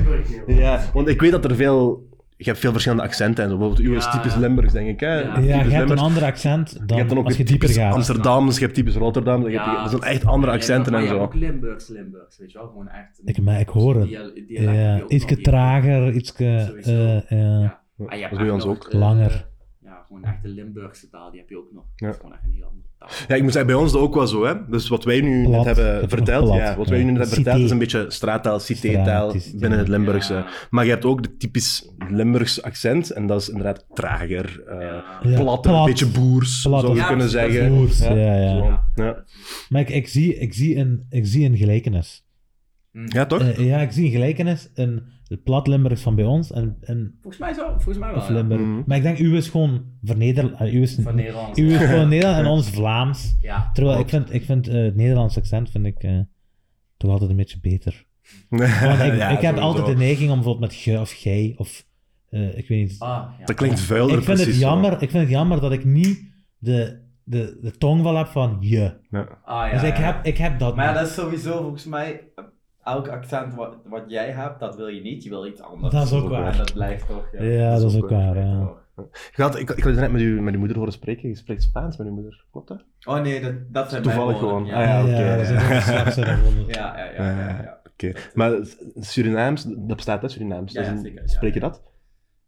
[0.48, 2.08] Ja, want ik weet dat er veel...
[2.42, 3.58] Je hebt veel verschillende accenten en zo.
[3.58, 5.00] Bijvoorbeeld, uw is typisch Limburgs, denk ik.
[5.00, 5.14] Hè?
[5.20, 5.34] Ja.
[5.34, 7.84] Typisch je hebt een ander accent Je dan, hebt dan ook als je dieper typisch
[7.84, 7.94] gaat.
[7.94, 9.40] Amsterdams, je hebt typisch Rotterdam.
[9.40, 9.82] Je hebt, Ja.
[9.82, 11.26] dat zijn echt andere accenten en je hebt zo.
[11.26, 12.68] ook Limburgs, Limburgs, weet je wel?
[12.68, 13.22] Gewoon echt.
[13.24, 14.10] Ik, maar ik hoor het.
[14.10, 15.44] Je Ja, ook iets nog hier.
[15.44, 17.24] trager, iets uh, Ja.
[17.30, 18.88] Ja, Ah, je dat bij ons ook.
[18.88, 19.48] eh, Langer.
[19.84, 21.84] Ja, gewoon echt de Limburgse taal, die heb je ook nog.
[21.96, 22.06] Ja.
[22.06, 22.72] Dat is gewoon echt een heel.
[23.28, 24.46] Ja, ik moet zeggen, bij ons dat ook wel zo.
[24.46, 24.54] Hè?
[24.70, 27.60] Dus wat wij nu net hebben verteld, plat, ja, wat wij nu net hebben verteld,
[27.60, 29.88] is een beetje straattaal, cité-taal binnen het.
[29.88, 30.34] Limburgse.
[30.34, 30.46] Ja.
[30.70, 35.04] Maar je hebt ook de typisch Limburgse accent, en dat is inderdaad trager, eh Ja.
[35.22, 36.82] Ja, plat, een beetje boers, Plat.
[36.82, 37.70] zou je kunnen zeggen.
[37.70, 39.24] boers, ja.
[39.70, 42.24] Maar ik, ik, zie, ik, zie een, ik zie een gelijkenis.
[42.92, 43.42] Ja, toch?
[43.42, 47.18] Eh, ja, ik zie een gelijkenis in het plat Limburgs van bij ons en, en
[47.22, 48.18] Volgens mij zo, volgens mij wel.
[48.18, 48.34] of ja.
[48.34, 48.62] Limburg.
[48.62, 48.82] Mhm.
[48.86, 50.54] Maar ik denk, u is gewoon verneder...
[50.54, 51.60] eh, U is, Van Nederlands.
[51.60, 51.88] u is ja.
[51.88, 53.36] gewoon Nederlands en ons Vlaams.
[53.42, 53.70] Ja.
[53.74, 56.20] Terwijl ik vind, ik vind eh, het Nederlands accent vind ik, eh,
[56.98, 58.06] toch altijd een beetje beter.
[58.50, 58.64] Want
[59.00, 61.86] ik, Ja, ik heb altijd de neiging om bijvoorbeeld met ge of gij of
[62.30, 63.00] eh, ik weet niet.
[63.00, 63.46] Ah, ja.
[63.46, 64.60] Dat klinkt vuiler ik, vind het zo.
[64.60, 66.24] jammer, ik vind het jammer dat ik niet
[66.58, 68.94] de, de, de tongval heb van je.
[69.10, 69.40] Ja.
[69.44, 70.04] Ah, ja, dus ik ja.
[70.04, 72.22] heb, ik heb dat Maar ja, dat is sowieso volgens mij.
[72.90, 75.24] Elk accent wat, wat jij hebt, dat wil je niet.
[75.24, 75.94] Je wil iets anders.
[75.94, 76.52] Dat is ook waar.
[76.52, 77.30] En dat blijft toch.
[77.32, 78.38] Ja, Ja, dat is ook waar.
[78.38, 78.78] Ja.
[79.34, 81.30] Had, ik, ik had net met, uw, met uw moeder horen spreken.
[81.30, 82.84] Je spreekt Spaans met uw moeder, klopt dat?
[83.08, 84.84] Oh nee, dat, dat zijn Toevallig mijn woorden, gewoon.
[84.86, 86.22] Ja, Ah, ja, oké.
[86.22, 86.66] een woorden.
[86.68, 87.30] ja, ja, ja.
[87.40, 87.80] ja, ja.
[87.94, 88.12] Oké.
[88.34, 88.52] Maar
[89.00, 90.72] Surinaams, dat bestaat hè, Surinaams.
[90.74, 91.66] Ja, Dat is een- zeker, ja, Spreek je ja.
[91.68, 91.82] dat?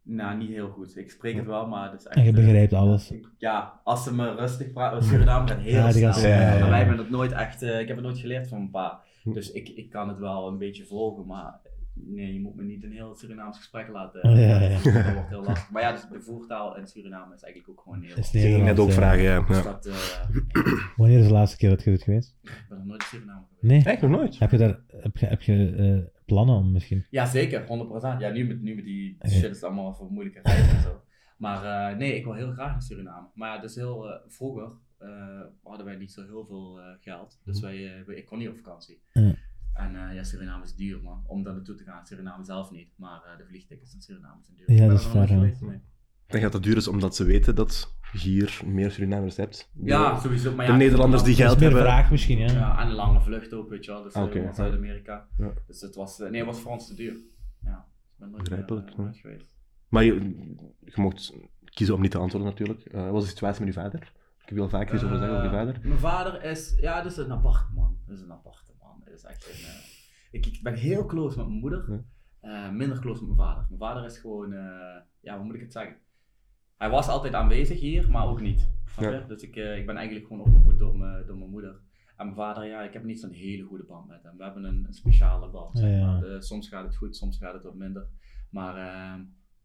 [0.03, 0.97] Nou, niet heel goed.
[0.97, 2.15] Ik spreek het wel, maar het is echt...
[2.15, 3.11] En je eh, begrijpt alles.
[3.11, 6.29] ik- ja, als ze me rustig praten, Suriname gaat heel Ja, die snel.
[6.31, 6.69] ja, Maar ja.
[6.69, 9.01] wij hebben het nooit echt, eh, ik heb het nooit geleerd van mijn pa.
[9.33, 11.59] Dus ik, ik kan het wel een beetje volgen, maar
[11.93, 14.23] nee, je moet me niet een heel Surinaams gesprek laten.
[14.23, 14.69] Oh, ja, ja.
[14.69, 15.71] Dat wordt heel lastig.
[15.71, 18.17] Maar ja, dus de voertaal in Suriname is eigenlijk ook gewoon heel...
[18.17, 18.93] Is Ik ging net Nederlands, ook ja.
[18.93, 19.41] vragen, ja.
[19.41, 19.63] Dus ja.
[19.63, 22.35] dat, eh, Wanneer is de laatste keer dat je dit geweest?
[22.41, 23.85] ik ben nog nooit in Suriname geweest.
[23.85, 23.93] Nee.
[23.93, 24.39] Echt nog nooit?
[24.39, 27.05] Heb je daar heb je, heb je eh, plannen om misschien?
[27.09, 27.67] Ja, zeker, 100%.
[28.19, 31.01] Ja, nu met, nu met die shit is het allemaal voor moeilijke reizen en zo.
[31.37, 33.27] Maar eh, nee, ik wil heel graag naar Suriname.
[33.33, 37.39] Maar ja, dus heel eh, vroeger eh, hadden wij niet zo heel veel eh, geld.
[37.43, 39.01] Dus wij, eh, wij- ik kon niet op vakantie.
[39.13, 39.35] Ja.
[39.73, 41.23] En eh, ja, Suriname is duur, man.
[41.27, 42.05] Om daar naartoe te gaan.
[42.05, 44.71] Suriname zelf niet, maar eh, de vliegtickets in Suriname zijn duur.
[44.71, 45.45] Ja, dat er is waar.
[46.25, 49.71] Ik denk dat het duur is omdat ze weten dat je hier meer Surinamers hebt.
[49.83, 50.55] Ja, sowieso.
[50.55, 51.87] Maar De ja, Nederlanders die Dat is geld meer hebben.
[51.87, 52.51] vraag misschien, ja.
[52.51, 54.03] Ja, en een lange vlucht ook, weet je wel.
[54.03, 54.43] Dus Ah, oké.
[54.43, 55.27] van Zuid-Amerika.
[55.37, 55.53] Ja.
[55.67, 57.13] Dus het was, nee, het was voor ons te duur.
[57.63, 59.45] ja, ik ben nooit, Begrijpelijk, geweest.
[59.89, 60.13] Maar je,
[60.85, 61.33] je mocht
[61.63, 62.85] kiezen om niet te antwoorden natuurlijk.
[62.85, 64.11] Eh, wat was de situatie met je vader?
[64.51, 65.87] Ik heel vaak iets over zeggen over je Eh, vader.
[65.87, 67.97] Mijn vader is, ja, dat is een aparte man.
[68.07, 69.01] Dat is een aparte man.
[69.05, 69.81] Dat is echt een, eh,
[70.31, 71.85] ik, ik ben heel close met mijn moeder,
[72.41, 72.65] Ja.
[72.67, 73.65] eh, minder close met mijn vader.
[73.67, 75.95] Mijn vader is gewoon, eh, ja, hoe moet ik het zeggen?
[76.77, 78.69] Hij was altijd aanwezig hier, maar ook niet.
[78.99, 79.19] Ja.
[79.19, 81.79] Dus ik, eh, ik ben eigenlijk gewoon opgevoed door, mijn- door mijn moeder.
[82.17, 84.37] En mijn vader, ja, ik heb niet zo'n hele goede band met hem.
[84.37, 85.77] We hebben een, een speciale band.
[85.77, 86.05] zeg Ja.
[86.05, 86.23] maar.
[86.23, 88.07] Eh, soms gaat het goed, soms gaat het wat minder.
[88.49, 89.19] Maar eh,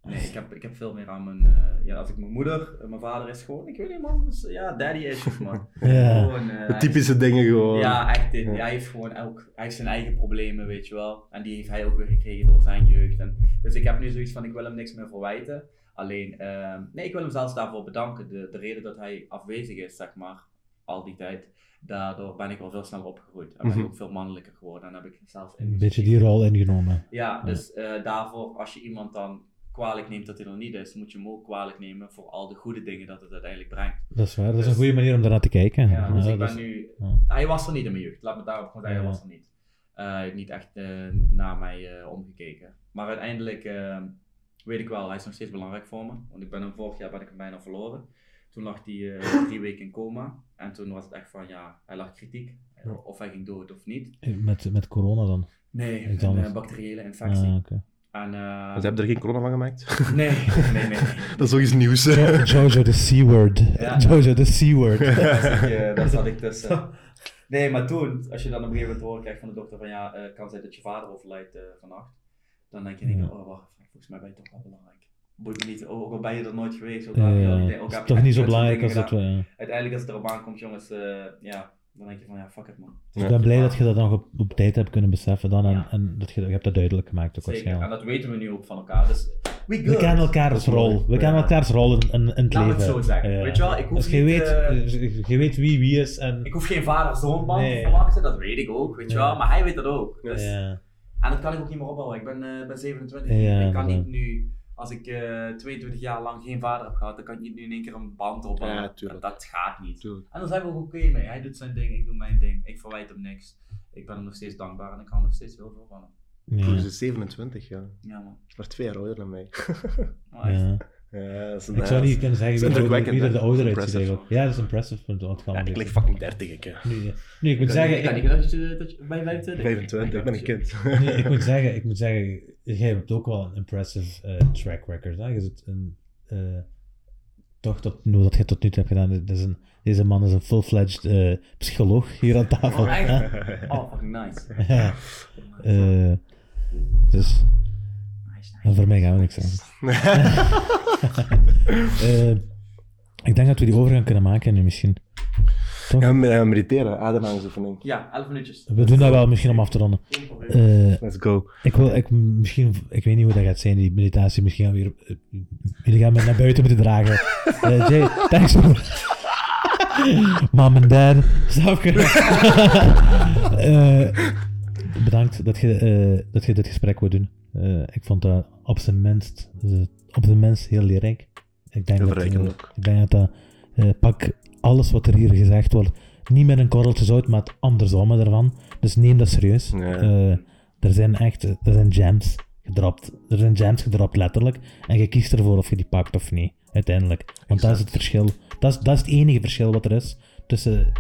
[0.06, 2.76] nee, ik heb, ik heb veel meer aan mijn, eh, ja, als ik mijn moeder,
[2.80, 5.68] eh, mijn vader is gewoon, ik weet niet man, dus, ja, daddy issues man.
[5.80, 6.20] Ja.
[6.22, 7.78] Gewoon, eh, De typische dingen gewoon.
[7.78, 8.32] ja, echt.
[8.32, 8.52] Ja.
[8.52, 11.26] Hij heeft gewoon elk, hij heeft zijn eigen problemen, weet je wel.
[11.30, 13.20] En die heeft hij ook weer gekregen door zijn jeugd.
[13.20, 15.62] En, dus ik heb nu zoiets van, ik wil hem niks meer verwijten.
[15.94, 18.28] Alleen, ehm, nee, ik wil hem zelfs daarvoor bedanken.
[18.28, 20.42] De, de reden dat hij afwezig is, zeg maar,
[20.84, 21.48] al die tijd.
[21.80, 23.52] Daardoor ben ik wel veel sneller opgegroeid.
[23.52, 23.86] En ben ik Mhm.
[23.86, 24.88] ook veel mannelijker geworden.
[24.88, 27.06] En heb ik zelf Een beetje die rol ingenomen.
[27.10, 27.72] Ja, dus
[28.04, 29.42] daarvoor, als je iemand dan
[29.76, 32.48] kwalijk neemt dat hij er niet is, moet je hem ook kwalijk nemen voor al
[32.48, 33.96] de goede dingen dat het uiteindelijk brengt.
[34.08, 34.52] Dat is waar.
[34.52, 35.88] Dat is een goede manier om daarnaar te kijken.
[35.88, 36.88] Ja, dus Ja, ik ben is- nu...
[36.98, 37.18] ja.
[37.26, 38.22] Hij was er niet in mijn jeugd.
[38.22, 39.46] Laat me daarop zeggen, hij was er niet.
[39.94, 40.84] Heeft niet echt eh,
[41.30, 42.74] naar mij eh, omgekeken.
[42.92, 44.02] Maar uiteindelijk eh,
[44.64, 46.12] weet ik wel, hij is nog steeds belangrijk voor me.
[46.30, 48.04] Want ik ben hem vorig jaar ben ik hem bijna verloren.
[48.50, 49.18] Toen lag hij
[49.48, 50.34] drie weken in coma.
[50.56, 52.54] En toen was het echt van, ja, hij lag kritiek.
[53.04, 54.16] Of hij ging dood of niet.
[54.40, 55.48] Met, met corona dan.
[55.70, 57.46] Nee, een bacteriële infectie.
[57.46, 57.82] Ah, oké.
[58.22, 60.12] En, eh, Want ze hebben er geen corona van gemaakt.
[60.14, 60.86] nee, nee, nee.
[60.88, 60.98] nee.
[61.38, 62.04] dat is ook iets nieuws.
[62.04, 63.62] Jo- Jojo de C-word.
[63.78, 63.96] Ja.
[63.98, 64.98] Jojo de C-word.
[65.16, 66.88] Daar zat je- daar zat ik tussen.
[67.48, 69.78] Nee, maar toen, als je dan op een gegeven moment horen krijgt van de dokter
[69.78, 72.10] van ja, eh kan zijn dat je vader overlijdt eh, vannacht.
[72.70, 73.24] Dan denk je, Ja.
[73.24, 74.94] oh wacht, volgens mij ben je toch wel belangrijk.
[75.34, 77.08] Boeit me niet, ook al ben je er nooit geweest.
[77.08, 77.86] Ook Ja, ja.
[77.88, 79.42] is toch niet zo belangrijk als dat we...
[79.56, 82.78] Uiteindelijk als het erop aankomt jongens, eh, ja, dan denk je van ja, fuck it
[82.78, 82.90] man.
[83.12, 85.64] Dus ik ben blij dat je dat nog op, op tijd hebt kunnen beseffen dan.
[85.66, 85.86] En, Ja.
[85.90, 88.00] en dat je, je hebt dat duidelijk gemaakt ook Zeker, en waarschijnlijk.
[88.00, 89.06] dat weten we nu ook van elkaar.
[89.06, 89.28] Dus
[89.66, 91.06] we, kennen elkaars rol.
[91.06, 91.18] We Ja.
[91.18, 92.82] kennen elkaars rol in, in, in het Laat leven.
[92.82, 93.30] het zo zeggen.
[93.30, 93.42] Ja.
[93.42, 96.18] Weet je wel, ik hoef dus je niet, weet, eh, je weet wie wie is
[96.18, 96.44] en...
[96.44, 97.74] Ik hoef geen vader-zoonband Nee.
[97.76, 99.36] te verwachten, dat weet ik ook, weet je wel.
[99.36, 100.18] Maar hij weet dat ook.
[100.22, 100.80] Dus, ja.
[101.20, 102.18] En dat kan ik ook niet meer opbouwen.
[102.18, 103.30] Ik ben, eh, ben 27.
[103.40, 107.16] Ja, ik kan niet nu, als ik eh 22 jaar lang geen vader heb gehad,
[107.16, 108.82] dan kan ik niet nu in één keer een band opbouwen.
[108.82, 109.20] Ja, tuurlijk.
[109.20, 110.00] Dat, dat gaat niet.
[110.00, 110.26] Tuurlijk.
[110.30, 111.26] En dan zijn we ook oké mee.
[111.26, 112.66] Hij doet zijn ding, ik doe mijn ding.
[112.66, 113.58] Ik verwijt hem niks.
[113.92, 116.10] Ik ben hem nog steeds dankbaar en ik kan nog steeds heel veel van hem.
[116.58, 116.64] Ja.
[116.64, 117.84] Toen is ze 27, ja.
[118.00, 118.38] Ja man.
[118.56, 119.48] Maar twee jaar ouder dan mij.
[120.30, 120.60] Maar echt.
[120.60, 120.76] Ja.
[121.22, 123.22] Ja, dat is een Ik zou niet kunnen zeggen dat is wie, er- wie indrukwekkend,
[123.22, 124.18] er de ouder Dat is uitziet.
[124.28, 125.02] Ja, dat is impressive.
[125.06, 126.64] want het kan Ja, ik lig fucking 30, ik.
[126.64, 126.72] hè.
[126.88, 127.12] Nee.
[127.40, 127.98] nu, ik moet Ik zeggen...
[127.98, 130.42] ik had ik- niet gedacht dat je, dat je bij 25 25, ik ben een
[130.42, 130.74] kind.
[131.00, 134.82] Nee, ik moet zeggen, ik moet zeggen, jij hebt ook wel een impressive eh, track
[134.86, 135.16] record.
[135.18, 135.26] Hè?
[135.26, 135.96] Je zit een,
[136.26, 136.38] eh,
[137.60, 139.10] toch tot, nou, dat je tot nu toe hebt gedaan.
[139.24, 142.84] Dit is een, deze man is een full-fledged eh, psycholoog hier aan tafel.
[142.84, 143.22] Oh?
[143.78, 144.64] Oh, fucking nice.
[144.68, 144.94] Ja.
[145.62, 146.12] Eh,
[147.10, 147.44] dus
[148.36, 148.74] Nice, nice.
[148.76, 149.64] voor mij gaan we niks zeggen.
[152.02, 152.30] Eh,
[153.22, 154.96] ik denk dat we die overgang kunnen maken nu misschien.
[155.88, 156.02] Toch?
[156.02, 157.76] Gaan we gaan mediteren, ademhalingsoefening.
[157.82, 158.64] Ja, 11 minuutjes.
[158.74, 160.00] We doen dat wel misschien om af te ronden.
[160.48, 161.46] Eh, Let's go.
[161.62, 164.42] Ik wil, ik, misschien, ik weet niet hoe dat gaat zijn, die meditatie.
[164.42, 165.16] Misschien gaan we weer, eh,
[165.84, 167.20] jullie gaan me naar buiten moeten dragen.
[167.62, 168.54] Eh, Jay, thanks.
[170.52, 171.16] Mom en dad,
[171.48, 171.92] snap je?
[173.56, 174.08] Eh,
[175.04, 177.28] bedankt dat je, eh, dat je dit gesprek wil doen.
[177.52, 179.50] Eh, ik vond dat op zijn minst,
[180.16, 181.28] op zijn minst heel leerrijk.
[181.70, 182.24] Ik denk dat, eh,
[182.76, 183.30] ik denk dat dat,
[183.74, 185.90] eh, pak alles wat er hier gezegd wordt,
[186.32, 188.54] niet met een korreltje zout, maar het andersom ervan.
[188.80, 189.70] Dus neem dat serieus.
[189.70, 189.96] Ja.
[189.96, 190.30] Eh,
[190.80, 193.12] er zijn echt, er zijn gems gedropt.
[193.28, 194.58] Er zijn gems gedropt, letterlijk.
[194.86, 197.32] En je kiest ervoor of je die pakt of niet, uiteindelijk.
[197.46, 198.30] Want dat is het verschil.
[198.58, 200.92] Dat is, dat is het enige verschil wat er is tussen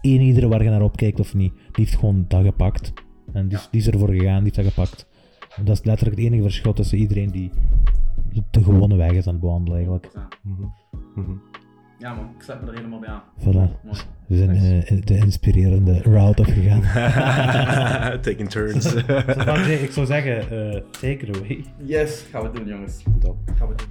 [0.00, 1.52] één iedere waar je naar opkijkt of niet.
[1.54, 2.92] Die heeft gewoon dat gepakt.
[3.32, 5.06] En die, is- die is ervoor gegaan, die heeft dat gepakt.
[5.56, 7.50] En dat is letterlijk het enige verschil tussen iedereen die
[8.32, 10.10] de, de gewone weg is aan het bewandelen, eigenlijk.
[10.14, 10.28] Ja.
[10.42, 10.62] Mhm.
[11.14, 11.32] Mhm.
[11.98, 13.22] Ja man, ik sluit me er helemaal bij aan.
[13.40, 13.82] Voilà.
[13.84, 13.98] Mooi.
[14.26, 16.82] We zijn eh, de inspirerende route afgegaan.
[18.22, 18.94] Taking turns.
[19.86, 20.44] ik zou zeggen,
[20.90, 21.64] take it away.
[21.84, 23.02] Yes, gaan we doen jongens.
[23.20, 23.36] Top.
[23.56, 23.86] Gaan we doen.